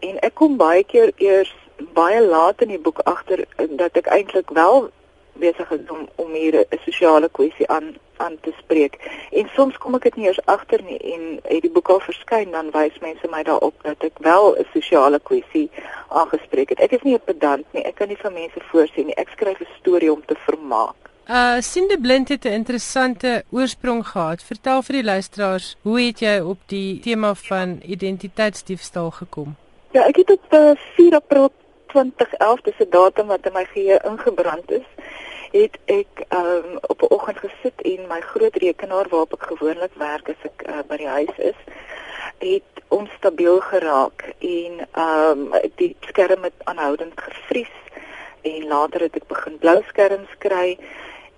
En 0.00 0.18
ek 0.18 0.34
kom 0.34 0.56
baie 0.56 0.84
keer 0.84 1.12
eers 1.16 1.54
baie 1.92 2.20
laat 2.22 2.62
in 2.62 2.68
die 2.68 2.84
boek 2.86 2.98
agter 3.04 3.44
uh, 3.56 3.66
dat 3.68 3.96
ek 3.96 4.06
eintlik 4.06 4.50
wel 4.50 4.90
besig 5.32 5.70
is 5.70 5.90
om 5.90 6.08
om 6.14 6.32
hier 6.32 6.54
'n 6.54 6.78
sosiale 6.84 7.28
kwessie 7.28 7.68
aan 7.68 7.96
aan 8.16 8.36
te 8.40 8.52
spreek. 8.58 8.94
En 9.30 9.48
soms 9.54 9.78
kom 9.78 9.94
ek 9.94 10.02
dit 10.02 10.16
nie 10.16 10.26
eers 10.26 10.44
agter 10.44 10.82
nie 10.82 10.98
en 11.14 11.40
het 11.42 11.62
die 11.62 11.70
boek 11.70 11.88
al 11.88 12.00
verskyn 12.00 12.50
dan 12.50 12.70
wys 12.70 12.98
mense 13.00 13.28
my 13.30 13.42
daarop 13.42 13.74
dat 13.82 14.04
ek 14.04 14.18
wel 14.18 14.56
'n 14.56 14.66
sosiale 14.72 15.20
kwessie 15.20 15.70
aangespreek 16.08 16.68
het. 16.68 16.80
Ek 16.80 16.92
is 16.92 17.02
nie 17.02 17.14
'n 17.14 17.24
pedant 17.24 17.66
nie. 17.72 17.84
Ek 17.84 17.94
kan 17.94 18.08
nie 18.08 18.16
vir 18.16 18.32
mense 18.32 18.60
voorsien 18.70 19.06
nie. 19.06 19.14
Ek 19.14 19.28
skryf 19.28 19.60
'n 19.60 19.76
storie 19.80 20.12
om 20.12 20.22
te 20.26 20.34
vermaak. 20.34 21.00
Uh 21.30 21.60
Sinde 21.60 21.98
Blind 22.00 22.28
het 22.28 22.44
'n 22.44 22.48
interessante 22.48 23.44
oorsprong 23.50 24.06
gehad. 24.06 24.42
Vertel 24.42 24.82
vir 24.82 24.94
die 24.94 25.04
luisteraars, 25.04 25.76
hoe 25.82 26.00
het 26.00 26.18
jy 26.18 26.40
op 26.40 26.58
die 26.66 27.00
tema 27.00 27.34
van 27.34 27.80
identiteitsdiefstal 27.86 29.10
gekom? 29.10 29.56
Ja, 29.90 30.06
ek 30.06 30.16
het 30.16 30.30
op 30.30 30.44
uh, 30.50 30.70
4 30.94 31.14
April 31.14 31.52
2011, 31.92 32.60
dis 32.60 32.78
'n 32.78 32.90
datum 32.90 33.26
wat 33.26 33.46
in 33.46 33.52
my 33.52 33.64
geheue 33.64 34.00
ingebrand 34.04 34.70
is 34.70 34.88
het 35.50 35.78
ek 35.90 36.24
um, 36.28 36.78
op 36.80 37.02
'n 37.02 37.14
oggend 37.14 37.38
gesit 37.38 37.82
en 37.82 38.06
my 38.06 38.20
groot 38.20 38.56
rekenaar 38.56 39.08
waarop 39.08 39.32
ek 39.32 39.42
gewoonlik 39.42 39.94
werk 39.94 40.28
as 40.28 40.42
ek 40.42 40.62
uh, 40.66 40.82
by 40.86 40.96
die 40.96 41.08
huis 41.08 41.36
is, 41.36 41.58
het 42.38 42.82
onstabiel 42.88 43.60
geraak 43.60 44.22
en 44.38 44.86
ehm 44.92 45.40
um, 45.52 45.70
die 45.76 45.96
skerm 46.00 46.42
het 46.42 46.58
aanhoudend 46.64 47.20
gevries 47.20 47.74
en 48.42 48.66
later 48.66 49.00
het 49.00 49.16
ek 49.16 49.26
begin 49.26 49.58
blou 49.58 49.82
skerms 49.88 50.32
kry 50.38 50.78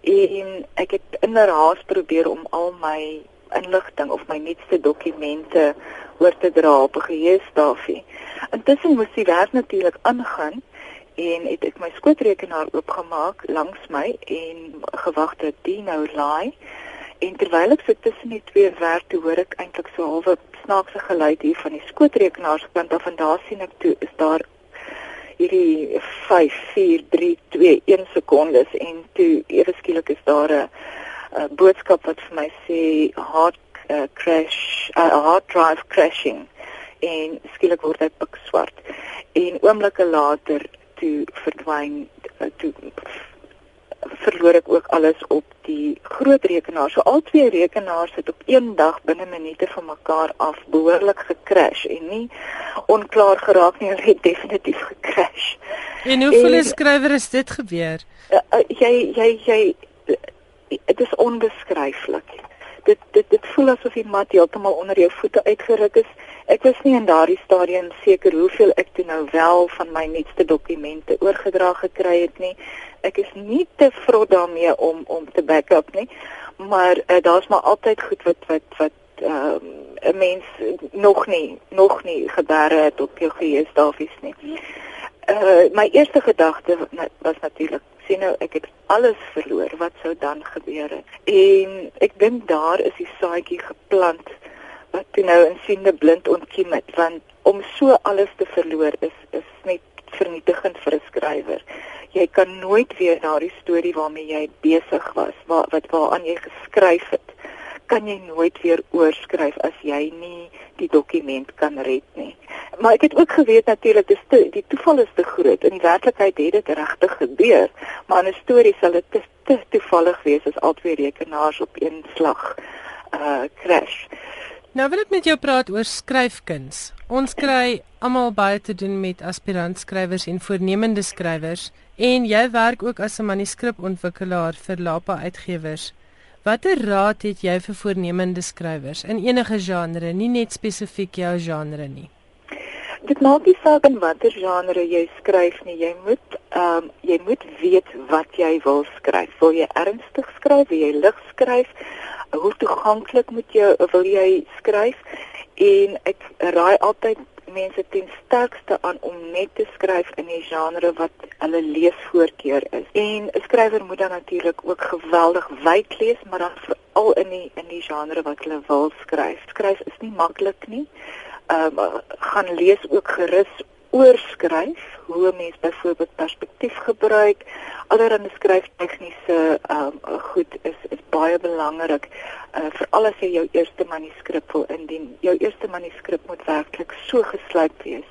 en 0.03 0.67
ek 0.75 0.91
het 0.91 1.09
in 1.21 1.33
'n 1.33 1.49
haas 1.49 1.83
probeer 1.87 2.29
om 2.29 2.47
al 2.51 2.75
my 2.81 3.23
inligting 3.61 4.11
of 4.11 4.27
my 4.29 4.39
nuutste 4.39 4.81
dokumente 4.81 5.75
oor 6.19 6.35
te 6.39 6.51
dra 6.53 6.83
op 6.83 6.97
'n 6.97 7.07
geheuestafie. 7.09 8.05
Intussen 8.51 8.95
moes 8.97 9.15
die 9.15 9.25
werk 9.25 9.53
natuurlik 9.53 9.99
aangaan 10.03 10.63
en 11.15 11.41
het 11.47 11.65
ek 11.65 11.79
my 11.79 11.91
skootrekenaar 11.95 12.67
oopgemaak 12.73 13.43
langs 13.47 13.83
my 13.89 14.17
en 14.25 14.57
gewag 15.05 15.37
dat 15.37 15.55
dit 15.63 15.85
nou 15.85 16.09
laai. 16.15 16.55
En 17.19 17.37
terwyl 17.37 17.71
ek 17.71 17.83
so 17.87 17.93
tussen 18.01 18.29
die 18.29 18.43
twee 18.45 18.71
werk 18.79 19.05
toe 19.07 19.21
hoor 19.23 19.39
ek 19.45 19.55
eintlik 19.57 19.89
so 19.97 20.07
halwe 20.07 20.37
snaakse 20.65 20.99
geluid 20.99 21.43
hier 21.43 21.57
van 21.57 21.73
die 21.73 21.83
skootrekenaarskant 21.87 22.93
af 22.93 23.07
en 23.07 23.17
daar 23.17 23.41
sien 23.49 23.61
ek 23.61 23.75
toe 23.79 23.97
is 23.99 24.15
daar 24.17 24.43
hierdie 25.37 26.01
5 26.29 26.59
4 26.75 27.05
3 27.11 27.39
2 27.49 27.83
1 27.85 28.07
sekondes 28.15 28.75
en 28.79 29.05
toe 29.19 29.43
ewe 29.47 29.75
skielik 29.79 30.09
is 30.15 30.23
daar 30.25 30.53
'n 30.53 30.69
uh, 31.37 31.49
boodskap 31.51 32.07
wat 32.09 32.21
vir 32.29 32.39
my 32.41 32.49
sê 32.67 32.83
hard 33.17 33.61
uh, 33.89 34.07
crash 34.15 34.91
uh, 34.97 35.11
hard 35.29 35.49
drive 35.55 35.85
crashing 35.89 36.47
en 37.01 37.39
skielik 37.57 37.83
word 37.87 38.05
dit 38.05 38.19
pik 38.23 38.39
swart 38.49 38.95
en 39.39 39.59
oomblikke 39.63 40.07
later 40.07 40.67
toe 41.01 41.17
verdwyn 41.45 42.05
uh, 42.39 42.51
toe 42.63 42.73
verloor 44.23 44.59
ek 44.59 44.69
ook 44.71 44.87
alles 44.97 45.19
op 45.29 45.45
die 45.67 45.99
groot 46.03 46.45
rekenaar. 46.45 46.91
So 46.91 47.01
al 47.07 47.23
twee 47.23 47.51
rekenaars 47.51 48.15
het 48.15 48.29
op 48.29 48.43
een 48.47 48.75
dag 48.77 48.99
binne 49.07 49.27
minute 49.31 49.67
van 49.71 49.85
mekaar 49.85 50.33
af 50.37 50.59
behoorlik 50.75 51.19
gekrash 51.29 51.85
en 51.87 52.09
nie 52.09 52.31
onklaar 52.87 53.39
geraak 53.39 53.79
nie, 53.81 53.89
hulle 53.89 54.03
het 54.03 54.23
definitief 54.23 54.81
gekrash. 54.91 55.55
En 56.05 56.23
hoeveel 56.23 56.63
skrywer 56.63 57.11
is 57.11 57.29
dit 57.31 57.51
gebeur? 57.51 58.03
Uh, 58.31 58.39
uh, 58.51 58.65
jy 58.69 58.93
jy 59.15 59.29
jy 59.47 59.61
dit 60.85 61.01
is 61.01 61.15
onbeskryflik. 61.15 62.31
Dit 62.85 62.99
dit 63.11 63.25
dit 63.29 63.47
voel 63.55 63.69
asof 63.69 63.93
die 63.93 64.07
mat 64.07 64.33
heeltemal 64.33 64.73
onder 64.73 64.99
jou 64.99 65.11
voete 65.11 65.45
uitgeruk 65.45 65.97
is. 66.03 66.11
Ek 66.47 66.63
was 66.63 66.81
nie 66.83 66.95
in 66.99 67.07
daardie 67.07 67.39
stadium 67.45 67.91
seker 68.05 68.35
hoeveel 68.35 68.73
ek 68.77 68.89
toe 68.93 69.05
nou 69.07 69.27
wel 69.31 69.69
van 69.77 69.93
my 69.93 70.07
nuutste 70.07 70.45
dokumente 70.45 71.17
oorgedra 71.21 71.73
gekry 71.85 72.21
het 72.25 72.39
nie. 72.39 72.57
Ek 73.01 73.19
is 73.23 73.31
nie 73.35 73.67
te 73.77 73.91
vrot 74.05 74.31
daarmee 74.31 74.75
om 74.77 75.05
om 75.07 75.31
te 75.33 75.43
backup 75.43 75.95
nie. 75.95 76.09
Maar 76.57 76.99
uh, 77.07 77.23
daar's 77.23 77.47
maar 77.47 77.61
altyd 77.61 78.03
goed 78.03 78.23
wat 78.23 78.51
wat 78.51 78.79
wat 78.79 78.99
ehm 79.23 79.55
um, 79.55 79.83
'n 80.03 80.17
mens 80.17 80.45
nog 80.91 81.27
nie 81.27 81.59
nog 81.69 82.05
nie 82.05 82.29
gebeure 82.29 82.75
het 82.75 83.01
op 83.01 83.19
jou 83.19 83.31
geheuestafies 83.31 84.17
nie. 84.21 84.35
Uh 85.31 85.71
my 85.73 85.89
eerste 85.93 86.21
gedagte 86.21 86.79
was 87.19 87.35
natuurlik 87.41 87.83
sien 88.13 88.21
nou 88.21 88.35
ek 88.45 88.59
het 88.59 88.67
alles 88.93 89.21
verloor 89.33 89.73
wat 89.81 89.95
sou 90.03 90.13
dan 90.21 90.43
gebeur 90.45 90.91
het. 90.93 91.13
En 91.25 91.89
ek 92.05 92.19
dink 92.21 92.45
daar 92.49 92.81
is 92.85 92.93
die 92.99 93.09
saadjie 93.21 93.61
geplant 93.63 94.29
wat 94.93 95.07
toe 95.17 95.25
nou 95.25 95.39
in 95.47 95.57
siende 95.65 95.95
blind 95.97 96.29
ontkiem 96.29 96.75
het 96.77 96.93
want 96.99 97.23
om 97.49 97.63
so 97.79 97.97
alles 98.09 98.29
te 98.37 98.47
verloor 98.53 98.93
is 99.01 99.17
is 99.31 99.49
net 99.65 99.81
vernietigend 100.19 100.77
vir 100.85 100.95
'n 100.99 101.07
skrywer. 101.09 101.63
Jy 102.13 102.27
kan 102.27 102.59
nooit 102.59 102.93
weer 102.99 103.21
daardie 103.21 103.53
storie 103.63 103.95
waarmee 103.95 104.27
jy 104.27 104.51
besig 104.61 105.13
was 105.15 105.37
wat 105.47 105.73
wat 105.73 105.89
waaraan 105.89 106.29
jy 106.29 106.37
geskryf 106.37 107.09
het 107.11 107.29
kan 107.87 108.07
jy 108.09 108.21
nooit 108.27 108.61
weer 108.63 108.83
oorskryf 108.91 109.57
as 109.65 109.77
jy 109.83 110.13
nie 110.21 110.51
die 110.77 110.89
dokument 110.91 111.55
kan 111.55 111.79
red 111.79 112.05
nie. 112.15 112.37
Maar 112.81 112.93
ek 112.93 113.01
het 113.01 113.17
ook 113.17 113.33
geweet 113.33 113.67
natuurlik 113.67 114.09
dis 114.09 114.23
te, 114.29 114.49
die 114.51 114.65
toeval 114.69 114.99
is 114.99 115.13
te 115.15 115.23
groot. 115.23 115.65
In 115.65 115.79
werklikheid 115.79 116.37
het 116.37 116.53
dit 116.53 116.69
regtig 116.69 117.17
gebeur, 117.17 117.71
maar 118.07 118.25
'n 118.25 118.37
storie 118.43 118.75
sal 118.81 118.93
dit 118.93 119.05
te, 119.11 119.23
te 119.45 119.59
toevallig 119.69 120.23
wees 120.23 120.47
as 120.47 120.61
al 120.61 120.73
twee 120.73 120.95
rekenaars 120.95 121.61
op 121.61 121.71
een 121.75 122.05
slag 122.15 122.55
uh 123.15 123.43
crash. 123.63 124.07
Nou 124.73 124.89
wil 124.89 125.03
ek 125.03 125.11
met 125.11 125.25
jou 125.25 125.37
praat 125.37 125.71
oor 125.71 125.85
skryfkuns. 125.85 126.93
Ons 127.13 127.35
kry 127.35 127.83
almal 128.01 128.33
baie 128.33 128.61
te 128.61 128.75
doen 128.75 129.01
met 129.01 129.23
aspirant 129.23 129.79
skrywers 129.79 130.25
en 130.27 130.41
voornemende 130.41 131.03
skrywers 131.03 131.71
en 131.97 132.25
jy 132.25 132.51
werk 132.51 132.83
ook 132.83 133.01
as 133.01 133.19
'n 133.21 133.29
manuskripontwikkelaar 133.29 134.55
vir 134.55 134.77
Lapa 134.81 135.19
Uitgewers. 135.19 135.93
Watter 136.43 136.81
raad 136.83 137.23
het 137.23 137.45
jy 137.47 137.53
vir 137.63 137.77
voornemende 137.79 138.43
skrywers 138.43 139.05
in 139.07 139.21
enige 139.23 139.61
genre, 139.63 140.09
nie 140.11 140.27
net 140.27 140.51
spesifiek 140.51 141.21
jou 141.21 141.37
genre 141.39 141.87
nie? 141.87 142.09
Dit 143.07 143.21
maak 143.23 143.47
nie 143.47 143.55
saak 143.63 143.87
in 143.87 144.01
watter 144.03 144.35
genre 144.35 144.83
jy 144.83 145.05
skryf 145.21 145.61
nie. 145.69 145.77
Jy 145.79 145.93
moet 146.03 146.35
ehm 146.51 146.81
um, 146.81 146.89
jy 147.07 147.21
moet 147.29 147.47
weet 147.61 147.95
wat 148.11 148.35
jy 148.43 148.51
wil 148.67 148.83
skryf. 148.97 149.31
Wil 149.39 149.55
jy 149.61 149.69
ernstig 149.85 150.35
skryf? 150.41 150.67
Wil 150.73 150.83
jy 150.83 150.91
lig 151.05 151.23
skryf? 151.31 151.71
Hoe 152.35 152.53
toeganklik 152.59 153.31
moet 153.31 153.55
jy 153.55 153.71
wil 153.95 154.11
jy 154.11 154.43
skryf? 154.59 154.99
En 155.71 155.95
ek 156.11 156.27
raai 156.59 156.75
altyd 156.83 157.23
mense 157.53 157.85
ten 157.89 158.09
sterkste 158.25 158.79
aan 158.81 158.99
om 159.01 159.17
net 159.31 159.49
te 159.55 159.67
skryf 159.75 160.11
in 160.21 160.27
die 160.27 160.43
genre 160.49 160.93
wat 161.01 161.27
hulle 161.39 161.63
leesvoorkeur 161.63 162.67
is. 162.71 162.87
En 162.93 163.31
'n 163.33 163.43
skrywer 163.43 163.85
moet 163.85 163.99
dan 163.99 164.11
natuurlik 164.11 164.61
ook 164.65 164.83
geweldig 164.83 165.49
wyd 165.63 165.99
lees, 165.99 166.21
maar 166.31 166.39
dan 166.39 166.57
veral 166.67 167.13
in 167.13 167.29
die 167.29 167.51
in 167.55 167.69
die 167.69 167.83
genre 167.83 168.23
wat 168.23 168.45
hulle 168.45 168.61
wil 168.67 168.91
skryf. 169.01 169.41
Skryf 169.47 169.81
is 169.81 169.99
nie 170.01 170.15
maklik 170.17 170.67
nie. 170.67 170.89
Ehm 171.47 171.79
um, 171.79 172.01
gaan 172.19 172.55
lees 172.55 172.83
ook 172.89 173.09
gerus 173.11 173.53
oorskryf 173.93 174.83
hoe 175.07 175.29
'n 175.33 175.37
mens 175.37 175.57
byvoorbeeld 175.61 176.15
perspektief 176.15 176.77
gebruik 176.77 177.45
allerhande 177.87 178.31
skryftegniese 178.35 179.59
ehm 179.63 179.99
um, 180.05 180.21
goed 180.21 180.53
is 180.63 180.79
is 180.89 181.03
baie 181.09 181.39
belangrik 181.39 182.09
uh, 182.59 182.71
veral 182.79 183.07
as 183.07 183.19
jy 183.21 183.31
jou 183.33 183.49
eerste 183.51 183.85
manuskrip 183.89 184.53
wil 184.53 184.65
indien. 184.69 185.17
Jou 185.21 185.37
eerste 185.37 185.69
manuskrip 185.69 186.27
moet 186.27 186.45
werklik 186.45 186.95
so 187.07 187.23
gesluit 187.23 187.79
wees 187.85 188.09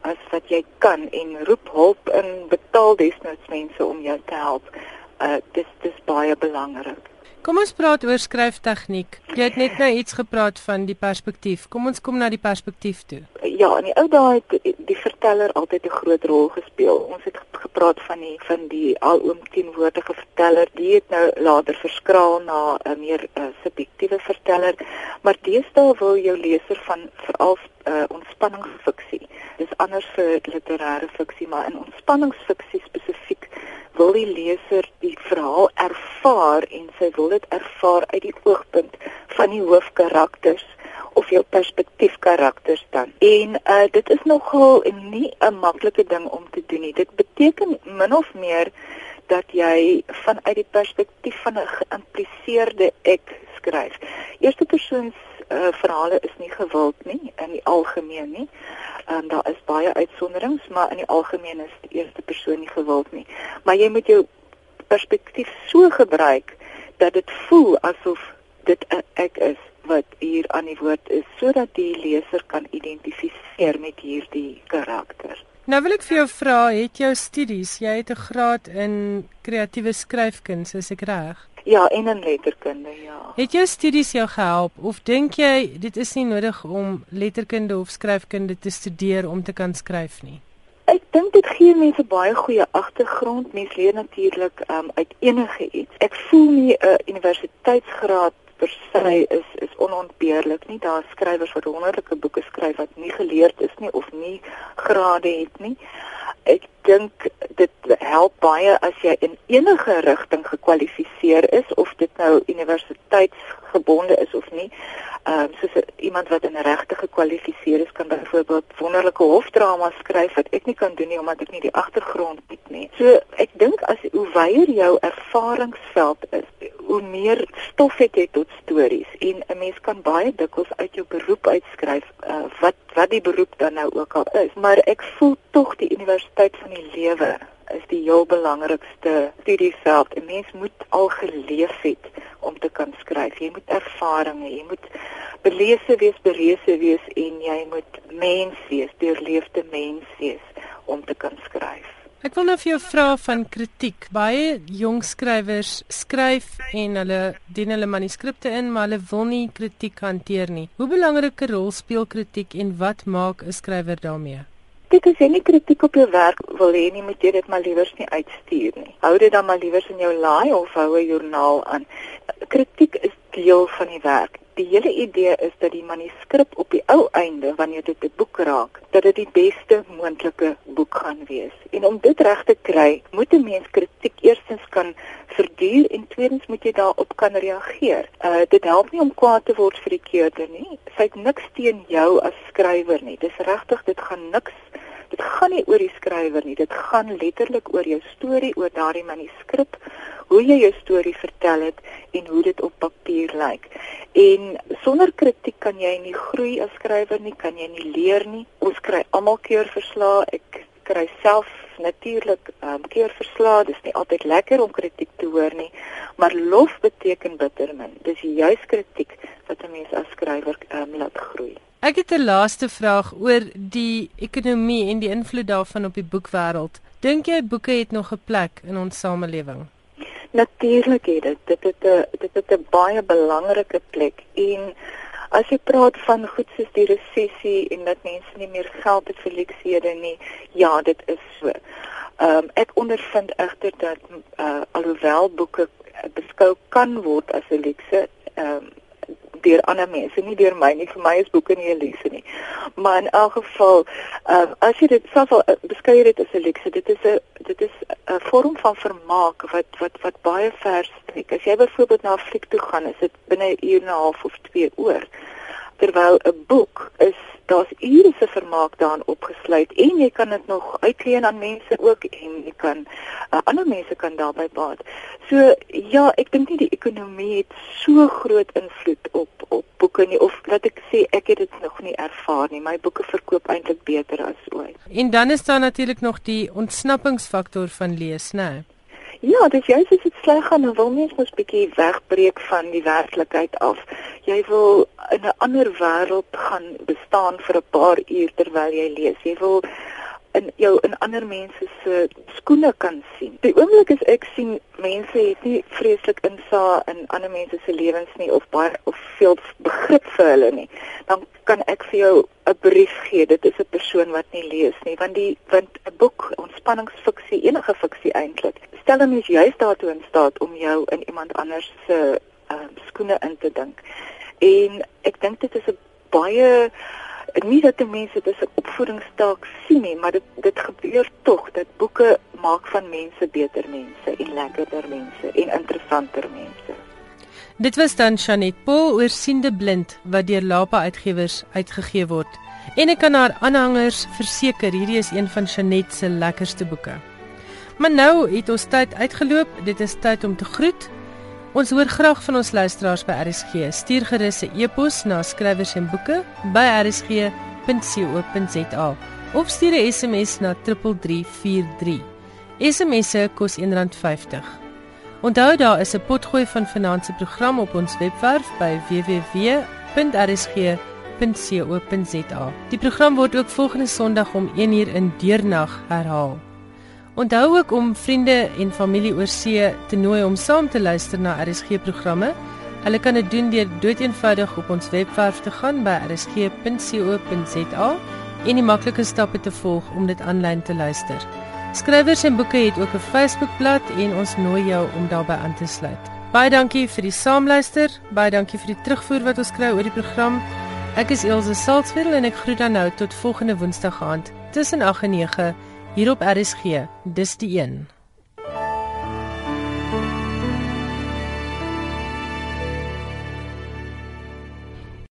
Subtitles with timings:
[0.00, 4.76] as wat jy kan en roep hulp in betaal desnoods mense om jou te help.
[5.20, 7.11] Uh, dis dis baie belangrik
[7.42, 9.16] Kom ons praat oor skryftegniek.
[9.34, 11.64] Jy het net nou iets gepraat van die perspektief.
[11.74, 13.18] Kom ons kom na die perspektief toe.
[13.42, 17.00] Ja, in die ou dae het die verteller altyd 'n groot rol gespeel.
[17.16, 20.70] Ons het gepraat van die van die alomteenwoordige verteller.
[20.78, 24.74] Die het nou later verskraal na 'n meer uh, subjektiewe verteller,
[25.22, 29.26] maar deesdae wil jou leser van veral uh, ontspanningsfiksie.
[29.56, 33.48] Dis anders vir literêre fiksie, maar in ontspanningsfiksie spesifiek
[33.96, 38.96] wil die leser die verhaal ervaar en sy wil dit ervaar uit die oogpunt
[39.36, 40.64] van die hoofkarakters
[41.14, 43.12] of jou perspektief karakters dan.
[43.18, 46.94] En uh dit is nogal nie 'n maklike ding om te doen nie.
[46.94, 48.72] Dit beteken min of meer
[49.26, 53.98] dat jy vanuit die perspektief van 'n geïmpliseerde ek skryf.
[54.38, 55.14] Eerste persoons
[55.52, 58.48] uh, verhale is nie gewild nie in die algemeen nie.
[59.06, 62.70] Ehm um, daar is baie uitsonderings, maar in die algemeen is die eerste persoon nie
[62.70, 63.26] gewild nie.
[63.64, 64.26] Maar jy moet jou
[64.86, 66.56] perspektief so gebruik
[66.96, 68.20] dat dit voel asof
[68.64, 68.84] dit
[69.14, 74.62] ek is wat hier aan die woord is sodat die leser kan identifiseer met hierdie
[74.66, 75.40] karakter.
[75.70, 79.92] Nou wil ek vir jou vra, het jou studies, jy het 'n graad in kreatiewe
[79.92, 81.38] skryfkuns, is ek reg?
[81.64, 83.32] Ja, en in letterkunde, ja.
[83.36, 87.88] Het jou studies jou gehelp of dink jy dit is nie nodig om letterkunde of
[87.88, 90.40] skryfkunde te studeer om te kan skryf nie?
[90.90, 93.52] Ek dink dit gee mense baie goeie agtergrond.
[93.54, 95.94] Mense leer natuurlik um, uit enige iets.
[95.98, 100.78] Ek voel nie 'n uh, universiteitsgraad per se is is onontbeerlik nie.
[100.78, 104.40] Daar skrywers wat wonderlike boeke skryf wat nie geleerd is nie of nie
[104.74, 105.76] grade het nie.
[106.42, 107.26] Ek dink
[107.56, 114.34] dit help baie as jy in enige rigting gekwalifiseer is of dit nou universiteitsgebonde is
[114.34, 114.70] of nie.
[115.22, 120.48] Ehm um, soos iemand wat in regte gekwalifiseer is kan byvoorbeeld wonderlike hofdrama skryf wat
[120.50, 122.88] ek nie kan doen nie omdat ek nie die agtergrond het nie.
[122.98, 126.48] So ek dink as hoe wyer jou ervaringsveld is,
[126.86, 131.06] hoe meer stof het jy tot stories en 'n mens kan baie dikwels uit jou
[131.08, 134.52] beroep uitskryf uh, wat wat die beroep dan nou ook al is.
[134.54, 137.38] Maar ek voel tog die universiteit van die lewe
[137.74, 140.14] is die heel belangrikste studieveld.
[140.16, 142.04] 'n Mens moet al geleef het
[142.40, 143.38] om te kan skryf.
[143.38, 144.86] Jy moet ervarings hê, jy moet
[145.42, 150.46] belese wees, berese wees en jy moet mens wees, deurleefde mens wees
[150.84, 151.88] om te kan skryf.
[152.22, 154.06] Ek wil nou vir jou vra van kritiek.
[154.14, 159.98] Baie jong skrywers skryf en hulle dien hulle manuskripte in, maar hulle wil nie kritiek
[160.06, 160.68] hanteer nie.
[160.78, 164.46] Hoe belangrike rol speel kritiek en wat maak 'n skrywer daarmee?
[164.92, 167.92] Dit is nie kritiek op jou werk wil hê nie, moet jy dit maar liewers
[167.96, 168.92] nie uitstuur nie.
[169.00, 171.86] Hou dit dan maar liewers in jou laai of hou 'n joernaal aan.
[172.52, 174.41] Kritiek is deel van die werk.
[174.54, 178.38] Die hele idee is dat die manuskrip op die ou einde wanneer dit 'n boek
[178.38, 181.56] raak, dat dit die beste moontlike boek gaan wees.
[181.70, 184.94] En om dit reg te kry, moet 'n mens kritiek eerstens kan
[185.26, 188.08] verduur en tweedens moet jy daarop kan reageer.
[188.24, 190.78] Uh dit help nie om kwaad te word vir die keurder nie.
[190.96, 193.16] Sy het niks teen jou as skrywer nie.
[193.18, 194.52] Dis regtig dit gaan niks
[195.12, 199.04] Dit gaan nie oor die skrywer nie, dit gaan letterlik oor jou storie, oor daardie
[199.04, 199.76] manuskrip,
[200.32, 201.80] hoe jy jou storie vertel het
[202.16, 203.66] en hoe dit op papier lyk.
[204.16, 204.54] En
[204.84, 208.46] sonder kritiek kan jy nie groei as skrywer nie, kan jy nie leer nie.
[208.64, 210.24] Ons kry almal keurverslae.
[210.38, 211.50] Ek kry self
[211.82, 213.66] natuurlik um, keurverslae.
[213.68, 215.68] Dis nie altyd lekker om kritiek te hoor nie,
[216.16, 217.92] maar lof beteken bitter min.
[218.08, 219.12] Dis juis kritiek
[219.50, 221.54] wat 'n mens as skrywer um, laat groei.
[221.82, 226.78] Ek het 'n laaste vraag oor die ekonomie en die invloed daarvan op die boekwêreld.
[227.00, 229.66] Dink jy boeke het nog 'n plek in ons samelewing?
[230.30, 231.38] Natuurlik het dit.
[231.44, 234.74] Dit het 'n dit het 'n baie belangrike plek en
[235.28, 239.18] as jy praat van goed soos die resessie en dat mense nie meer geld het
[239.18, 240.18] vir leksede nie,
[240.52, 241.50] ja, dit is so.
[242.16, 243.98] Ehm um, ek ondervind egter dat
[244.40, 245.68] uh, alhoewel boeke
[246.12, 248.70] beskou kan word as 'n lekse, ehm um,
[249.42, 250.88] deur ander mense, nie deur my nie.
[250.92, 252.24] Vir my is boeke nie 'n lesse nie.
[252.74, 253.84] Maar in elk geval,
[254.26, 257.18] uh, as jy dit self al uh, beskryf dit as 'n lesse, dit is 'n
[257.50, 257.74] dit is
[258.06, 261.32] 'n vorm van vermaak wat wat wat baie ver strek.
[261.32, 264.00] As jy byvoorbeeld na 'n fliek toe gaan, is dit binne 'n uur en 'n
[264.02, 265.02] half of 2 oor.
[265.76, 267.18] Terwyl 'n boek is
[267.52, 272.04] daar's ure se vermaak daarin opgesluit en jy kan dit nog uitleen aan mense ook
[272.04, 274.80] en jy kan uh, ander mense kan daarbey baat.
[275.28, 275.54] So
[275.92, 280.34] ja, ek dink nie die ekonomie het so groot invloed op op boeke nie of
[280.48, 282.62] laat ek sê ek het dit nog nie ervaar nie.
[282.64, 284.76] My boeke verkoop eintlik beter as ooit.
[284.88, 288.48] En dan is daar natuurlik nog die ontsnappingsfaktor van lees, né?
[288.50, 288.71] Nee?
[289.24, 292.82] Ja, dis juist as dit sleg gaan, dan wil mens mos bietjie wegbreek van die
[292.82, 293.78] werklikheid af.
[294.26, 299.22] Jy wil in 'n ander wêreld gaan bestaan vir 'n paar uur terwyl jy lees.
[299.22, 299.62] Jy wil
[300.32, 303.38] in jou in ander mense se skoene kan sien.
[303.40, 308.14] Die oomblik is ek sien mense het nie vreeslik insa in ander mense se lewens
[308.16, 310.68] nie of baie of veel begrip vir hulle nie.
[311.06, 313.26] Dan kan ek vir jou 'n brief gee.
[313.26, 317.74] Dit is 'n persoon wat nie lees nie, want die want 'n boek, ontspanningsfiksie, enige
[317.74, 321.98] fiksie eintlik, stel hom is juist daartoe in staat om jou in iemand anders se
[322.52, 323.80] uh, skoene in te dink.
[324.38, 325.78] En ek dink dit is 'n
[326.10, 326.70] baie
[327.40, 331.50] nie dat die mense dit as 'n opvoedingstaak sien nie, maar dit dit gebeur tog
[331.52, 336.74] dat boeke maak van mense beter mense en lekkerder mense en interessanter mense.
[337.56, 342.38] Dit was dan Shanet Paul oor siende blind wat deur Lapa Uitgewers uitgegee word.
[342.76, 347.11] En ek kan haar aanhangers verseker hierdie is een van Shanet se lekkerste boeke.
[347.78, 349.48] Maar nou het ons tyd uitgeloop.
[349.64, 350.90] Dit is tyd om te groet.
[351.52, 353.52] Ons hoor graag van ons luisteraars by RSG.
[353.70, 357.36] Stuur gerus 'n e-pos na skrywers en boeke by rsg.co.za
[359.34, 362.00] of stuur 'n SMS na 3343.
[362.58, 364.44] SMS'e kos R1.50.
[365.22, 369.62] Onthou daar is 'n potgooi van finansie program op ons webwerf by www.rsg.co.za.
[372.68, 376.51] Die program word ook volgende Sondag om 1uur in deernag herhaal.
[377.14, 381.34] Onthou ook om vriende en familie oor see te nooi om saam te luister na
[381.44, 382.32] RSG programme.
[382.82, 387.88] Hulle kan dit doen deur doeteenvoudig op ons webwerf te gaan by rsg.co.za
[388.46, 391.26] en die maklike stappe te volg om dit aanlyn te luister.
[391.76, 395.66] Skrywers en boeke het ook 'n Facebookblad en ons nooi jou om daarbey aan te
[395.66, 396.10] sluit.
[396.32, 397.90] Baie dankie vir die saamluister.
[398.10, 400.40] Baie dankie vir die terugvoer wat ons kry oor die program.
[400.96, 405.02] Ek is Elsje Salzwetel en ek groet dan nou tot volgende Woensdag aand tussen 8
[405.02, 405.54] en 9
[405.94, 406.86] hier op RSG.
[407.04, 407.88] Dis die een.